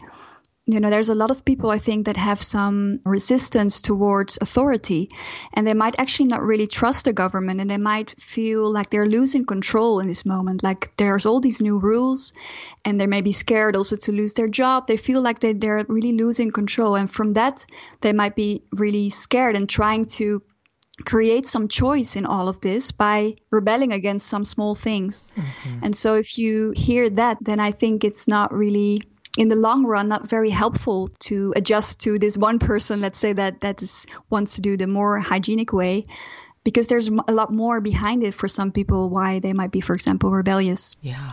you 0.73 0.81
know 0.81 0.91
there's 0.91 1.09
a 1.09 1.15
lot 1.15 1.31
of 1.31 1.45
people 1.45 1.71
i 1.71 1.79
think 1.79 2.07
that 2.07 2.17
have 2.17 2.41
some 2.41 3.01
resistance 3.05 3.83
towards 3.83 4.39
authority 4.41 5.09
and 5.55 5.67
they 5.67 5.75
might 5.75 5.99
actually 5.99 6.27
not 6.27 6.43
really 6.43 6.67
trust 6.67 7.05
the 7.05 7.13
government 7.13 7.61
and 7.61 7.71
they 7.71 7.79
might 7.79 8.15
feel 8.21 8.73
like 8.73 8.91
they're 8.91 9.07
losing 9.07 9.45
control 9.45 10.01
in 10.01 10.09
this 10.09 10.25
moment 10.27 10.63
like 10.63 10.95
there's 10.97 11.27
all 11.27 11.41
these 11.41 11.61
new 11.61 11.79
rules 11.79 12.33
and 12.85 13.01
they 13.01 13.07
may 13.07 13.21
be 13.21 13.33
scared 13.33 13.77
also 13.77 13.97
to 13.97 14.13
lose 14.13 14.35
their 14.35 14.49
job 14.49 14.87
they 14.87 14.97
feel 14.97 15.21
like 15.21 15.39
they, 15.39 15.53
they're 15.53 15.85
really 15.89 16.13
losing 16.13 16.51
control 16.51 16.97
and 16.97 17.11
from 17.11 17.33
that 17.35 17.65
they 18.01 18.13
might 18.13 18.37
be 18.37 18.63
really 18.73 19.09
scared 19.09 19.57
and 19.57 19.69
trying 19.69 20.05
to 20.05 20.43
create 21.05 21.47
some 21.47 21.69
choice 21.69 22.17
in 22.17 22.27
all 22.27 22.49
of 22.49 22.61
this 22.61 22.93
by 22.93 23.35
rebelling 23.51 23.93
against 23.93 24.27
some 24.27 24.45
small 24.45 24.75
things. 24.75 25.27
Mm-hmm. 25.37 25.85
And 25.85 25.97
so 25.97 26.17
if 26.17 26.39
you 26.39 26.73
hear 26.77 27.09
that, 27.11 27.39
then 27.41 27.61
I 27.61 27.73
think 27.73 28.05
it's 28.05 28.29
not 28.29 28.53
really 28.53 29.03
in 29.37 29.49
the 29.49 29.57
long 29.57 29.85
run 29.85 30.09
not 30.09 30.29
very 30.29 30.51
helpful 30.51 31.09
to 31.21 31.53
adjust 31.57 32.01
to 32.01 32.19
this 32.19 32.37
one 32.37 32.59
person 32.59 33.01
let's 33.01 33.19
say 33.19 33.33
that 33.33 33.61
that 33.61 33.83
is, 33.83 34.07
wants 34.29 34.57
to 34.57 34.61
do 34.61 34.77
the 34.77 34.87
more 34.87 35.19
hygienic 35.19 35.73
way 35.73 36.07
because 36.65 36.89
there's 36.89 37.09
a 37.09 37.33
lot 37.33 37.53
more 37.53 37.81
behind 37.81 38.23
it 38.23 38.35
for 38.35 38.49
some 38.49 38.73
people 38.73 39.09
why 39.09 39.39
they 39.39 39.53
might 39.53 39.71
be 39.71 39.81
for 39.81 39.95
example 39.95 40.31
rebellious. 40.31 40.97
Yeah 41.01 41.33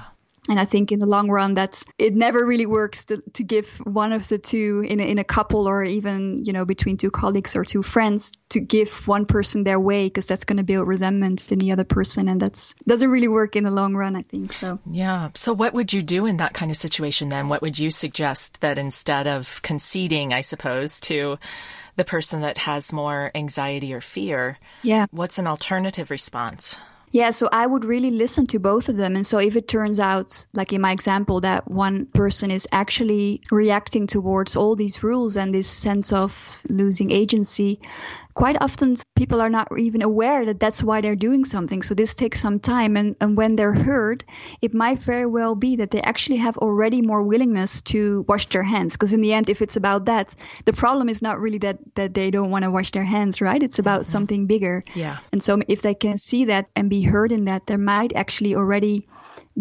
and 0.49 0.59
I 0.59 0.65
think 0.65 0.91
in 0.91 0.99
the 0.99 1.05
long 1.05 1.29
run, 1.29 1.53
that's 1.53 1.85
it 1.97 2.13
never 2.13 2.45
really 2.45 2.65
works 2.65 3.05
to, 3.05 3.21
to 3.33 3.43
give 3.43 3.77
one 3.79 4.13
of 4.13 4.27
the 4.27 4.37
two 4.37 4.85
in 4.87 4.99
a, 4.99 5.03
in 5.03 5.19
a 5.19 5.23
couple 5.23 5.67
or 5.67 5.83
even 5.83 6.43
you 6.45 6.53
know 6.53 6.65
between 6.65 6.97
two 6.97 7.11
colleagues 7.11 7.55
or 7.55 7.65
two 7.65 7.83
friends 7.83 8.37
to 8.49 8.59
give 8.59 9.07
one 9.07 9.25
person 9.25 9.63
their 9.63 9.79
way 9.79 10.07
because 10.07 10.25
that's 10.25 10.45
going 10.45 10.57
to 10.57 10.63
build 10.63 10.87
resentment 10.87 11.51
in 11.51 11.59
the 11.59 11.71
other 11.71 11.83
person, 11.83 12.29
and 12.29 12.41
that's 12.41 12.73
doesn't 12.87 13.09
really 13.09 13.27
work 13.27 13.55
in 13.55 13.63
the 13.63 13.71
long 13.71 13.95
run. 13.95 14.15
I 14.15 14.21
think 14.21 14.53
so. 14.53 14.79
Yeah. 14.89 15.29
So 15.35 15.53
what 15.53 15.73
would 15.73 15.93
you 15.93 16.01
do 16.01 16.25
in 16.25 16.37
that 16.37 16.53
kind 16.53 16.71
of 16.71 16.77
situation 16.77 17.29
then? 17.29 17.49
What 17.49 17.61
would 17.61 17.77
you 17.77 17.91
suggest 17.91 18.61
that 18.61 18.77
instead 18.77 19.27
of 19.27 19.61
conceding, 19.61 20.33
I 20.33 20.41
suppose, 20.41 20.99
to 21.01 21.37
the 21.95 22.05
person 22.05 22.41
that 22.41 22.59
has 22.59 22.93
more 22.93 23.31
anxiety 23.35 23.93
or 23.93 24.01
fear, 24.01 24.59
yeah, 24.83 25.07
what's 25.11 25.39
an 25.39 25.47
alternative 25.47 26.09
response? 26.09 26.77
Yeah, 27.11 27.29
so 27.29 27.47
I 27.51 27.65
would 27.65 27.85
really 27.85 28.11
listen 28.11 28.45
to 28.47 28.59
both 28.59 28.89
of 28.89 28.97
them. 28.97 29.15
And 29.15 29.25
so 29.25 29.39
if 29.39 29.55
it 29.55 29.67
turns 29.67 29.99
out, 29.99 30.45
like 30.53 30.73
in 30.73 30.81
my 30.81 30.91
example, 30.91 31.41
that 31.41 31.69
one 31.69 32.05
person 32.05 32.51
is 32.51 32.67
actually 32.71 33.41
reacting 33.49 34.07
towards 34.07 34.57
all 34.57 34.75
these 34.75 35.03
rules 35.03 35.37
and 35.37 35.53
this 35.53 35.67
sense 35.67 36.11
of 36.11 36.61
losing 36.69 37.11
agency, 37.11 37.79
quite 38.37 38.57
often 38.61 38.95
people 39.15 39.41
are 39.41 39.49
not 39.49 39.67
even 39.79 40.03
aware 40.03 40.45
that 40.45 40.59
that's 40.59 40.83
why 40.83 41.01
they're 41.01 41.15
doing 41.15 41.43
something. 41.43 41.81
So 41.81 41.95
this 41.95 42.13
takes 42.13 42.39
some 42.39 42.59
time. 42.59 42.95
And, 42.95 43.15
and 43.19 43.35
when 43.35 43.55
they're 43.55 43.73
heard, 43.73 44.23
it 44.61 44.75
might 44.75 44.99
very 44.99 45.25
well 45.25 45.55
be 45.55 45.77
that 45.77 45.89
they 45.89 46.01
actually 46.01 46.37
have 46.37 46.55
already 46.59 47.01
more 47.01 47.23
willingness 47.23 47.81
to 47.93 48.23
wash 48.27 48.47
their 48.49 48.61
hands. 48.61 48.93
Because 48.93 49.11
in 49.11 49.21
the 49.21 49.33
end, 49.33 49.49
if 49.49 49.63
it's 49.63 49.75
about 49.75 50.05
that, 50.05 50.35
the 50.65 50.73
problem 50.73 51.09
is 51.09 51.19
not 51.19 51.39
really 51.39 51.57
that, 51.57 51.79
that 51.95 52.13
they 52.13 52.29
don't 52.29 52.51
want 52.51 52.63
to 52.63 52.69
wash 52.69 52.91
their 52.91 53.03
hands, 53.03 53.41
right? 53.41 53.63
It's 53.63 53.79
about 53.79 54.01
mm-hmm. 54.01 54.11
something 54.11 54.45
bigger. 54.45 54.83
Yeah. 54.93 55.17
And 55.31 55.41
so 55.41 55.59
if 55.67 55.81
they 55.81 55.95
can 55.95 56.19
see 56.19 56.45
that 56.45 56.67
and 56.75 56.91
be 56.91 57.01
heard 57.01 57.31
in 57.31 57.45
that, 57.45 57.65
there 57.65 57.79
might 57.79 58.13
actually 58.15 58.53
already 58.53 59.07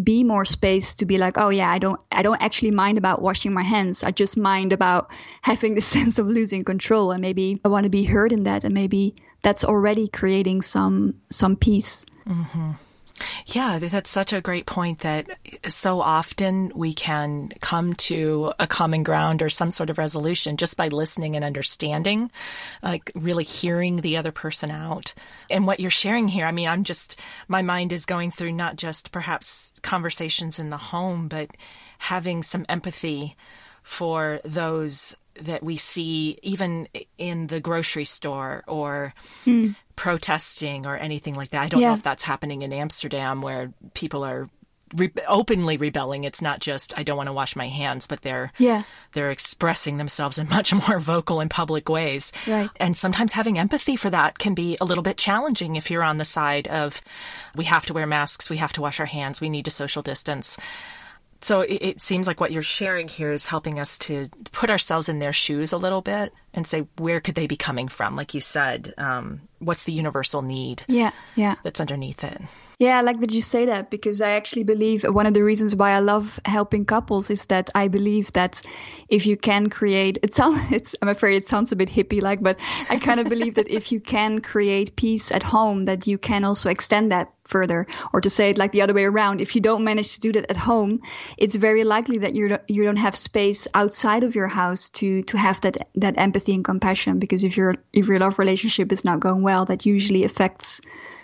be 0.03 0.25
more 0.25 0.45
space 0.45 0.97
to 0.97 1.07
be 1.07 1.17
like 1.17 1.39
oh 1.39 1.49
yeah 1.49 1.71
i 1.71 1.79
don't 1.79 1.99
i 2.13 2.23
don't 2.23 2.43
actually 2.43 2.71
mind 2.71 2.99
about 2.99 3.23
washing 3.23 3.53
my 3.53 3.63
hands. 3.63 4.03
I 4.03 4.11
just 4.11 4.37
mind 4.37 4.73
about 4.73 5.11
having 5.43 5.75
the 5.75 5.81
sense 5.97 6.19
of 6.19 6.27
losing 6.27 6.65
control. 6.65 7.13
And 7.13 7.21
maybe 7.21 7.61
i 7.65 7.69
want 7.69 7.85
to 7.85 7.91
be 7.91 8.05
heard 8.05 8.33
in 8.33 8.45
that. 8.45 8.65
And 8.65 8.75
maybe 8.75 9.15
that's 9.43 9.65
already 9.65 10.09
creating 10.09 10.63
some 10.63 11.15
some 11.31 11.57
peace. 11.57 12.05
Mm-hmm. 12.29 12.73
Yeah, 13.47 13.79
that's 13.79 14.11
such 14.11 14.33
a 14.33 14.41
great 14.41 14.67
point 14.67 15.01
that 15.01 15.27
so 15.69 16.01
often 16.01 16.73
we 16.75 16.93
can 16.93 17.51
come 17.61 17.95
to 17.95 18.53
a 18.59 18.67
common 18.67 19.03
ground 19.03 19.43
or 19.43 19.49
some 19.49 19.71
sort 19.71 19.91
of 19.91 19.99
resolution 19.99 20.57
just 20.57 20.77
by 20.77 20.89
listening 20.89 21.37
and 21.37 21.45
understanding, 21.45 22.31
like 22.83 23.11
really 23.15 23.45
hearing 23.45 23.97
the 23.97 24.17
other 24.17 24.33
person 24.33 24.71
out. 24.71 25.15
And 25.49 25.67
what 25.67 25.81
you're 25.81 25.91
sharing 25.91 26.29
here, 26.29 26.47
I 26.47 26.53
mean, 26.53 26.69
I'm 26.69 26.85
just, 26.85 27.21
my 27.49 27.63
mind 27.63 27.93
is 27.93 28.05
going 28.05 28.31
through 28.31 28.53
not 28.53 28.77
just 28.77 29.13
perhaps 29.13 29.73
conversations 29.83 30.59
in 30.59 30.71
the 30.71 30.77
home, 30.77 31.29
but 31.29 31.51
having 31.99 32.43
some 32.43 32.67
empathy 32.69 33.37
for 33.83 34.41
those 34.45 35.17
that 35.41 35.63
we 35.63 35.77
see 35.77 36.39
even 36.43 36.89
in 37.19 37.47
the 37.47 37.61
grocery 37.61 38.05
store 38.05 38.65
or 38.67 39.15
mm. 39.45 39.75
Protesting 39.97 40.87
or 40.87 40.97
anything 40.97 41.35
like 41.35 41.51
that. 41.51 41.63
I 41.63 41.69
don't 41.69 41.81
yeah. 41.81 41.89
know 41.89 41.95
if 41.95 42.03
that's 42.03 42.25
happening 42.25 42.63
in 42.63 42.73
Amsterdam 42.73 43.43
where 43.43 43.73
people 43.95 44.25
are 44.25 44.49
re- 44.95 45.13
openly 45.27 45.77
rebelling. 45.77 46.25
It's 46.25 46.43
not 46.43 46.61
just 46.61 46.99
I 46.99 47.03
don't 47.03 47.17
want 47.17 47.29
to 47.29 47.33
wash 47.33 47.57
my 47.57 47.69
hands, 47.69 48.07
but 48.07 48.23
they're 48.23 48.53
yeah 48.59 48.83
they're 49.15 49.31
expressing 49.31 49.97
themselves 49.97 50.39
in 50.39 50.49
much 50.51 50.73
more 50.73 50.99
vocal 50.99 51.41
and 51.41 51.51
public 51.51 51.89
ways. 51.89 52.33
Right. 52.47 52.71
And 52.79 52.97
sometimes 52.97 53.33
having 53.33 53.59
empathy 53.59 53.97
for 53.97 54.11
that 54.11 54.39
can 54.39 54.55
be 54.55 54.77
a 54.81 54.85
little 54.85 55.03
bit 55.03 55.17
challenging 55.17 55.77
if 55.77 55.91
you're 55.91 56.05
on 56.05 56.19
the 56.19 56.25
side 56.25 56.69
of 56.69 57.01
we 57.55 57.65
have 57.65 57.87
to 57.87 57.95
wear 57.95 58.07
masks, 58.07 58.51
we 58.51 58.59
have 58.59 58.73
to 58.75 58.83
wash 58.83 59.01
our 59.01 59.07
hands, 59.07 59.41
we 59.41 59.51
need 59.51 59.65
to 59.65 59.71
social 59.71 60.03
distance. 60.03 60.57
So 61.43 61.61
it, 61.61 61.79
it 61.81 62.01
seems 62.01 62.27
like 62.27 62.41
what 62.41 62.51
you're 62.51 62.63
sharing 62.63 63.09
here 63.09 63.31
is 63.31 63.47
helping 63.47 63.79
us 63.79 63.99
to 63.99 64.31
put 64.53 64.71
ourselves 64.71 65.09
in 65.09 65.19
their 65.19 65.35
shoes 65.35 65.73
a 65.73 65.77
little 65.77 66.01
bit 66.01 66.33
and 66.57 66.67
say 66.67 66.87
where 66.97 67.21
could 67.21 67.35
they 67.35 67.47
be 67.47 67.57
coming 67.57 67.87
from? 67.87 68.15
Like 68.15 68.35
you 68.35 68.41
said, 68.41 68.93
um, 68.97 69.43
what's 69.59 69.85
the 69.85 69.93
universal 69.93 70.43
need? 70.43 70.83
Yeah, 70.89 71.13
yeah. 71.35 71.57
That's 71.63 71.81
underneath 71.81 72.25
it. 72.25 72.41
Yeah, 72.79 72.99
I 72.99 73.01
like 73.01 73.21
that 73.21 73.33
you 73.33 73.41
say 73.41 73.67
that 73.67 73.91
because 73.91 74.21
I 74.21 74.33
actually 74.33 74.65
believe 74.65 75.03
one 75.05 75.25
of 75.25 75.33
the 75.33 75.43
reasons 75.43 75.75
why 75.75 75.93
I 75.93 76.01
love 76.01 76.39
helping 76.45 76.85
couples 76.85 77.31
is 77.31 77.47
that 77.47 77.71
I 77.75 77.89
believe 77.89 78.33
that 78.33 78.61
if 79.09 79.25
you 79.25 79.37
can 79.37 79.71
create 79.71 80.19
it 80.23 80.35
sounds 80.35 80.61
it's 80.73 80.95
I'm 81.01 81.09
afraid 81.09 81.37
it 81.37 81.47
sounds 81.47 81.73
a 81.73 81.77
bit 81.77 81.89
hippie 81.89 82.21
like, 82.21 82.43
but 82.43 82.59
I 82.91 82.99
kind 82.99 83.21
of 83.21 83.29
believe 83.29 83.55
that 83.55 83.71
if 83.71 83.93
you 83.93 84.01
can 84.01 84.41
create 84.41 84.97
peace 84.97 85.33
at 85.33 85.43
home, 85.43 85.87
that 85.87 86.07
you 86.07 86.19
can 86.19 86.45
also 86.45 86.69
extend 86.69 87.13
that 87.13 87.33
further. 87.45 87.87
Or 88.13 88.21
to 88.21 88.29
say 88.29 88.51
it 88.51 88.59
like 88.59 88.73
the 88.73 88.83
other 88.83 88.95
way 88.95 89.05
around, 89.05 89.41
if 89.41 89.55
you 89.55 89.61
don't 89.61 89.85
manage 89.85 90.15
to 90.15 90.21
do 90.21 90.33
that 90.33 90.51
at 90.51 90.57
home, 90.57 91.01
it's 91.39 91.55
very 91.55 91.85
likely 91.85 92.19
that 92.19 92.35
you 92.35 92.59
you 92.69 92.85
don't 92.85 92.97
have 92.97 93.17
space 93.17 93.69
outside 93.73 94.25
of 94.25 94.35
your 94.35 94.49
house 94.49 94.91
to 94.91 95.23
to 95.23 95.39
have 95.39 95.61
that 95.63 95.89
that 95.95 96.19
empathy 96.19 96.46
and 96.55 96.65
compassion. 96.65 97.19
Because 97.19 97.45
if 97.45 97.57
your 97.57 97.75
if 97.93 98.09
your 98.09 98.19
love 98.19 98.39
relationship 98.39 98.93
is 98.93 99.05
not 99.05 99.21
going 99.21 99.43
well, 99.43 99.65
that 99.67 99.87
usually 99.87 100.25
affects 100.25 100.81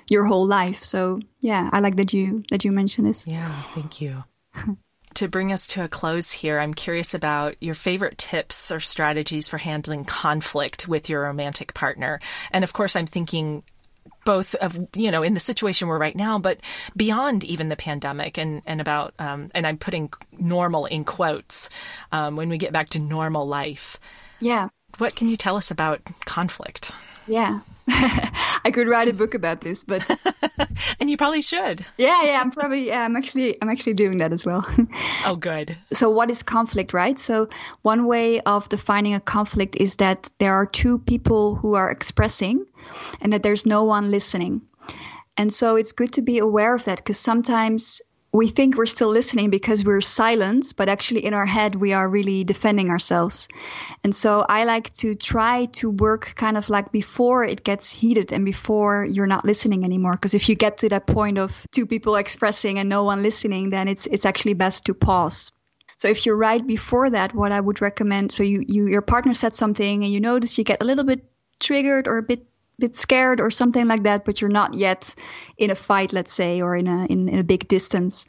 your 0.08 0.24
whole 0.24 0.46
life. 0.46 0.82
So 0.82 1.20
yeah, 1.40 1.68
I 1.72 1.80
like 1.80 1.96
that 1.96 2.12
you 2.12 2.42
that 2.50 2.64
you 2.64 2.72
mentioned 2.72 3.06
this. 3.06 3.26
Yeah, 3.26 3.50
thank 3.74 4.00
you. 4.00 4.24
to 5.14 5.28
bring 5.28 5.52
us 5.52 5.66
to 5.68 5.85
a 5.85 5.88
close 5.88 6.32
here, 6.32 6.58
I'm 6.58 6.74
curious 6.74 7.14
about 7.14 7.56
your 7.61 7.74
favorite 7.74 8.18
tips 8.18 8.70
or 8.70 8.80
strategies 8.80 9.48
for 9.48 9.58
handling 9.58 10.04
conflict 10.04 10.88
with 10.88 11.08
your 11.08 11.22
romantic 11.22 11.74
partner. 11.74 12.20
And 12.50 12.64
of 12.64 12.72
course, 12.72 12.96
I'm 12.96 13.06
thinking 13.06 13.62
both 14.24 14.54
of 14.56 14.78
you 14.94 15.11
know 15.11 15.22
in 15.22 15.35
the 15.35 15.40
situation 15.40 15.88
we're 15.88 15.98
right 15.98 16.16
now, 16.16 16.38
but 16.38 16.61
beyond 16.96 17.44
even 17.44 17.68
the 17.68 17.76
pandemic, 17.76 18.38
and 18.38 18.62
and 18.66 18.80
about 18.80 19.14
um, 19.18 19.50
and 19.54 19.66
I'm 19.66 19.78
putting 19.78 20.12
normal 20.38 20.87
in 20.87 21.04
quotes 21.04 21.70
um, 22.11 22.37
when 22.37 22.48
we 22.48 22.58
get 22.58 22.72
back 22.72 22.90
to 22.90 22.98
normal 22.98 23.46
life. 23.46 23.98
Yeah. 24.40 24.68
What 24.98 25.14
can 25.14 25.28
you 25.28 25.37
tell 25.37 25.57
us 25.57 25.70
about 25.70 26.00
conflict? 26.24 26.92
Yeah. 27.26 27.61
I 27.88 28.70
could 28.72 28.88
write 28.88 29.09
a 29.09 29.12
book 29.12 29.35
about 29.35 29.61
this, 29.61 29.83
but 29.83 30.09
and 31.00 31.11
you 31.11 31.16
probably 31.16 31.42
should. 31.42 31.85
Yeah, 31.98 32.22
yeah, 32.22 32.40
I'm 32.40 32.52
probably 32.52 32.87
yeah, 32.87 33.05
I'm 33.05 33.16
actually 33.16 33.61
I'm 33.61 33.68
actually 33.68 33.94
doing 33.94 34.18
that 34.18 34.33
as 34.33 34.46
well. 34.46 34.64
oh, 35.26 35.37
good. 35.37 35.76
So 35.92 36.11
what 36.11 36.31
is 36.31 36.42
conflict, 36.42 36.92
right? 36.92 37.18
So 37.18 37.48
one 37.83 38.07
way 38.07 38.40
of 38.40 38.68
defining 38.68 39.14
a 39.14 39.20
conflict 39.20 39.76
is 39.76 39.96
that 39.96 40.31
there 40.38 40.55
are 40.55 40.66
two 40.66 40.98
people 40.98 41.57
who 41.57 41.74
are 41.74 41.90
expressing 41.90 42.66
and 43.20 43.33
that 43.33 43.42
there's 43.42 43.66
no 43.66 43.85
one 43.85 44.11
listening. 44.11 44.62
And 45.37 45.52
so 45.52 45.76
it's 45.76 45.92
good 45.92 46.12
to 46.14 46.22
be 46.22 46.38
aware 46.38 46.74
of 46.74 46.85
that 46.85 46.98
because 46.98 47.18
sometimes 47.18 48.02
we 48.33 48.49
think 48.49 48.77
we're 48.77 48.87
still 48.87 49.11
listening 49.11 49.51
because 49.51 49.85
we're 49.85 50.01
silent, 50.01 50.73
but 50.77 50.88
actually 50.88 51.25
in 51.25 51.35
our 51.35 51.45
head 51.45 51.75
we 51.75 51.92
are 51.92 52.09
really 52.09 52.45
defending 52.45 52.88
ourselves. 52.88 53.47
And 54.03 54.14
so 54.14 54.45
I 54.49 54.64
like 54.64 54.90
to 54.95 55.14
try 55.14 55.66
to 55.73 55.90
work 55.90 56.33
kind 56.35 56.57
of 56.57 56.71
like 56.71 56.92
before 56.92 57.45
it 57.45 57.62
gets 57.62 57.90
heated 57.90 58.33
and 58.33 58.47
before 58.47 59.05
you're 59.05 59.27
not 59.27 59.45
listening 59.45 59.85
anymore. 59.85 60.12
Because 60.12 60.33
if 60.33 60.49
you 60.49 60.55
get 60.55 60.79
to 60.79 60.88
that 60.88 61.07
point 61.07 61.37
of 61.37 61.66
two 61.73 61.87
people 61.87 62.16
expressing 62.16 62.79
and 62.79 62.88
no 62.88 63.05
one 63.05 63.23
listening, 63.23 63.68
then 63.68 63.87
it's 63.87 64.07
it's 64.07 64.25
actually 64.25 64.55
best 64.55 64.87
to 64.87 64.95
pause. 64.95 65.53
So 65.99 66.09
if 66.09 66.25
you're 66.25 66.37
right 66.37 66.66
before 66.66 67.11
that, 67.11 67.35
what 67.35 67.53
I 67.53 67.61
would 67.61 67.83
recommend, 67.83 68.33
so 68.33 68.42
you, 68.42 68.64
you 68.66 68.87
your 68.88 69.03
partner 69.03 69.35
said 69.35 69.55
something 69.55 70.03
and 70.03 70.12
you 70.12 70.21
notice 70.21 70.57
you 70.57 70.64
get 70.64 70.83
a 70.83 70.87
little 70.87 71.05
bit 71.05 71.23
triggered 71.61 72.09
or 72.09 72.16
a 72.16 72.23
bit 72.23 72.47
bit 72.83 72.97
scared 72.97 73.40
or 73.40 73.51
something 73.51 73.87
like 73.87 74.03
that, 74.03 74.25
but 74.25 74.40
you're 74.40 74.51
not 74.51 74.75
yet 74.75 75.14
in 75.57 75.71
a 75.71 75.75
fight, 75.75 76.12
let's 76.12 76.35
say, 76.35 76.61
or 76.61 76.77
in 76.77 76.88
a 76.88 77.07
in, 77.07 77.29
in 77.29 77.38
a 77.38 77.45
big 77.45 77.68
distance. 77.68 78.27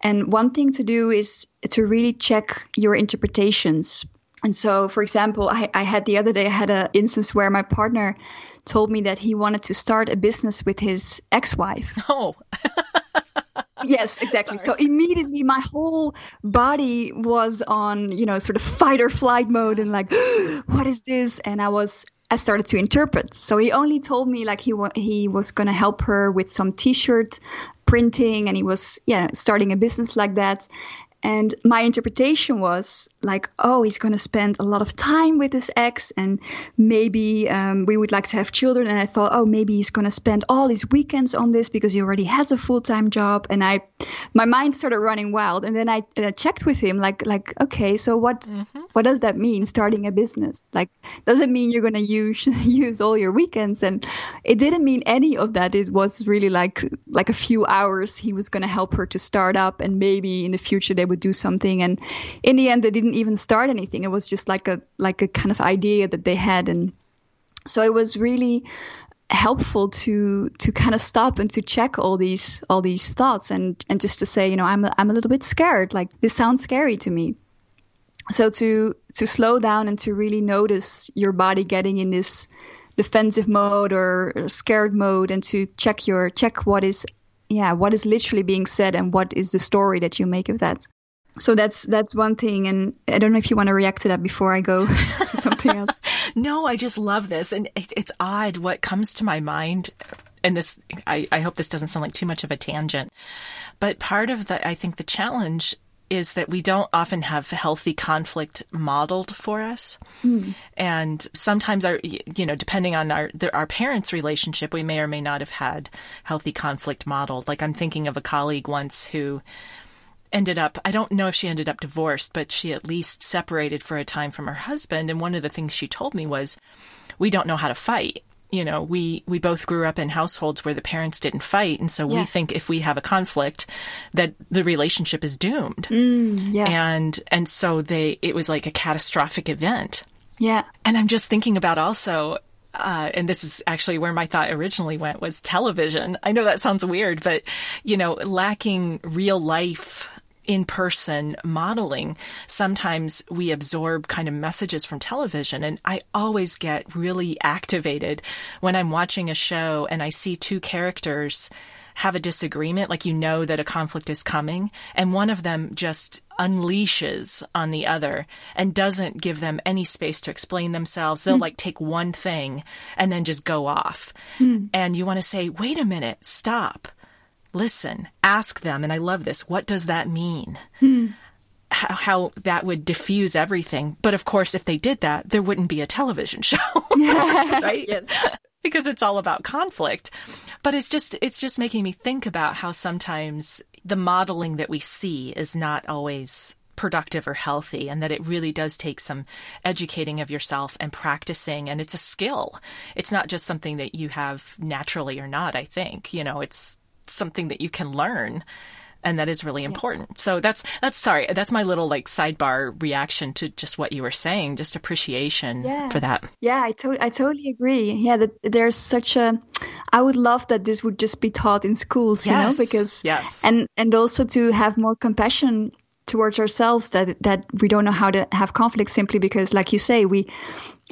And 0.00 0.32
one 0.32 0.50
thing 0.50 0.72
to 0.72 0.84
do 0.84 1.10
is 1.10 1.46
to 1.70 1.86
really 1.86 2.12
check 2.12 2.68
your 2.76 2.94
interpretations. 2.94 4.04
And 4.44 4.54
so, 4.54 4.88
for 4.88 5.02
example, 5.02 5.48
I, 5.48 5.68
I 5.74 5.82
had 5.82 6.04
the 6.04 6.18
other 6.18 6.32
day 6.32 6.46
I 6.46 6.50
had 6.50 6.70
an 6.70 6.88
instance 6.92 7.34
where 7.34 7.50
my 7.50 7.62
partner 7.62 8.16
told 8.64 8.90
me 8.90 9.02
that 9.02 9.18
he 9.18 9.34
wanted 9.34 9.62
to 9.62 9.74
start 9.74 10.10
a 10.10 10.16
business 10.16 10.64
with 10.64 10.78
his 10.78 11.22
ex-wife. 11.32 11.98
Oh. 12.08 12.34
yes, 13.84 14.18
exactly. 14.20 14.58
Sorry. 14.58 14.78
So 14.78 14.84
immediately 14.84 15.42
my 15.42 15.60
whole 15.60 16.14
body 16.42 17.12
was 17.12 17.62
on, 17.62 18.12
you 18.12 18.26
know, 18.26 18.38
sort 18.38 18.56
of 18.56 18.62
fight 18.62 19.00
or 19.00 19.10
flight 19.10 19.48
mode 19.48 19.78
and 19.78 19.92
like, 19.92 20.12
what 20.66 20.86
is 20.86 21.02
this? 21.02 21.38
And 21.40 21.60
I 21.60 21.68
was 21.68 22.04
I 22.30 22.36
started 22.36 22.66
to 22.66 22.76
interpret. 22.76 23.34
So 23.34 23.56
he 23.56 23.72
only 23.72 24.00
told 24.00 24.28
me 24.28 24.44
like 24.44 24.60
he 24.60 24.72
wa- 24.72 24.90
he 24.94 25.28
was 25.28 25.52
to 25.66 25.72
help 25.72 26.02
her 26.02 26.30
with 26.30 26.50
some 26.50 26.72
t-shirt 26.72 27.40
printing 27.86 28.48
and 28.48 28.56
he 28.56 28.62
was 28.62 29.00
yeah 29.06 29.28
starting 29.32 29.72
a 29.72 29.76
business 29.76 30.14
like 30.14 30.34
that 30.34 30.68
and 31.22 31.52
my 31.64 31.80
interpretation 31.80 32.60
was 32.60 33.08
like, 33.22 33.50
oh, 33.58 33.82
he's 33.82 33.98
going 33.98 34.12
to 34.12 34.18
spend 34.18 34.56
a 34.60 34.62
lot 34.62 34.82
of 34.82 34.94
time 34.94 35.38
with 35.38 35.52
his 35.52 35.68
ex, 35.74 36.12
and 36.16 36.38
maybe 36.76 37.50
um, 37.50 37.86
we 37.86 37.96
would 37.96 38.12
like 38.12 38.28
to 38.28 38.36
have 38.36 38.52
children. 38.52 38.86
And 38.86 38.98
I 38.98 39.06
thought, 39.06 39.32
oh, 39.34 39.44
maybe 39.44 39.74
he's 39.74 39.90
going 39.90 40.04
to 40.04 40.12
spend 40.12 40.44
all 40.48 40.68
his 40.68 40.88
weekends 40.88 41.34
on 41.34 41.50
this 41.50 41.70
because 41.70 41.92
he 41.92 42.02
already 42.02 42.24
has 42.24 42.52
a 42.52 42.56
full 42.56 42.80
time 42.80 43.10
job. 43.10 43.48
And 43.50 43.64
I, 43.64 43.80
my 44.32 44.44
mind 44.44 44.76
started 44.76 45.00
running 45.00 45.32
wild. 45.32 45.64
And 45.64 45.74
then 45.74 45.88
I, 45.88 46.02
checked 46.36 46.64
with 46.64 46.78
him, 46.78 46.98
like, 46.98 47.26
like, 47.26 47.52
okay, 47.60 47.96
so 47.96 48.16
what, 48.16 48.42
mm-hmm. 48.42 48.80
what 48.92 49.02
does 49.02 49.20
that 49.20 49.36
mean? 49.36 49.66
Starting 49.66 50.06
a 50.06 50.12
business, 50.12 50.70
like, 50.72 50.90
does 51.24 51.40
it 51.40 51.48
mean 51.48 51.72
you're 51.72 51.82
going 51.82 51.94
to 51.94 52.00
use 52.00 52.46
use 52.64 53.00
all 53.00 53.18
your 53.18 53.32
weekends? 53.32 53.82
And 53.82 54.06
it 54.44 54.58
didn't 54.58 54.84
mean 54.84 55.02
any 55.04 55.36
of 55.36 55.54
that. 55.54 55.74
It 55.74 55.90
was 55.90 56.28
really 56.28 56.50
like 56.50 56.84
like 57.08 57.28
a 57.28 57.34
few 57.34 57.66
hours. 57.66 58.16
He 58.16 58.32
was 58.32 58.48
going 58.48 58.62
to 58.62 58.68
help 58.68 58.94
her 58.94 59.06
to 59.06 59.18
start 59.18 59.56
up, 59.56 59.80
and 59.80 59.98
maybe 59.98 60.44
in 60.44 60.52
the 60.52 60.58
future 60.58 60.94
they 60.94 61.07
would 61.08 61.20
do 61.20 61.32
something. 61.32 61.82
And 61.82 62.00
in 62.42 62.56
the 62.56 62.68
end 62.68 62.82
they 62.82 62.90
didn't 62.90 63.14
even 63.14 63.36
start 63.36 63.70
anything. 63.70 64.04
It 64.04 64.10
was 64.10 64.28
just 64.28 64.48
like 64.48 64.68
a 64.68 64.80
like 64.98 65.22
a 65.22 65.28
kind 65.28 65.50
of 65.50 65.60
idea 65.60 66.08
that 66.08 66.24
they 66.24 66.34
had. 66.34 66.68
And 66.68 66.92
so 67.66 67.82
it 67.82 67.92
was 67.92 68.16
really 68.16 68.64
helpful 69.30 69.90
to 69.90 70.48
to 70.58 70.72
kind 70.72 70.94
of 70.94 71.00
stop 71.00 71.38
and 71.38 71.50
to 71.50 71.60
check 71.60 71.98
all 71.98 72.16
these 72.16 72.64
all 72.70 72.80
these 72.80 73.12
thoughts 73.12 73.50
and 73.50 73.84
and 73.88 74.00
just 74.00 74.20
to 74.20 74.26
say 74.26 74.48
you 74.48 74.56
know 74.56 74.64
I'm 74.64 74.86
a, 74.86 74.94
I'm 74.96 75.10
a 75.10 75.14
little 75.14 75.30
bit 75.30 75.42
scared. 75.42 75.94
Like 75.94 76.10
this 76.20 76.34
sounds 76.34 76.62
scary 76.62 76.96
to 76.98 77.10
me. 77.10 77.34
So 78.30 78.50
to 78.50 78.94
to 79.14 79.26
slow 79.26 79.58
down 79.58 79.88
and 79.88 79.98
to 80.00 80.14
really 80.14 80.40
notice 80.40 81.10
your 81.14 81.32
body 81.32 81.64
getting 81.64 81.98
in 81.98 82.10
this 82.10 82.48
defensive 82.98 83.46
mode 83.48 83.92
or 83.92 84.48
scared 84.48 84.92
mode 84.92 85.30
and 85.30 85.42
to 85.44 85.66
check 85.76 86.08
your 86.08 86.30
check 86.30 86.66
what 86.66 86.82
is 86.82 87.06
yeah 87.48 87.72
what 87.72 87.94
is 87.94 88.04
literally 88.04 88.42
being 88.42 88.66
said 88.66 88.96
and 88.96 89.14
what 89.14 89.32
is 89.34 89.52
the 89.52 89.58
story 89.58 90.00
that 90.00 90.18
you 90.18 90.26
make 90.26 90.48
of 90.48 90.58
that 90.58 90.84
so 91.38 91.54
that's 91.54 91.84
that's 91.84 92.14
one 92.14 92.36
thing 92.36 92.68
and 92.68 92.94
i 93.08 93.18
don't 93.18 93.32
know 93.32 93.38
if 93.38 93.50
you 93.50 93.56
want 93.56 93.68
to 93.68 93.74
react 93.74 94.02
to 94.02 94.08
that 94.08 94.22
before 94.22 94.54
i 94.54 94.60
go 94.60 94.86
to 94.86 95.26
something 95.26 95.76
else 95.76 95.90
no 96.34 96.66
i 96.66 96.76
just 96.76 96.98
love 96.98 97.28
this 97.28 97.52
and 97.52 97.68
it, 97.76 97.92
it's 97.96 98.12
odd 98.20 98.56
what 98.56 98.80
comes 98.80 99.14
to 99.14 99.24
my 99.24 99.40
mind 99.40 99.90
and 100.44 100.56
this 100.56 100.78
I, 101.06 101.26
I 101.32 101.40
hope 101.40 101.56
this 101.56 101.68
doesn't 101.68 101.88
sound 101.88 102.02
like 102.02 102.12
too 102.12 102.26
much 102.26 102.44
of 102.44 102.50
a 102.50 102.56
tangent 102.56 103.12
but 103.80 103.98
part 103.98 104.30
of 104.30 104.46
the 104.46 104.66
i 104.66 104.74
think 104.74 104.96
the 104.96 105.04
challenge 105.04 105.76
is 106.10 106.34
that 106.34 106.48
we 106.48 106.62
don't 106.62 106.88
often 106.92 107.22
have 107.22 107.50
healthy 107.50 107.92
conflict 107.92 108.62
modeled 108.70 109.34
for 109.34 109.60
us. 109.60 109.98
Mm. 110.24 110.54
And 110.76 111.26
sometimes 111.34 111.84
our, 111.84 112.00
you 112.02 112.46
know, 112.46 112.54
depending 112.54 112.94
on 112.94 113.10
our, 113.10 113.30
our 113.52 113.66
parents' 113.66 114.12
relationship, 114.12 114.72
we 114.72 114.82
may 114.82 115.00
or 115.00 115.06
may 115.06 115.20
not 115.20 115.40
have 115.40 115.50
had 115.50 115.90
healthy 116.24 116.52
conflict 116.52 117.06
modeled. 117.06 117.46
Like 117.46 117.62
I'm 117.62 117.74
thinking 117.74 118.08
of 118.08 118.16
a 118.16 118.22
colleague 118.22 118.68
once 118.68 119.06
who 119.06 119.42
ended 120.32 120.58
up, 120.58 120.78
I 120.84 120.90
don't 120.90 121.12
know 121.12 121.28
if 121.28 121.34
she 121.34 121.48
ended 121.48 121.68
up 121.68 121.80
divorced, 121.80 122.32
but 122.32 122.52
she 122.52 122.72
at 122.72 122.86
least 122.86 123.22
separated 123.22 123.82
for 123.82 123.96
a 123.96 124.04
time 124.04 124.30
from 124.30 124.46
her 124.46 124.54
husband. 124.54 125.10
And 125.10 125.20
one 125.20 125.34
of 125.34 125.42
the 125.42 125.48
things 125.48 125.74
she 125.74 125.88
told 125.88 126.14
me 126.14 126.26
was, 126.26 126.56
we 127.18 127.30
don't 127.30 127.46
know 127.46 127.56
how 127.56 127.68
to 127.68 127.74
fight. 127.74 128.22
You 128.50 128.64
know, 128.64 128.82
we, 128.82 129.24
we 129.26 129.38
both 129.38 129.66
grew 129.66 129.86
up 129.86 129.98
in 129.98 130.08
households 130.08 130.64
where 130.64 130.72
the 130.74 130.80
parents 130.80 131.20
didn't 131.20 131.42
fight. 131.42 131.80
And 131.80 131.90
so 131.90 132.08
yeah. 132.08 132.20
we 132.20 132.24
think 132.24 132.52
if 132.52 132.68
we 132.68 132.80
have 132.80 132.96
a 132.96 133.02
conflict 133.02 133.66
that 134.14 134.34
the 134.50 134.64
relationship 134.64 135.22
is 135.22 135.36
doomed. 135.36 135.88
Mm, 135.90 136.48
yeah. 136.50 136.66
And, 136.66 137.18
and 137.28 137.48
so 137.48 137.82
they, 137.82 138.18
it 138.22 138.34
was 138.34 138.48
like 138.48 138.66
a 138.66 138.70
catastrophic 138.70 139.50
event. 139.50 140.02
Yeah. 140.38 140.64
And 140.84 140.96
I'm 140.96 141.08
just 141.08 141.28
thinking 141.28 141.58
about 141.58 141.76
also 141.76 142.38
uh, 142.74 143.10
and 143.14 143.28
this 143.28 143.44
is 143.44 143.62
actually 143.66 143.98
where 143.98 144.12
my 144.12 144.26
thought 144.26 144.50
originally 144.50 144.98
went 144.98 145.20
was 145.20 145.40
television. 145.40 146.18
I 146.22 146.32
know 146.32 146.44
that 146.44 146.60
sounds 146.60 146.84
weird, 146.84 147.22
but 147.22 147.42
you 147.82 147.96
know, 147.96 148.12
lacking 148.14 149.00
real 149.02 149.40
life 149.40 150.08
in 150.48 150.64
person 150.64 151.36
modeling, 151.44 152.16
sometimes 152.48 153.22
we 153.30 153.52
absorb 153.52 154.08
kind 154.08 154.26
of 154.26 154.34
messages 154.34 154.84
from 154.84 154.98
television. 154.98 155.62
And 155.62 155.80
I 155.84 156.00
always 156.12 156.56
get 156.56 156.96
really 156.96 157.36
activated 157.42 158.22
when 158.60 158.74
I'm 158.74 158.90
watching 158.90 159.30
a 159.30 159.34
show 159.34 159.86
and 159.90 160.02
I 160.02 160.08
see 160.08 160.34
two 160.34 160.58
characters 160.58 161.50
have 161.96 162.14
a 162.14 162.20
disagreement, 162.20 162.90
like 162.90 163.04
you 163.04 163.12
know 163.12 163.44
that 163.44 163.58
a 163.58 163.64
conflict 163.64 164.08
is 164.08 164.22
coming, 164.22 164.70
and 164.94 165.12
one 165.12 165.30
of 165.30 165.42
them 165.42 165.74
just 165.74 166.22
unleashes 166.38 167.42
on 167.56 167.72
the 167.72 167.88
other 167.88 168.24
and 168.54 168.72
doesn't 168.72 169.20
give 169.20 169.40
them 169.40 169.60
any 169.66 169.82
space 169.82 170.20
to 170.20 170.30
explain 170.30 170.70
themselves. 170.70 171.24
They'll 171.24 171.38
mm. 171.38 171.40
like 171.40 171.56
take 171.56 171.80
one 171.80 172.12
thing 172.12 172.62
and 172.96 173.10
then 173.10 173.24
just 173.24 173.44
go 173.44 173.66
off. 173.66 174.14
Mm. 174.38 174.68
And 174.72 174.96
you 174.96 175.04
want 175.06 175.18
to 175.18 175.22
say, 175.22 175.48
wait 175.48 175.76
a 175.76 175.84
minute, 175.84 176.18
stop, 176.24 176.86
listen, 177.52 178.08
ask 178.22 178.60
them. 178.60 178.84
And 178.84 178.92
I 178.92 178.98
love 178.98 179.24
this. 179.24 179.48
What 179.48 179.66
does 179.66 179.86
that 179.86 180.08
mean? 180.08 180.58
Mm. 180.80 181.14
How, 181.70 181.94
how, 181.94 182.32
that 182.44 182.64
would 182.64 182.84
diffuse 182.84 183.36
everything. 183.36 183.96
But 184.00 184.14
of 184.14 184.24
course, 184.24 184.54
if 184.54 184.64
they 184.64 184.78
did 184.78 185.00
that, 185.02 185.28
there 185.28 185.42
wouldn't 185.42 185.68
be 185.68 185.80
a 185.80 185.86
television 185.86 186.42
show. 186.42 186.56
right? 186.96 187.84
Yes. 187.86 188.36
because 188.62 188.86
it's 188.86 189.02
all 189.02 189.18
about 189.18 189.44
conflict. 189.44 190.10
But 190.62 190.74
it's 190.74 190.88
just, 190.88 191.16
it's 191.20 191.40
just 191.40 191.58
making 191.58 191.84
me 191.84 191.92
think 191.92 192.26
about 192.26 192.54
how 192.54 192.72
sometimes 192.72 193.62
the 193.84 193.96
modeling 193.96 194.56
that 194.56 194.70
we 194.70 194.78
see 194.78 195.30
is 195.30 195.54
not 195.54 195.88
always 195.88 196.56
productive 196.78 197.26
or 197.26 197.34
healthy 197.34 197.90
and 197.90 198.04
that 198.04 198.12
it 198.12 198.24
really 198.24 198.52
does 198.52 198.76
take 198.76 199.00
some 199.00 199.24
educating 199.64 200.20
of 200.20 200.30
yourself 200.30 200.76
and 200.78 200.92
practicing 200.92 201.68
and 201.68 201.80
it's 201.80 201.92
a 201.92 201.98
skill. 201.98 202.56
It's 202.94 203.10
not 203.10 203.26
just 203.26 203.44
something 203.44 203.78
that 203.78 203.96
you 203.96 204.08
have 204.10 204.54
naturally 204.60 205.18
or 205.18 205.26
not, 205.26 205.56
I 205.56 205.64
think. 205.64 206.14
You 206.14 206.22
know, 206.22 206.40
it's 206.40 206.77
something 207.12 207.48
that 207.48 207.60
you 207.60 207.70
can 207.70 207.92
learn 207.92 208.44
and 209.04 209.18
that 209.18 209.28
is 209.28 209.44
really 209.44 209.64
important. 209.64 210.08
Yeah. 210.10 210.14
So 210.16 210.40
that's 210.40 210.62
that's 210.82 210.98
sorry, 210.98 211.26
that's 211.30 211.52
my 211.52 211.62
little 211.62 211.88
like 211.88 212.06
sidebar 212.06 212.80
reaction 212.82 213.32
to 213.34 213.48
just 213.48 213.78
what 213.78 213.92
you 213.92 214.02
were 214.02 214.10
saying, 214.10 214.56
just 214.56 214.76
appreciation 214.76 215.62
yeah. 215.62 215.88
for 215.88 216.00
that. 216.00 216.24
Yeah, 216.40 216.60
I 216.60 216.70
to- 216.72 217.04
I 217.04 217.10
totally 217.10 217.50
agree. 217.50 217.92
Yeah, 217.92 218.16
that 218.18 218.30
there's 218.42 218.76
such 218.76 219.16
a 219.16 219.40
I 219.92 220.02
would 220.02 220.16
love 220.16 220.46
that 220.48 220.64
this 220.64 220.82
would 220.82 220.98
just 220.98 221.20
be 221.20 221.30
taught 221.30 221.64
in 221.64 221.76
schools, 221.76 222.26
yes. 222.26 222.32
you 222.32 222.42
know, 222.42 222.64
because 222.64 223.02
yes. 223.04 223.44
and 223.44 223.66
and 223.76 223.94
also 223.94 224.24
to 224.24 224.52
have 224.52 224.76
more 224.76 224.96
compassion 224.96 225.70
towards 226.06 226.38
ourselves 226.38 226.90
that 226.90 227.22
that 227.22 227.46
we 227.60 227.68
don't 227.68 227.84
know 227.84 227.92
how 227.92 228.10
to 228.10 228.26
have 228.32 228.52
conflict 228.52 228.90
simply 228.90 229.18
because 229.18 229.52
like 229.52 229.72
you 229.72 229.78
say 229.78 230.06
we 230.06 230.26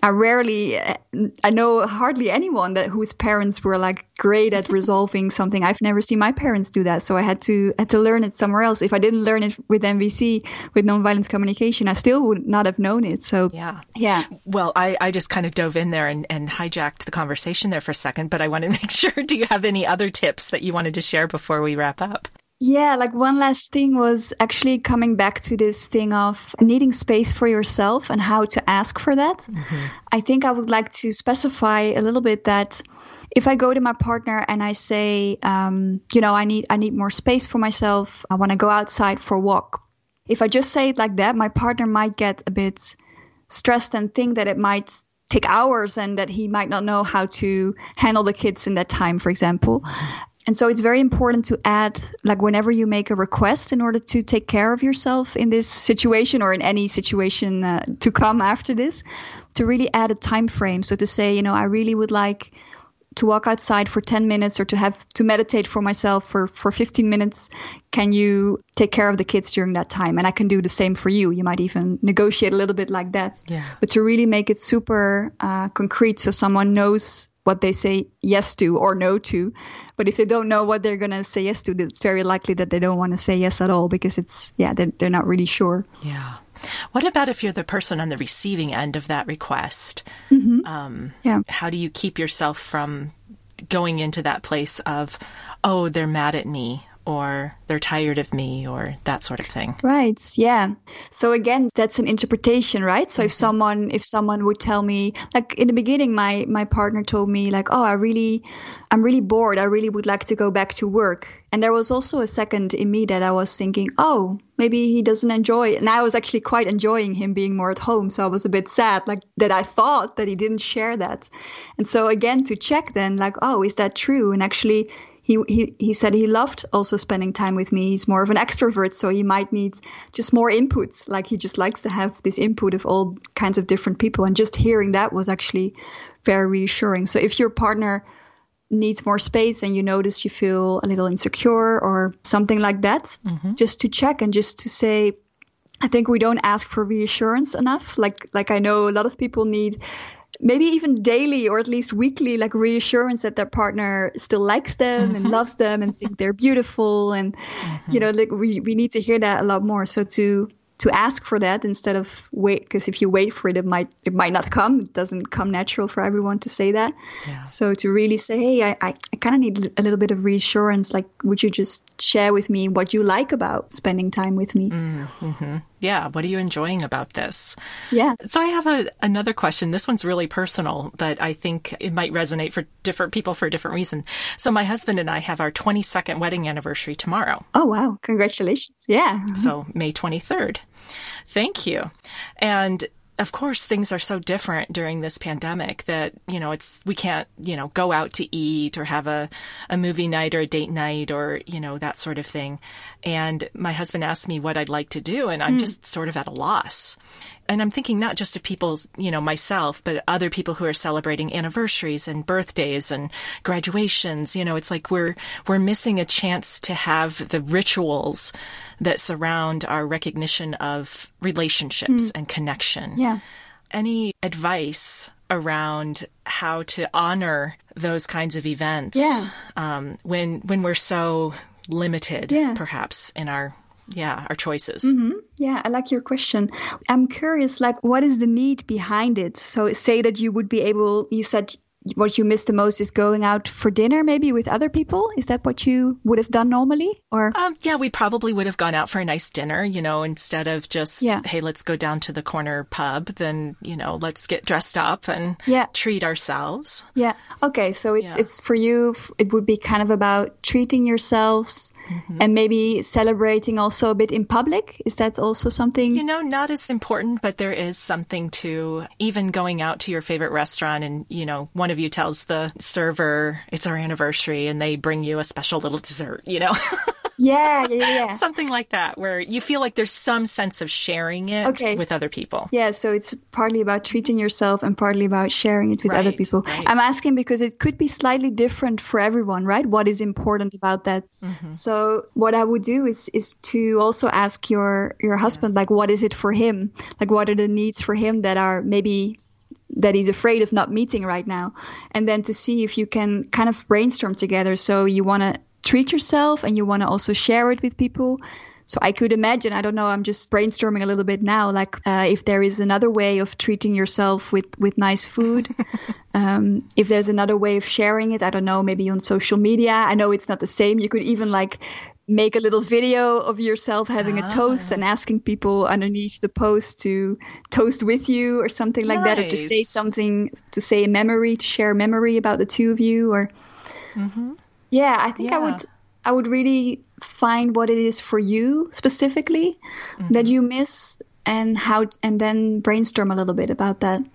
I 0.03 0.09
rarely, 0.11 0.79
I 0.79 1.51
know 1.51 1.87
hardly 1.87 2.31
anyone 2.31 2.75
that 2.75 2.89
whose 2.89 3.13
parents 3.13 3.65
were 3.65 3.79
like 3.79 4.07
great 4.19 4.53
at 4.53 4.69
resolving 4.79 5.31
something. 5.31 5.63
I've 5.63 5.81
never 5.81 6.01
seen 6.01 6.19
my 6.19 6.33
parents 6.33 6.71
do 6.71 6.85
that, 6.85 7.03
so 7.03 7.17
I 7.17 7.23
had 7.23 7.41
to 7.43 7.73
had 7.79 7.91
to 7.91 7.99
learn 7.99 8.25
it 8.25 8.35
somewhere 8.35 8.63
else. 8.63 8.83
If 8.83 8.93
I 8.93 8.99
didn't 8.99 9.25
learn 9.25 9.43
it 9.43 9.57
with 9.69 9.83
NVC, 9.83 10.47
with 10.75 10.85
nonviolence 10.85 11.29
communication, 11.29 11.89
I 11.89 11.95
still 11.95 12.23
would 12.29 12.47
not 12.47 12.67
have 12.67 12.79
known 12.79 13.05
it. 13.05 13.23
So 13.23 13.51
yeah, 13.53 13.81
yeah. 13.95 14.25
Well, 14.45 14.73
I, 14.77 14.97
I 15.01 15.11
just 15.11 15.31
kind 15.31 15.47
of 15.47 15.53
dove 15.53 15.77
in 15.77 15.91
there 15.91 16.09
and, 16.09 16.27
and 16.29 16.49
hijacked 16.49 17.05
the 17.05 17.11
conversation 17.11 17.71
there 17.71 17.81
for 17.81 17.93
a 17.93 17.95
second, 17.95 18.31
but 18.31 18.41
I 18.41 18.49
want 18.49 18.65
to 18.65 18.71
make 18.83 18.91
sure. 18.91 19.13
Do 19.25 19.37
you 19.37 19.47
have 19.51 19.65
any 19.65 19.87
other 19.87 20.11
tips 20.11 20.51
that 20.51 20.63
you 20.63 20.73
wanted 20.73 20.95
to 20.95 21.01
share 21.01 21.27
before 21.27 21.63
we 21.63 21.75
wrap 21.75 22.03
up? 22.03 22.29
Yeah, 22.59 22.97
like 22.97 23.13
one 23.13 23.39
last 23.39 23.71
thing 23.71 23.99
was 23.99 24.33
actually 24.41 24.79
coming 24.79 25.17
back 25.17 25.41
to 25.41 25.59
this 25.59 25.89
thing 25.89 26.15
of 26.15 26.55
needing 26.59 26.91
space 26.91 27.33
for 27.33 27.47
yourself 27.47 28.09
and 28.09 28.21
how 28.21 28.47
to 28.47 28.71
ask 28.71 28.99
for 28.99 29.15
that. 29.15 29.39
Mm-hmm. 29.39 29.87
I 30.11 30.21
think 30.23 30.47
I 30.47 30.53
would 30.53 30.71
like 30.71 30.91
to 30.95 31.13
specify 31.13 31.81
a 31.95 32.01
little 32.01 32.23
bit 32.23 32.45
that 32.45 32.81
if 33.35 33.47
I 33.47 33.57
go 33.57 33.75
to 33.75 33.81
my 33.81 33.93
partner 33.93 34.43
and 34.49 34.63
I 34.63 34.73
say, 34.73 35.37
um, 35.43 36.01
you 36.15 36.23
know, 36.23 36.35
I 36.35 36.47
need 36.47 36.65
I 36.71 36.79
need 36.79 36.95
more 36.95 37.11
space 37.11 37.47
for 37.47 37.59
myself. 37.59 38.25
I 38.31 38.37
want 38.37 38.53
to 38.53 38.57
go 38.57 38.71
outside 38.71 39.21
for 39.21 39.37
a 39.37 39.41
walk. 39.41 39.83
If 40.27 40.41
I 40.41 40.49
just 40.49 40.71
say 40.71 40.89
it 40.89 40.97
like 40.97 41.17
that, 41.17 41.37
my 41.37 41.51
partner 41.51 41.87
might 41.87 42.17
get 42.17 42.43
a 42.47 42.51
bit 42.51 42.97
stressed 43.49 43.95
and 43.95 44.15
think 44.15 44.37
that 44.37 44.49
it 44.49 44.57
might 44.57 44.91
take 45.29 45.49
hours 45.49 45.99
and 45.99 46.19
that 46.19 46.31
he 46.31 46.49
might 46.49 46.69
not 46.69 46.85
know 46.85 47.03
how 47.03 47.27
to 47.27 47.75
handle 47.97 48.23
the 48.23 48.33
kids 48.33 48.67
in 48.67 48.75
that 48.75 48.89
time, 48.89 49.19
for 49.19 49.29
example. 49.29 49.83
And 50.47 50.57
so 50.57 50.69
it's 50.69 50.81
very 50.81 51.01
important 51.01 51.47
to 51.47 51.59
add, 51.65 52.01
like, 52.23 52.41
whenever 52.41 52.71
you 52.71 52.87
make 52.87 53.11
a 53.11 53.17
request 53.17 53.73
in 53.73 53.81
order 53.81 53.99
to 53.99 54.23
take 54.23 54.47
care 54.47 54.73
of 54.73 54.83
yourself 54.83 55.37
in 55.37 55.51
this 55.51 55.69
situation 55.69 56.41
or 56.41 56.55
in 56.55 56.63
any 56.63 56.87
situation 56.87 57.65
uh, 57.65 57.85
to 58.01 58.13
come 58.13 58.41
after 58.41 58.73
this, 58.73 59.03
to 59.55 59.67
really 59.67 59.93
add 59.93 60.13
a 60.13 60.15
time 60.15 60.47
frame. 60.47 60.85
So 60.85 60.95
to 60.95 61.07
say, 61.07 61.35
you 61.35 61.43
know, 61.43 61.53
I 61.53 61.65
really 61.65 61.97
would 61.97 62.13
like 62.13 62.53
to 63.17 63.27
walk 63.27 63.47
outside 63.47 63.89
for 63.89 64.01
10 64.01 64.29
minutes 64.29 64.61
or 64.61 64.65
to 64.67 64.77
have 64.77 65.09
to 65.15 65.25
meditate 65.25 65.67
for 65.67 65.83
myself 65.83 66.29
for, 66.29 66.47
for 66.47 66.71
15 66.71 67.09
minutes. 67.09 67.51
Can 67.91 68.13
you 68.13 68.63
take 68.77 68.93
care 68.93 69.09
of 69.09 69.17
the 69.17 69.25
kids 69.25 69.51
during 69.51 69.73
that 69.73 69.89
time? 69.89 70.19
And 70.19 70.27
I 70.27 70.31
can 70.31 70.49
do 70.49 70.63
the 70.63 70.69
same 70.69 70.95
for 70.95 71.09
you. 71.09 71.31
You 71.33 71.43
might 71.43 71.61
even 71.61 71.99
negotiate 72.03 72.53
a 72.53 72.57
little 72.57 72.75
bit 72.75 72.91
like 72.91 73.13
that. 73.13 73.43
Yeah. 73.49 73.65
But 73.81 73.91
to 73.91 74.03
really 74.03 74.27
make 74.27 74.51
it 74.51 74.59
super 74.59 75.33
uh, 75.41 75.71
concrete 75.71 76.19
so 76.19 76.31
someone 76.31 76.73
knows 76.73 77.29
what 77.47 77.61
they 77.61 77.71
say 77.71 78.09
yes 78.21 78.57
to 78.57 78.77
or 78.77 78.97
no 78.97 79.19
to. 79.19 79.53
But 79.97 80.09
if 80.09 80.17
they 80.17 80.25
don't 80.25 80.49
know 80.49 80.65
what 80.65 80.83
they're 80.83 80.97
going 80.97 81.13
to 81.13 81.23
say 81.23 81.43
yes 81.43 81.63
to, 81.63 81.75
it's 81.79 82.03
very 82.03 82.25
likely 82.25 82.55
that 82.55 82.71
they 82.71 82.81
don't 82.81 82.99
want 82.99 83.13
to 83.13 83.17
say 83.17 83.37
yes 83.37 83.61
at 83.61 83.71
all 83.71 83.89
because 83.89 84.19
it's, 84.19 84.53
yeah, 84.57 84.73
they're, 84.75 84.93
they're 84.99 85.11
not 85.11 85.27
really 85.27 85.47
sure. 85.47 85.87
Yeah. 86.03 86.35
What 86.91 87.07
about 87.07 87.29
if 87.29 87.45
you're 87.45 87.53
the 87.53 87.63
person 87.63 88.01
on 88.01 88.09
the 88.09 88.17
receiving 88.17 88.75
end 88.75 88.97
of 88.97 89.07
that 89.09 89.29
request? 89.29 90.03
Mm-hmm. 90.31 90.67
Um, 90.67 91.13
yeah. 91.23 91.43
How 91.49 91.71
do 91.71 91.77
you 91.77 91.89
keep 91.89 92.19
yourself 92.19 92.59
from 92.59 93.13
going 93.69 94.01
into 94.01 94.23
that 94.23 94.43
place 94.43 94.81
of, 94.81 95.19
oh, 95.63 95.89
they're 95.89 96.07
mad 96.07 96.35
at 96.35 96.47
me 96.47 96.85
or 97.07 97.55
they're 97.69 97.79
tired 97.79 98.19
of 98.19 98.35
me 98.35 98.67
or 98.67 98.97
that 99.05 99.23
sort 99.23 99.39
of 99.39 99.47
thing. 99.47 99.77
Right. 99.83 100.21
Yeah. 100.37 100.75
So 101.11 101.33
again, 101.33 101.71
that's 101.75 102.01
an 102.01 102.09
interpretation, 102.09 102.83
right? 102.83 103.11
So 103.11 103.21
mm-hmm. 103.21 103.27
if 103.27 103.33
someone 103.33 103.91
if 103.93 104.05
someone 104.05 104.45
would 104.45 104.59
tell 104.59 104.83
me 104.83 105.13
like 105.33 105.55
in 105.55 105.69
the 105.69 105.73
beginning 105.73 106.15
my 106.15 106.45
my 106.49 106.65
partner 106.65 107.03
told 107.05 107.29
me 107.29 107.51
like, 107.51 107.69
"Oh, 107.71 107.83
I 107.83 107.93
really 107.93 108.43
I'm 108.91 109.03
really 109.03 109.21
bored. 109.21 109.59
I 109.59 109.65
really 109.65 109.89
would 109.89 110.07
like 110.07 110.25
to 110.27 110.37
go 110.37 110.51
back 110.51 110.75
to 110.75 110.89
work." 110.89 111.29
And 111.53 111.63
there 111.63 111.73
was 111.73 111.91
also 111.91 112.21
a 112.21 112.27
second 112.27 112.75
in 112.75 112.91
me 112.91 113.07
that 113.07 113.23
I 113.23 113.31
was 113.31 113.57
thinking, 113.57 113.91
"Oh, 113.99 114.39
maybe 114.59 114.93
he 114.93 115.03
doesn't 115.03 115.31
enjoy." 115.31 115.71
It. 115.71 115.81
And 115.81 115.89
I 115.89 116.03
was 116.03 116.17
actually 116.17 116.41
quite 116.41 116.67
enjoying 116.67 117.15
him 117.15 117.35
being 117.35 117.57
more 117.57 117.71
at 117.71 117.79
home, 117.79 118.11
so 118.11 118.25
I 118.25 118.29
was 118.29 118.45
a 118.45 118.51
bit 118.51 118.67
sad 118.67 119.03
like 119.07 119.23
that 119.37 119.53
I 119.53 119.63
thought 119.63 120.17
that 120.17 120.27
he 120.27 120.35
didn't 120.35 120.61
share 120.61 120.97
that. 120.97 121.31
And 121.79 121.87
so 121.87 122.09
again 122.09 122.45
to 122.45 122.57
check 122.57 122.95
then 122.95 123.17
like, 123.17 123.37
"Oh, 123.41 123.63
is 123.63 123.77
that 123.77 123.95
true?" 123.95 124.33
And 124.33 124.43
actually 124.43 124.91
he, 125.27 125.43
he, 125.49 125.75
he 125.81 125.93
said 125.93 126.15
he 126.15 126.29
loved 126.29 126.67
also 126.73 126.97
spending 126.97 127.33
time 127.33 127.57
with 127.57 127.73
me. 127.73 127.91
He's 127.91 128.07
more 128.07 128.23
of 128.23 128.31
an 128.31 128.37
extrovert, 128.37 128.95
so 128.95 129.09
he 129.09 129.25
might 129.25 129.53
need 129.53 129.75
just 130.13 130.33
more 130.33 130.49
input. 130.49 131.03
Like 131.09 131.27
he 131.27 131.37
just 131.37 131.59
likes 131.59 131.83
to 131.83 131.89
have 131.89 132.23
this 132.23 132.39
input 132.39 132.75
of 132.75 132.87
all 132.87 133.19
kinds 133.35 133.59
of 133.59 133.67
different 133.67 133.99
people. 133.99 134.25
And 134.25 134.37
just 134.37 134.55
hearing 134.55 134.93
that 134.93 135.13
was 135.13 135.29
actually 135.29 135.75
very 136.25 136.47
reassuring. 136.47 137.07
So 137.07 137.19
if 137.19 137.41
your 137.41 137.51
partner 137.51 138.05
needs 138.71 139.05
more 139.05 139.19
space 139.19 139.65
and 139.65 139.75
you 139.75 139.83
notice 139.83 140.25
you 140.25 140.31
feel 140.31 140.79
a 140.85 140.87
little 140.87 141.07
insecure 141.07 141.81
or 141.81 142.15
something 142.23 142.61
like 142.61 142.83
that, 142.83 143.03
mm-hmm. 143.03 143.57
just 143.57 143.81
to 143.81 143.89
check 143.89 144.23
and 144.23 144.33
just 144.33 144.61
to 144.61 144.69
say, 144.69 145.15
I 145.81 145.89
think 145.89 146.07
we 146.07 146.21
don't 146.21 146.39
ask 146.45 146.69
for 146.69 146.85
reassurance 146.85 147.57
enough. 147.57 147.99
Like 147.99 148.25
like 148.33 148.53
I 148.53 148.61
know 148.61 148.89
a 148.89 148.95
lot 148.95 149.07
of 149.07 149.19
people 149.19 149.45
need 149.45 149.81
maybe 150.41 150.65
even 150.65 150.95
daily 150.95 151.49
or 151.49 151.59
at 151.59 151.69
least 151.69 151.93
weekly 151.93 152.37
like 152.39 152.55
reassurance 152.55 153.23
that 153.23 153.37
their 153.37 153.47
partner 153.47 154.13
still 154.17 154.41
likes 154.41 154.77
them 154.77 155.09
mm-hmm. 155.09 155.17
and 155.17 155.31
loves 155.31 155.57
them 155.57 155.83
and 155.83 155.99
think 155.99 156.19
they're 156.19 156.33
beautiful 156.33 157.13
and 157.13 157.37
mm-hmm. 157.37 157.93
you 157.93 158.01
know 158.01 158.11
like 158.11 158.31
we, 158.31 158.61
we 158.61 158.75
need 158.75 158.93
to 158.93 159.01
hear 159.01 159.19
that 159.19 159.41
a 159.41 159.45
lot 159.45 159.63
more 159.63 159.87
so 159.87 160.05
to 160.05 160.49
to 160.79 160.91
ask 160.91 161.25
for 161.25 161.39
that 161.39 161.65
instead 161.65 161.97
of 161.97 162.29
wait 162.33 162.63
because 162.63 162.87
if 162.89 163.01
you 163.01 163.09
wait 163.09 163.33
for 163.33 163.49
it 163.49 163.57
it 163.57 163.65
might 163.65 163.89
it 164.05 164.13
might 164.13 164.33
not 164.33 164.51
come 164.51 164.81
it 164.81 164.93
doesn't 164.93 165.27
come 165.31 165.51
natural 165.51 165.89
for 165.89 166.05
everyone 166.05 166.39
to 166.39 166.51
say 166.51 166.73
that 166.73 166.93
yeah. 167.27 167.45
so 167.45 167.73
to 167.73 167.91
really 167.91 168.19
say 168.19 168.39
hey 168.39 168.63
i, 168.63 168.77
I, 168.81 168.95
I 169.13 169.17
kind 169.17 169.35
of 169.35 169.41
need 169.41 169.73
a 169.79 169.83
little 169.83 169.99
bit 169.99 170.11
of 170.11 170.25
reassurance 170.25 170.93
like 170.93 171.07
would 171.25 171.43
you 171.43 171.49
just 171.49 172.01
share 172.01 172.33
with 172.33 172.51
me 172.51 172.69
what 172.69 172.93
you 172.93 173.03
like 173.03 173.33
about 173.33 173.73
spending 173.73 174.11
time 174.11 174.37
with 174.37 174.55
me 174.55 174.71
mm-hmm. 174.71 175.57
Yeah 175.87 176.09
what 176.09 176.25
are 176.25 176.29
you 176.29 176.39
enjoying 176.39 176.83
about 176.83 177.13
this? 177.15 177.57
Yeah. 177.91 178.15
So 178.27 178.41
i 178.41 178.47
have 178.47 178.67
a, 178.67 178.91
another 179.01 179.33
question. 179.33 179.71
This 179.71 179.89
one's 179.89 180.05
really 180.05 180.27
personal 180.27 180.93
but 180.97 181.21
i 181.21 181.33
think 181.33 181.75
it 181.81 181.93
might 181.93 182.13
resonate 182.13 182.53
for 182.53 182.65
different 182.83 183.13
people 183.13 183.35
for 183.35 183.47
a 183.47 183.51
different 183.51 183.75
reason. 183.75 184.05
So 184.37 184.51
my 184.51 184.65
husband 184.65 184.99
and 184.99 185.11
i 185.11 185.19
have 185.19 185.41
our 185.41 185.53
22nd 185.53 186.19
wedding 186.19 186.49
anniversary 186.49 186.95
tomorrow. 186.95 187.45
Oh 187.55 187.67
wow. 187.67 187.99
Congratulations. 188.03 188.77
Yeah. 188.89 189.25
So 189.35 189.67
may 189.75 189.93
23rd 189.93 190.59
Thank 191.29 191.67
you. 191.67 191.91
And 192.39 192.85
of 193.19 193.33
course 193.33 193.65
things 193.65 193.93
are 193.93 193.99
so 193.99 194.19
different 194.19 194.73
during 194.73 195.01
this 195.01 195.19
pandemic 195.19 195.85
that 195.85 196.13
you 196.29 196.39
know 196.39 196.53
it's 196.53 196.83
we 196.85 196.95
can't 196.95 197.29
you 197.39 197.57
know 197.57 197.69
go 197.69 197.93
out 197.93 198.13
to 198.13 198.35
eat 198.35 198.77
or 198.77 198.85
have 198.85 199.07
a, 199.07 199.29
a 199.71 199.77
movie 199.77 200.09
night 200.09 200.35
or 200.35 200.41
a 200.41 200.47
date 200.47 200.71
night 200.71 201.11
or 201.11 201.41
you 201.47 201.61
know 201.61 201.79
that 201.79 201.99
sort 201.99 202.19
of 202.19 202.27
thing 202.27 202.59
and 203.05 203.49
my 203.55 203.73
husband 203.73 204.05
asked 204.05 204.29
me 204.29 204.41
what 204.41 204.57
i'd 204.57 204.69
like 204.69 204.89
to 204.89 205.01
do 205.01 205.29
and 205.29 205.43
i'm 205.43 205.57
mm. 205.57 205.61
just 205.61 205.87
sort 205.87 206.09
of 206.09 206.17
at 206.17 206.27
a 206.27 206.33
loss 206.33 206.97
and 207.49 207.63
I'm 207.63 207.71
thinking 207.71 207.99
not 207.99 208.17
just 208.17 208.37
of 208.37 208.43
people, 208.43 208.79
you 208.97 209.11
know, 209.11 209.21
myself, 209.21 209.83
but 209.85 210.03
other 210.09 210.31
people 210.31 210.55
who 210.55 210.65
are 210.65 210.73
celebrating 210.73 211.35
anniversaries 211.35 212.09
and 212.09 212.27
birthdays 212.27 212.91
and 212.91 213.11
graduations. 213.43 214.35
You 214.35 214.45
know, 214.45 214.57
it's 214.57 214.71
like 214.71 214.91
we're 214.91 215.17
we're 215.47 215.59
missing 215.59 216.01
a 216.01 216.05
chance 216.05 216.59
to 216.61 216.75
have 216.75 217.29
the 217.29 217.41
rituals 217.41 218.33
that 218.81 219.01
surround 219.01 219.65
our 219.65 219.87
recognition 219.87 220.55
of 220.55 221.11
relationships 221.21 222.09
mm. 222.09 222.13
and 222.15 222.29
connection. 222.29 222.95
Yeah. 222.97 223.21
Any 223.71 224.13
advice 224.23 225.11
around 225.31 226.05
how 226.25 226.63
to 226.63 226.89
honor 226.95 227.57
those 227.75 228.07
kinds 228.07 228.37
of 228.37 228.47
events. 228.47 228.97
Yeah. 228.97 229.31
Um, 229.57 229.99
when 230.03 230.41
when 230.41 230.63
we're 230.63 230.75
so 230.75 231.35
limited, 231.69 232.33
Yeah. 232.33 232.55
perhaps 232.55 233.11
in 233.17 233.29
our 233.29 233.55
yeah 233.89 234.27
our 234.29 234.37
choices. 234.37 234.85
Yeah, 235.39 235.61
I 235.65 235.69
like 235.69 235.91
your 235.91 236.01
question. 236.01 236.51
I'm 236.89 237.09
curious, 237.09 237.61
like, 237.61 237.83
what 237.83 238.03
is 238.03 238.19
the 238.19 238.27
need 238.27 238.67
behind 238.67 239.19
it? 239.19 239.37
So, 239.37 239.73
say 239.73 240.03
that 240.03 240.19
you 240.19 240.33
would 240.33 240.49
be 240.49 240.63
able, 240.63 241.09
you 241.11 241.23
said 241.23 241.55
what 241.95 242.19
you 242.19 242.25
miss 242.25 242.45
the 242.45 242.53
most 242.53 242.81
is 242.81 242.91
going 242.91 243.25
out 243.25 243.49
for 243.49 243.71
dinner, 243.71 244.03
maybe 244.05 244.33
with 244.33 244.49
other 244.49 244.69
people. 244.69 245.11
Is 245.17 245.27
that 245.27 245.45
what 245.45 245.67
you 245.67 245.99
would 246.05 246.19
have 246.19 246.29
done 246.31 246.49
normally? 246.49 246.91
Or, 247.11 247.33
Um, 247.37 247.55
yeah, 247.63 247.77
we 247.77 247.91
probably 247.91 248.33
would 248.33 248.47
have 248.47 248.57
gone 248.57 248.75
out 248.75 248.91
for 248.91 248.99
a 248.99 249.05
nice 249.05 249.31
dinner, 249.31 249.63
you 249.65 249.83
know, 249.83 250.03
instead 250.03 250.49
of 250.49 250.69
just, 250.69 251.03
Yeah. 251.03 251.23
hey, 251.25 251.41
let's 251.41 251.63
go 251.63 251.77
down 251.77 252.01
to 252.01 252.13
the 252.13 252.23
corner 252.23 252.65
pub. 252.65 253.07
Then, 253.17 253.57
you 253.63 253.77
know, 253.77 253.99
let's 254.01 254.27
get 254.27 254.45
dressed 254.45 254.77
up 254.79 255.09
and 255.09 255.37
Yeah. 255.47 255.67
treat 255.73 256.03
ourselves. 256.03 256.85
yeah. 256.95 257.13
Okay, 257.43 257.73
so 257.73 257.95
it's 257.95 258.15
Yeah. 258.15 258.23
it's 258.23 258.41
for 258.41 258.55
you. 258.55 258.95
It 259.19 259.33
would 259.33 259.47
be 259.47 259.57
kind 259.57 259.83
of 259.83 259.91
about 259.91 260.43
treating 260.43 260.87
yourselves 260.87 261.73
Mm-hmm. 261.87 262.17
and 262.21 262.35
maybe 262.35 262.83
celebrating 262.83 263.61
also 263.61 263.91
a 263.91 263.95
bit 263.95 264.11
in 264.11 264.25
public. 264.25 264.83
Is 264.85 264.97
that 264.97 265.21
also 265.21 265.49
something? 265.51 265.95
You 265.95 266.03
know, 266.03 266.21
not 266.21 266.51
as 266.51 266.69
important, 266.69 267.23
but 267.23 267.39
there 267.39 267.53
is 267.53 267.79
something 267.79 268.31
to 268.43 268.87
even 268.99 269.29
going 269.29 269.63
out 269.63 269.79
to 269.81 269.93
your 269.93 270.03
favorite 270.03 270.33
restaurant 270.33 270.83
and, 270.83 271.07
you 271.09 271.25
know, 271.27 271.49
one 271.53 271.71
of 271.71 271.76
you 271.79 271.89
tells 271.89 272.25
the 272.25 272.53
server 272.59 273.41
it's 273.53 273.67
our 273.67 273.77
anniversary 273.77 274.47
and 274.47 274.61
they 274.61 274.77
bring 274.77 275.05
you 275.05 275.19
a 275.19 275.25
special 275.25 275.61
little 275.61 275.79
dessert, 275.79 276.23
you 276.27 276.39
know, 276.41 276.53
yeah, 277.19 277.67
yeah, 277.69 277.75
yeah, 277.77 277.95
yeah. 278.07 278.13
something 278.15 278.49
like 278.49 278.71
that 278.71 278.99
where 278.99 279.19
you 279.19 279.41
feel 279.41 279.61
like 279.61 279.75
there's 279.75 279.91
some 279.93 280.27
sense 280.27 280.61
of 280.61 280.71
sharing 280.71 281.29
it 281.31 281.47
Okay. 281.49 281.77
with 281.77 281.93
other 281.93 282.09
people. 282.09 282.49
Yeah, 282.53 282.73
so 282.73 282.93
it's 282.93 283.15
partly 283.33 283.61
about 283.61 283.85
treating 283.85 284.19
yourself 284.19 284.63
and 284.63 284.77
partly 284.77 285.07
about 285.07 285.33
sharing 285.33 285.71
it 285.73 285.83
with 285.83 285.93
other 285.93 286.13
people. 286.13 286.43
right. 286.43 286.65
I'm 286.67 286.79
asking 286.79 287.15
because 287.15 287.41
it 287.41 287.59
could 287.59 287.79
be 287.79 287.89
slightly 287.89 288.31
different 288.31 288.81
for 288.81 289.01
everyone, 289.01 289.45
right? 289.45 289.65
What 289.65 289.89
is 289.89 290.01
important 290.01 290.55
about 290.55 290.85
that? 290.85 291.05
Mm-hmm. 291.23 291.51
So 291.51 292.07
what 292.15 292.35
I 292.35 292.45
would 292.45 292.63
do 292.63 292.87
is 292.87 293.09
is 293.15 293.35
to 293.53 293.79
also 293.81 294.09
ask 294.09 294.51
your 294.51 294.95
your 295.01 295.17
husband 295.17 295.55
like 295.55 295.71
what 295.71 295.91
is 295.91 296.03
it 296.03 296.13
for 296.15 296.33
him? 296.33 296.73
Like 297.01 297.11
what 297.11 297.31
are 297.31 297.35
the 297.35 297.49
needs 297.49 297.81
for 297.83 297.95
him 297.95 298.23
that 298.23 298.37
are 298.37 298.61
maybe 298.63 299.21
that 299.77 299.95
he's 299.95 300.09
afraid 300.09 300.43
of 300.43 300.53
not 300.53 300.71
meeting 300.71 301.03
right 301.03 301.27
now. 301.27 301.55
And 301.91 302.09
then 302.09 302.23
to 302.23 302.35
see 302.35 302.65
if 302.65 302.79
you 302.79 302.87
can 302.87 303.25
kind 303.25 303.49
of 303.49 303.67
brainstorm 303.69 304.15
together. 304.15 304.57
So 304.57 304.85
you 304.85 305.05
want 305.05 305.23
to 305.23 305.41
treat 305.63 305.93
yourself 305.93 306.45
and 306.45 306.57
you 306.57 306.65
want 306.65 306.83
to 306.83 306.89
also 306.89 307.13
share 307.13 307.51
it 307.51 307.63
with 307.63 307.77
people. 307.77 308.21
So 308.69 308.81
i 308.83 308.91
could 308.91 309.13
imagine 309.13 309.53
i 309.53 309.63
don't 309.63 309.77
know 309.77 309.87
i'm 309.87 310.03
just 310.03 310.29
brainstorming 310.29 310.83
a 310.83 310.87
little 310.87 311.05
bit 311.05 311.23
now 311.23 311.53
like 311.53 311.77
uh, 311.87 312.07
if 312.11 312.25
there 312.25 312.43
is 312.43 312.59
another 312.59 312.91
way 312.91 313.21
of 313.21 313.39
treating 313.39 313.77
yourself 313.77 314.33
with 314.33 314.59
with 314.59 314.77
nice 314.77 315.05
food. 315.05 315.49
Um, 316.17 316.67
if 316.77 316.89
there's 316.89 317.11
another 317.11 317.37
way 317.37 317.59
of 317.59 317.67
sharing 317.67 318.13
it 318.13 318.23
i 318.23 318.31
don't 318.31 318.47
know 318.47 318.63
maybe 318.63 318.89
on 318.89 319.01
social 319.01 319.37
media. 319.37 319.73
I 319.73 319.95
know 319.97 320.13
it's 320.13 320.31
not 320.31 320.41
the 320.41 320.47
same. 320.47 320.79
You 320.79 320.89
could 320.89 321.03
even 321.03 321.31
like 321.31 321.59
make 322.09 322.37
a 322.37 322.41
little 322.41 322.61
video 322.61 323.17
of 323.17 323.41
yourself 323.41 323.89
having 323.89 324.19
a 324.21 324.25
ah. 324.25 324.29
toast 324.29 324.71
and 324.71 324.85
asking 324.85 325.21
people 325.21 325.67
underneath 325.67 326.21
the 326.21 326.29
post 326.29 326.81
to 326.81 327.19
toast 327.51 327.83
with 327.83 328.09
you 328.09 328.41
or 328.41 328.49
something 328.49 328.87
like 328.87 329.03
that 329.03 329.19
or 329.19 329.29
to 329.29 329.37
say 329.37 329.65
something 329.65 330.31
to 330.53 330.61
say 330.61 330.85
a 330.85 330.89
memory 330.89 331.37
to 331.37 331.45
share 331.45 331.73
a 331.73 331.75
memory 331.75 332.17
about 332.17 332.39
the 332.39 332.47
two 332.47 332.71
of 332.71 332.79
you 332.79 333.13
or 333.13 333.29
mm-hmm. 333.95 334.35
yeah 334.71 334.97
i 335.01 335.11
think 335.11 335.33
i 335.33 335.39
would 335.39 335.61
i 336.05 336.13
would 336.13 336.29
really 336.29 336.81
find 337.03 337.57
what 337.57 337.71
it 337.71 337.79
is 337.79 338.01
for 338.01 338.21
you 338.21 338.69
specifically 338.71 339.59
that 340.11 340.27
mm-hmm. 340.27 340.33
you 340.33 340.43
miss 340.43 341.03
and 341.27 341.59
how 341.59 341.85
and 342.03 342.21
then 342.21 342.61
brainstorm 342.61 343.11
a 343.11 343.17
little 343.17 343.35
bit 343.35 343.51
about 343.51 343.81
that. 343.81 344.07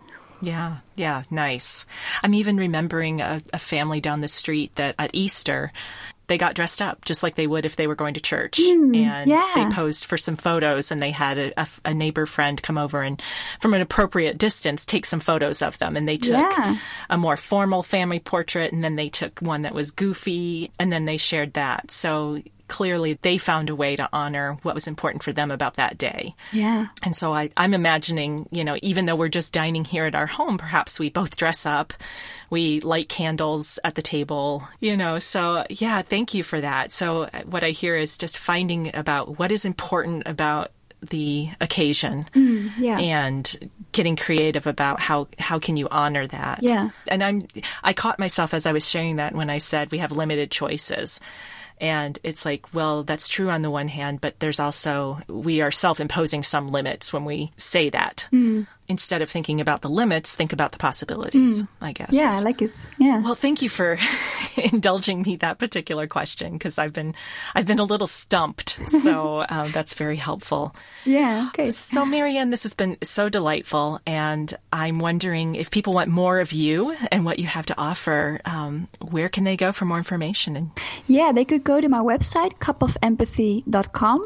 Yeah, 0.44 0.78
yeah, 0.96 1.22
nice. 1.30 1.86
I'm 2.24 2.34
even 2.34 2.58
remembering 2.58 3.22
a, 3.22 3.44
a 3.54 3.60
family 3.60 4.02
down 4.02 4.22
the 4.22 4.28
street 4.28 4.76
that 4.76 4.96
at 4.98 5.12
Easter, 5.14 5.72
they 6.32 6.38
got 6.38 6.56
dressed 6.56 6.82
up 6.82 7.04
just 7.04 7.24
like 7.24 7.36
they 7.36 7.46
would 7.46 7.66
if 7.66 7.76
they 7.76 7.88
were 7.88 7.96
going 7.96 8.14
to 8.14 8.22
church. 8.22 8.58
Hmm, 8.64 8.96
and 8.96 9.30
yeah. 9.30 9.52
they 9.54 9.66
posed 9.66 10.06
for 10.06 10.18
some 10.18 10.38
photos 10.38 10.90
and 10.90 11.02
they 11.02 11.12
had 11.12 11.38
a, 11.38 11.62
a, 11.62 11.68
a 11.84 11.94
neighbor 11.94 12.26
friend 12.26 12.62
come 12.64 12.78
over 12.78 13.02
and 13.02 13.22
from 13.60 13.74
an 13.74 13.82
appropriate 13.82 14.38
distance 14.38 14.86
take 14.86 15.06
some 15.06 15.20
photos 15.20 15.62
of 15.62 15.78
them. 15.80 15.98
And 15.98 16.08
they 16.08 16.16
took 16.16 16.32
Yeah. 16.52 16.78
a 17.10 17.18
more 17.18 17.36
formal 17.36 17.84
family 17.84 18.20
portrait 18.20 18.72
and 18.72 18.82
then 18.82 18.96
they 18.96 19.10
took 19.10 19.40
one 19.42 19.62
that 19.62 19.74
was 19.74 19.92
goofy 19.92 20.72
and 20.80 20.90
then 20.90 21.04
they 21.04 21.18
shared 21.18 21.52
that. 21.56 21.92
So 21.92 22.42
clearly 22.72 23.20
they 23.22 23.38
found 23.38 23.70
a 23.70 23.76
way 23.76 23.96
to 23.98 24.08
honor 24.14 24.58
what 24.64 24.74
was 24.74 24.88
important 24.88 25.22
for 25.24 25.34
them 25.34 25.52
about 25.52 25.76
that 25.76 25.98
day. 25.98 26.34
yeah 26.54 26.88
And 27.04 27.14
so 27.16 27.34
I, 27.36 27.50
I'm 27.58 27.74
imagining, 27.74 28.48
you 28.52 28.64
know, 28.64 28.78
even 28.82 29.06
though 29.06 29.18
we're 29.18 29.28
just 29.40 29.52
dining 29.54 29.84
here 29.86 30.06
at 30.06 30.16
our 30.16 30.26
home, 30.26 30.58
perhaps 30.58 30.98
we 31.00 31.10
both 31.10 31.36
dress 31.36 31.66
up, 31.66 31.94
we 32.50 32.80
light 32.80 33.10
candles 33.10 33.78
at 33.84 33.96
the 33.96 34.02
table, 34.02 34.64
you 34.80 34.96
know. 34.96 35.20
So, 35.20 35.66
yeah, 35.70 36.02
thank 36.02 36.34
you 36.34 36.44
for 36.44 36.62
that. 36.62 36.92
So, 36.94 37.24
uh, 37.24 37.42
what 37.46 37.64
I 37.64 37.72
hear 37.72 37.96
is 37.98 38.18
just 38.18 38.38
finding 38.38 38.96
about 38.96 39.38
what 39.38 39.52
is 39.52 39.66
important 39.66 40.24
about 40.26 40.72
the 41.04 41.50
occasion 41.60 42.28
yeah 42.78 43.00
and 43.00 43.72
getting 43.92 44.16
creative 44.16 44.68
about 44.68 45.00
how 45.00 45.28
how 45.40 45.58
can 45.58 45.76
you 45.76 45.88
honor 45.90 46.28
that 46.28 46.62
Yeah. 46.62 46.92
and 47.08 47.24
i'm 47.24 47.48
i 47.84 47.94
caught 47.94 48.20
myself 48.20 48.54
as 48.54 48.68
i 48.68 48.72
was 48.72 48.88
sharing 48.88 49.16
that 49.16 49.34
when 49.34 49.50
i 49.50 49.58
said 49.58 49.90
we 49.92 49.98
have 49.98 50.12
limited 50.12 50.52
choices 50.52 51.20
and 51.82 52.18
it's 52.24 52.46
like 52.46 52.74
well 52.74 53.04
that's 53.04 53.28
true 53.28 53.50
on 53.50 53.64
the 53.64 53.70
one 53.72 53.90
hand 53.90 54.22
but 54.22 54.40
there's 54.40 54.60
also 54.60 55.20
we 55.28 55.60
are 55.62 55.72
self-imposing 55.72 56.44
some 56.44 56.70
limits 56.70 57.12
when 57.12 57.26
we 57.26 57.52
say 57.58 57.90
that 57.90 58.28
Hmm. 58.30 58.62
Instead 58.92 59.22
of 59.24 59.30
thinking 59.30 59.60
about 59.62 59.82
the 59.82 59.90
limits 59.90 60.36
think 60.36 60.54
about 60.54 60.72
the 60.72 60.78
possibilities 60.78 61.64
i 61.82 61.92
guess 61.92 62.14
yeah 62.14 62.32
i 62.34 62.42
like 62.42 62.62
it 62.62 62.72
yeah 63.00 63.22
well, 63.24 63.36
thank 63.36 63.62
you 63.64 63.70
for 63.70 63.98
indulging 64.74 65.22
me 65.24 65.38
that 65.38 65.58
particular 65.58 66.08
question 66.08 66.54
because 66.54 66.78
I've 66.78 66.94
been 66.94 67.16
I've 67.56 67.66
been 67.66 67.80
a 67.80 67.84
little 67.94 68.08
stumped, 68.08 68.80
so 69.04 69.42
um, 69.50 69.72
that's 69.72 69.94
very 69.96 70.18
helpful. 70.18 70.76
yeah 71.06 71.48
okay 71.50 71.72
So, 71.72 72.06
Marianne, 72.06 72.50
this 72.52 72.64
has 72.64 72.74
been 72.76 72.98
so 73.02 73.30
delightful, 73.30 74.00
and 74.06 74.54
I'm 74.74 75.00
wondering 75.00 75.56
if 75.56 75.72
people 75.72 75.94
want 75.94 76.10
more 76.10 76.38
of 76.44 76.52
you 76.52 76.96
and 77.12 77.26
what 77.26 77.40
you 77.40 77.48
have 77.48 77.66
to 77.72 77.76
offer. 77.78 78.40
Um, 78.46 78.88
where 79.00 79.30
can 79.30 79.44
they 79.46 79.58
go 79.66 79.72
for 79.72 79.86
more 79.86 79.98
information? 79.98 80.56
And 80.60 80.72
Yeah, 81.08 81.32
they 81.32 81.46
could 81.46 81.64
go 81.64 81.80
to 81.80 81.90
my 81.98 82.02
website, 82.12 82.54
cupofempathy.com. 82.66 84.20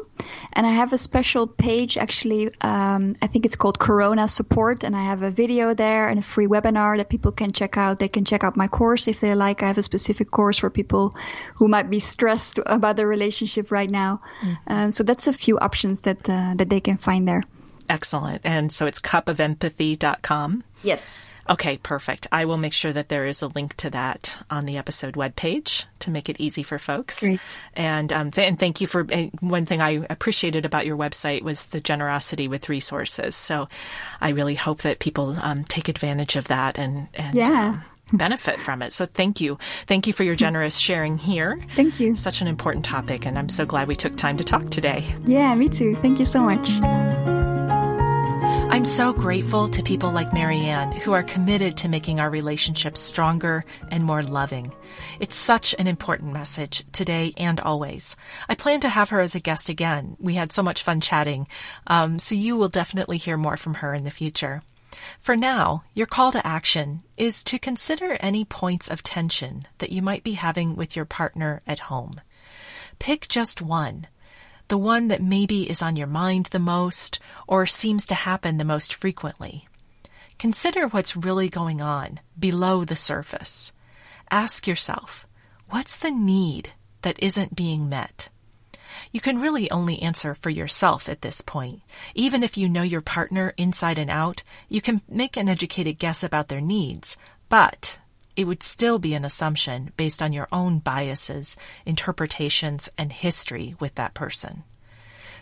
And 0.52 0.66
I 0.66 0.72
have 0.80 0.92
a 0.92 0.98
special 0.98 1.46
page, 1.46 1.98
actually, 1.98 2.50
um, 2.60 3.16
I 3.22 3.26
think 3.30 3.44
it's 3.46 3.56
called 3.56 3.78
Corona 3.78 4.26
Support. 4.28 4.55
And 4.56 4.96
I 4.96 5.02
have 5.02 5.22
a 5.22 5.30
video 5.30 5.74
there 5.74 6.08
and 6.08 6.18
a 6.18 6.22
free 6.22 6.46
webinar 6.46 6.96
that 6.96 7.08
people 7.10 7.32
can 7.32 7.52
check 7.52 7.76
out. 7.76 7.98
They 7.98 8.08
can 8.08 8.24
check 8.24 8.42
out 8.42 8.56
my 8.56 8.68
course 8.68 9.06
if 9.06 9.20
they 9.20 9.34
like. 9.34 9.62
I 9.62 9.66
have 9.66 9.78
a 9.78 9.82
specific 9.82 10.30
course 10.30 10.58
for 10.58 10.70
people 10.70 11.14
who 11.56 11.68
might 11.68 11.90
be 11.90 11.98
stressed 11.98 12.58
about 12.66 12.96
their 12.96 13.06
relationship 13.06 13.70
right 13.70 13.90
now. 13.90 14.22
Um, 14.66 14.90
so 14.90 15.04
that's 15.04 15.26
a 15.28 15.32
few 15.32 15.58
options 15.58 16.02
that, 16.02 16.28
uh, 16.28 16.54
that 16.56 16.70
they 16.70 16.80
can 16.80 16.96
find 16.96 17.28
there. 17.28 17.42
excellent. 17.88 18.42
And 18.44 18.72
so 18.72 18.86
it's 18.86 19.00
cupofempathy.com. 19.00 20.64
Yes. 20.82 21.34
Okay, 21.48 21.76
perfect. 21.78 22.26
I 22.32 22.44
will 22.44 22.56
make 22.56 22.72
sure 22.72 22.92
that 22.92 23.08
there 23.08 23.26
is 23.26 23.42
a 23.42 23.46
link 23.48 23.74
to 23.76 23.90
that 23.90 24.36
on 24.50 24.66
the 24.66 24.76
episode 24.78 25.14
webpage 25.14 25.84
to 26.00 26.10
make 26.10 26.28
it 26.28 26.40
easy 26.40 26.62
for 26.62 26.78
folks. 26.78 27.20
Great. 27.20 27.40
And 27.74 28.12
um, 28.12 28.30
th- 28.32 28.48
and 28.48 28.58
thank 28.58 28.80
you 28.80 28.86
for 28.86 29.06
uh, 29.12 29.26
one 29.40 29.64
thing 29.66 29.80
I 29.80 30.04
appreciated 30.10 30.64
about 30.66 30.86
your 30.86 30.96
website 30.96 31.42
was 31.42 31.68
the 31.68 31.80
generosity 31.80 32.48
with 32.48 32.68
resources. 32.68 33.36
So 33.36 33.68
I 34.20 34.30
really 34.30 34.54
hope 34.56 34.78
that 34.82 34.98
people 34.98 35.36
um, 35.40 35.64
take 35.64 35.88
advantage 35.88 36.36
of 36.36 36.48
that 36.48 36.78
and 36.78 37.08
and 37.14 37.36
Yeah. 37.36 37.68
um, 37.68 37.84
benefit 38.18 38.60
from 38.60 38.82
it. 38.82 38.92
So 38.92 39.06
thank 39.06 39.40
you, 39.40 39.58
thank 39.86 40.06
you 40.06 40.12
for 40.12 40.24
your 40.24 40.34
generous 40.36 40.76
sharing 40.78 41.18
here. 41.18 41.58
Thank 41.74 42.00
you. 42.00 42.14
Such 42.14 42.40
an 42.40 42.46
important 42.48 42.84
topic, 42.84 43.26
and 43.26 43.38
I'm 43.38 43.48
so 43.48 43.66
glad 43.66 43.88
we 43.88 43.96
took 43.96 44.16
time 44.16 44.36
to 44.38 44.44
talk 44.44 44.70
today. 44.70 45.04
Yeah, 45.24 45.54
me 45.54 45.68
too. 45.68 45.96
Thank 45.96 46.18
you 46.18 46.24
so 46.24 46.40
much. 46.40 47.35
I'm 48.76 48.84
so 48.84 49.14
grateful 49.14 49.68
to 49.68 49.82
people 49.82 50.10
like 50.12 50.34
Marianne 50.34 50.92
who 50.92 51.14
are 51.14 51.22
committed 51.22 51.78
to 51.78 51.88
making 51.88 52.20
our 52.20 52.28
relationships 52.28 53.00
stronger 53.00 53.64
and 53.90 54.04
more 54.04 54.22
loving. 54.22 54.70
It's 55.18 55.34
such 55.34 55.74
an 55.78 55.86
important 55.86 56.34
message 56.34 56.84
today 56.92 57.32
and 57.38 57.58
always. 57.58 58.16
I 58.50 58.54
plan 58.54 58.80
to 58.80 58.90
have 58.90 59.08
her 59.08 59.20
as 59.20 59.34
a 59.34 59.40
guest 59.40 59.70
again. 59.70 60.18
We 60.20 60.34
had 60.34 60.52
so 60.52 60.62
much 60.62 60.82
fun 60.82 61.00
chatting, 61.00 61.48
um, 61.86 62.18
so 62.18 62.34
you 62.34 62.58
will 62.58 62.68
definitely 62.68 63.16
hear 63.16 63.38
more 63.38 63.56
from 63.56 63.76
her 63.76 63.94
in 63.94 64.04
the 64.04 64.10
future. 64.10 64.62
For 65.20 65.36
now, 65.36 65.84
your 65.94 66.06
call 66.06 66.30
to 66.32 66.46
action 66.46 67.00
is 67.16 67.42
to 67.44 67.58
consider 67.58 68.18
any 68.20 68.44
points 68.44 68.90
of 68.90 69.02
tension 69.02 69.66
that 69.78 69.90
you 69.90 70.02
might 70.02 70.22
be 70.22 70.32
having 70.32 70.76
with 70.76 70.94
your 70.94 71.06
partner 71.06 71.62
at 71.66 71.78
home. 71.88 72.20
Pick 72.98 73.26
just 73.26 73.62
one 73.62 74.06
the 74.68 74.78
one 74.78 75.08
that 75.08 75.22
maybe 75.22 75.68
is 75.68 75.82
on 75.82 75.96
your 75.96 76.06
mind 76.06 76.46
the 76.46 76.58
most 76.58 77.20
or 77.46 77.66
seems 77.66 78.06
to 78.06 78.14
happen 78.14 78.58
the 78.58 78.64
most 78.64 78.92
frequently. 78.94 79.68
Consider 80.38 80.88
what's 80.88 81.16
really 81.16 81.48
going 81.48 81.80
on 81.80 82.20
below 82.38 82.84
the 82.84 82.96
surface. 82.96 83.72
Ask 84.30 84.66
yourself, 84.66 85.26
what's 85.70 85.96
the 85.96 86.10
need 86.10 86.70
that 87.02 87.22
isn't 87.22 87.56
being 87.56 87.88
met? 87.88 88.28
You 89.12 89.20
can 89.20 89.40
really 89.40 89.70
only 89.70 90.02
answer 90.02 90.34
for 90.34 90.50
yourself 90.50 91.08
at 91.08 91.22
this 91.22 91.40
point. 91.40 91.80
Even 92.14 92.42
if 92.42 92.58
you 92.58 92.68
know 92.68 92.82
your 92.82 93.00
partner 93.00 93.54
inside 93.56 93.98
and 93.98 94.10
out, 94.10 94.42
you 94.68 94.80
can 94.80 95.00
make 95.08 95.36
an 95.36 95.48
educated 95.48 95.98
guess 95.98 96.22
about 96.22 96.48
their 96.48 96.60
needs, 96.60 97.16
but 97.48 97.98
it 98.36 98.44
would 98.46 98.62
still 98.62 98.98
be 98.98 99.14
an 99.14 99.24
assumption 99.24 99.92
based 99.96 100.22
on 100.22 100.32
your 100.32 100.48
own 100.52 100.78
biases, 100.78 101.56
interpretations, 101.84 102.88
and 102.98 103.12
history 103.12 103.74
with 103.80 103.94
that 103.94 104.14
person. 104.14 104.62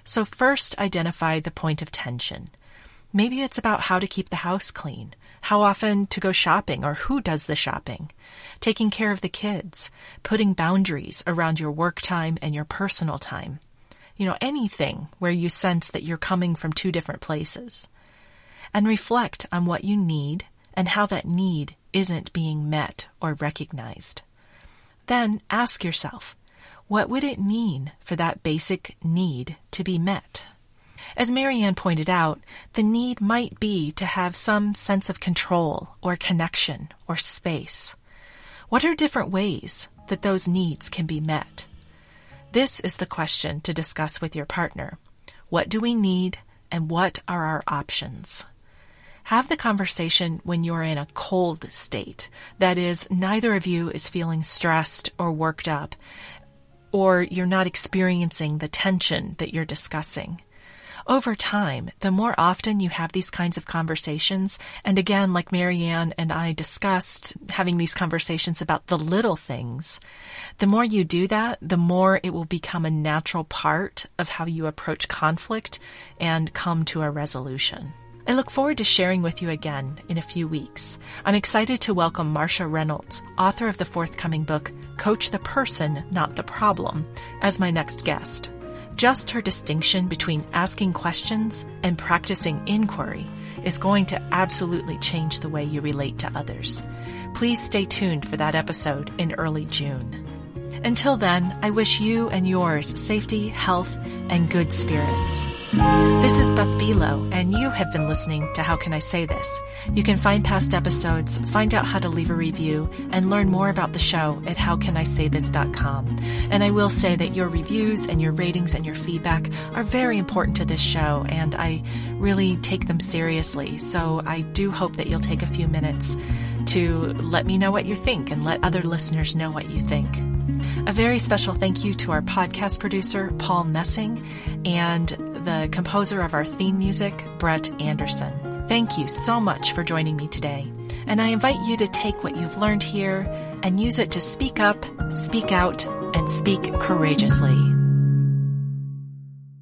So 0.04 0.24
first 0.24 0.78
identify 0.78 1.40
the 1.40 1.50
point 1.50 1.82
of 1.82 1.90
tension. 1.90 2.48
Maybe 3.12 3.42
it's 3.42 3.58
about 3.58 3.82
how 3.82 3.98
to 3.98 4.06
keep 4.06 4.30
the 4.30 4.36
house 4.36 4.70
clean, 4.70 5.14
how 5.42 5.62
often 5.62 6.06
to 6.08 6.20
go 6.20 6.32
shopping 6.32 6.84
or 6.84 6.94
who 6.94 7.20
does 7.20 7.44
the 7.44 7.54
shopping, 7.54 8.10
taking 8.60 8.90
care 8.90 9.12
of 9.12 9.20
the 9.20 9.28
kids, 9.28 9.90
putting 10.22 10.52
boundaries 10.52 11.22
around 11.26 11.60
your 11.60 11.70
work 11.70 12.00
time 12.00 12.38
and 12.42 12.54
your 12.54 12.64
personal 12.64 13.18
time. 13.18 13.60
You 14.16 14.26
know, 14.26 14.36
anything 14.40 15.08
where 15.18 15.32
you 15.32 15.48
sense 15.48 15.90
that 15.90 16.02
you're 16.02 16.16
coming 16.16 16.54
from 16.54 16.72
two 16.72 16.92
different 16.92 17.20
places. 17.20 17.88
And 18.72 18.86
reflect 18.86 19.46
on 19.52 19.66
what 19.66 19.84
you 19.84 19.96
need 19.96 20.46
and 20.74 20.88
how 20.88 21.06
that 21.06 21.24
need 21.24 21.76
isn't 21.94 22.34
being 22.34 22.68
met 22.68 23.06
or 23.22 23.32
recognized. 23.34 24.20
Then 25.06 25.40
ask 25.48 25.82
yourself, 25.82 26.36
what 26.88 27.08
would 27.08 27.24
it 27.24 27.40
mean 27.40 27.92
for 28.00 28.16
that 28.16 28.42
basic 28.42 28.96
need 29.02 29.56
to 29.70 29.82
be 29.82 29.98
met? 29.98 30.44
As 31.16 31.30
Marianne 31.30 31.74
pointed 31.74 32.10
out, 32.10 32.40
the 32.74 32.82
need 32.82 33.20
might 33.20 33.58
be 33.60 33.92
to 33.92 34.04
have 34.04 34.36
some 34.36 34.74
sense 34.74 35.08
of 35.08 35.20
control 35.20 35.96
or 36.02 36.16
connection 36.16 36.88
or 37.06 37.16
space. 37.16 37.94
What 38.68 38.84
are 38.84 38.94
different 38.94 39.30
ways 39.30 39.88
that 40.08 40.22
those 40.22 40.48
needs 40.48 40.90
can 40.90 41.06
be 41.06 41.20
met? 41.20 41.66
This 42.52 42.80
is 42.80 42.96
the 42.96 43.06
question 43.06 43.60
to 43.62 43.74
discuss 43.74 44.20
with 44.20 44.34
your 44.34 44.46
partner. 44.46 44.98
What 45.48 45.68
do 45.68 45.80
we 45.80 45.94
need 45.94 46.38
and 46.70 46.90
what 46.90 47.20
are 47.28 47.44
our 47.44 47.62
options? 47.68 48.44
Have 49.24 49.48
the 49.48 49.56
conversation 49.56 50.42
when 50.44 50.64
you're 50.64 50.82
in 50.82 50.98
a 50.98 51.08
cold 51.14 51.64
state. 51.72 52.28
That 52.58 52.76
is, 52.76 53.08
neither 53.10 53.54
of 53.54 53.66
you 53.66 53.90
is 53.90 54.06
feeling 54.06 54.42
stressed 54.42 55.12
or 55.18 55.32
worked 55.32 55.66
up, 55.66 55.96
or 56.92 57.22
you're 57.22 57.46
not 57.46 57.66
experiencing 57.66 58.58
the 58.58 58.68
tension 58.68 59.34
that 59.38 59.54
you're 59.54 59.64
discussing. 59.64 60.42
Over 61.06 61.34
time, 61.34 61.90
the 62.00 62.10
more 62.10 62.34
often 62.36 62.80
you 62.80 62.90
have 62.90 63.12
these 63.12 63.30
kinds 63.30 63.56
of 63.56 63.66
conversations, 63.66 64.58
and 64.84 64.98
again, 64.98 65.32
like 65.32 65.52
Marianne 65.52 66.12
and 66.18 66.30
I 66.30 66.52
discussed, 66.52 67.34
having 67.48 67.78
these 67.78 67.94
conversations 67.94 68.60
about 68.60 68.88
the 68.88 68.98
little 68.98 69.36
things, 69.36 70.00
the 70.58 70.66
more 70.66 70.84
you 70.84 71.02
do 71.02 71.26
that, 71.28 71.58
the 71.62 71.78
more 71.78 72.20
it 72.22 72.34
will 72.34 72.44
become 72.44 72.84
a 72.84 72.90
natural 72.90 73.44
part 73.44 74.04
of 74.18 74.28
how 74.28 74.44
you 74.44 74.66
approach 74.66 75.08
conflict 75.08 75.78
and 76.20 76.52
come 76.52 76.84
to 76.86 77.00
a 77.00 77.10
resolution. 77.10 77.92
I 78.26 78.32
look 78.32 78.50
forward 78.50 78.78
to 78.78 78.84
sharing 78.84 79.20
with 79.20 79.42
you 79.42 79.50
again 79.50 79.98
in 80.08 80.16
a 80.16 80.22
few 80.22 80.48
weeks. 80.48 80.98
I'm 81.26 81.34
excited 81.34 81.82
to 81.82 81.92
welcome 81.92 82.32
Marcia 82.32 82.66
Reynolds, 82.66 83.22
author 83.36 83.68
of 83.68 83.76
the 83.76 83.84
forthcoming 83.84 84.44
book, 84.44 84.72
Coach 84.96 85.30
the 85.30 85.38
Person, 85.40 86.02
Not 86.10 86.34
the 86.34 86.42
Problem, 86.42 87.06
as 87.42 87.60
my 87.60 87.70
next 87.70 88.06
guest. 88.06 88.50
Just 88.96 89.30
her 89.30 89.42
distinction 89.42 90.08
between 90.08 90.42
asking 90.54 90.94
questions 90.94 91.66
and 91.82 91.98
practicing 91.98 92.66
inquiry 92.66 93.26
is 93.62 93.76
going 93.76 94.06
to 94.06 94.22
absolutely 94.32 94.96
change 94.98 95.40
the 95.40 95.50
way 95.50 95.62
you 95.62 95.82
relate 95.82 96.18
to 96.20 96.32
others. 96.34 96.82
Please 97.34 97.62
stay 97.62 97.84
tuned 97.84 98.26
for 98.26 98.38
that 98.38 98.54
episode 98.54 99.12
in 99.18 99.34
early 99.34 99.66
June. 99.66 100.24
Until 100.84 101.16
then, 101.16 101.58
I 101.62 101.70
wish 101.70 101.98
you 101.98 102.28
and 102.28 102.46
yours 102.46 103.00
safety, 103.00 103.48
health, 103.48 103.98
and 104.28 104.50
good 104.50 104.70
spirits. 104.70 105.42
This 105.72 106.38
is 106.38 106.52
Beth 106.52 106.68
Buelow, 106.78 107.32
and 107.32 107.52
you 107.52 107.70
have 107.70 107.90
been 107.90 108.06
listening 108.06 108.46
to 108.54 108.62
How 108.62 108.76
Can 108.76 108.92
I 108.92 108.98
Say 108.98 109.24
This? 109.24 109.60
You 109.94 110.02
can 110.02 110.18
find 110.18 110.44
past 110.44 110.74
episodes, 110.74 111.38
find 111.50 111.74
out 111.74 111.86
how 111.86 112.00
to 112.00 112.10
leave 112.10 112.30
a 112.30 112.34
review, 112.34 112.90
and 113.12 113.30
learn 113.30 113.48
more 113.48 113.70
about 113.70 113.94
the 113.94 113.98
show 113.98 114.42
at 114.46 114.58
howcanisaythis.com. 114.58 116.18
And 116.50 116.62
I 116.62 116.70
will 116.70 116.90
say 116.90 117.16
that 117.16 117.34
your 117.34 117.48
reviews 117.48 118.06
and 118.06 118.20
your 118.20 118.32
ratings 118.32 118.74
and 118.74 118.84
your 118.84 118.94
feedback 118.94 119.48
are 119.72 119.84
very 119.84 120.18
important 120.18 120.58
to 120.58 120.66
this 120.66 120.82
show, 120.82 121.24
and 121.30 121.54
I 121.54 121.82
really 122.12 122.56
take 122.58 122.88
them 122.88 123.00
seriously. 123.00 123.78
So 123.78 124.20
I 124.26 124.42
do 124.42 124.70
hope 124.70 124.96
that 124.96 125.06
you'll 125.06 125.20
take 125.20 125.42
a 125.42 125.46
few 125.46 125.66
minutes 125.66 126.14
to 126.66 127.14
let 127.14 127.46
me 127.46 127.56
know 127.56 127.70
what 127.70 127.86
you 127.86 127.94
think 127.94 128.30
and 128.30 128.44
let 128.44 128.62
other 128.62 128.82
listeners 128.82 129.34
know 129.34 129.50
what 129.50 129.70
you 129.70 129.80
think. 129.80 130.33
A 130.86 130.92
very 130.92 131.18
special 131.18 131.54
thank 131.54 131.84
you 131.84 131.94
to 131.94 132.12
our 132.12 132.22
podcast 132.22 132.80
producer, 132.80 133.30
Paul 133.38 133.64
Messing, 133.64 134.24
and 134.64 135.08
the 135.08 135.68
composer 135.72 136.20
of 136.20 136.34
our 136.34 136.44
theme 136.44 136.78
music, 136.78 137.24
Brett 137.38 137.70
Anderson. 137.80 138.66
Thank 138.68 138.98
you 138.98 139.08
so 139.08 139.40
much 139.40 139.72
for 139.72 139.84
joining 139.84 140.16
me 140.16 140.28
today. 140.28 140.70
And 141.06 141.20
I 141.20 141.28
invite 141.28 141.58
you 141.66 141.76
to 141.78 141.86
take 141.86 142.24
what 142.24 142.36
you've 142.36 142.56
learned 142.56 142.82
here 142.82 143.26
and 143.62 143.80
use 143.80 143.98
it 143.98 144.10
to 144.12 144.20
speak 144.20 144.60
up, 144.60 144.84
speak 145.12 145.52
out, 145.52 145.86
and 146.14 146.30
speak 146.30 146.62
courageously. 146.80 147.73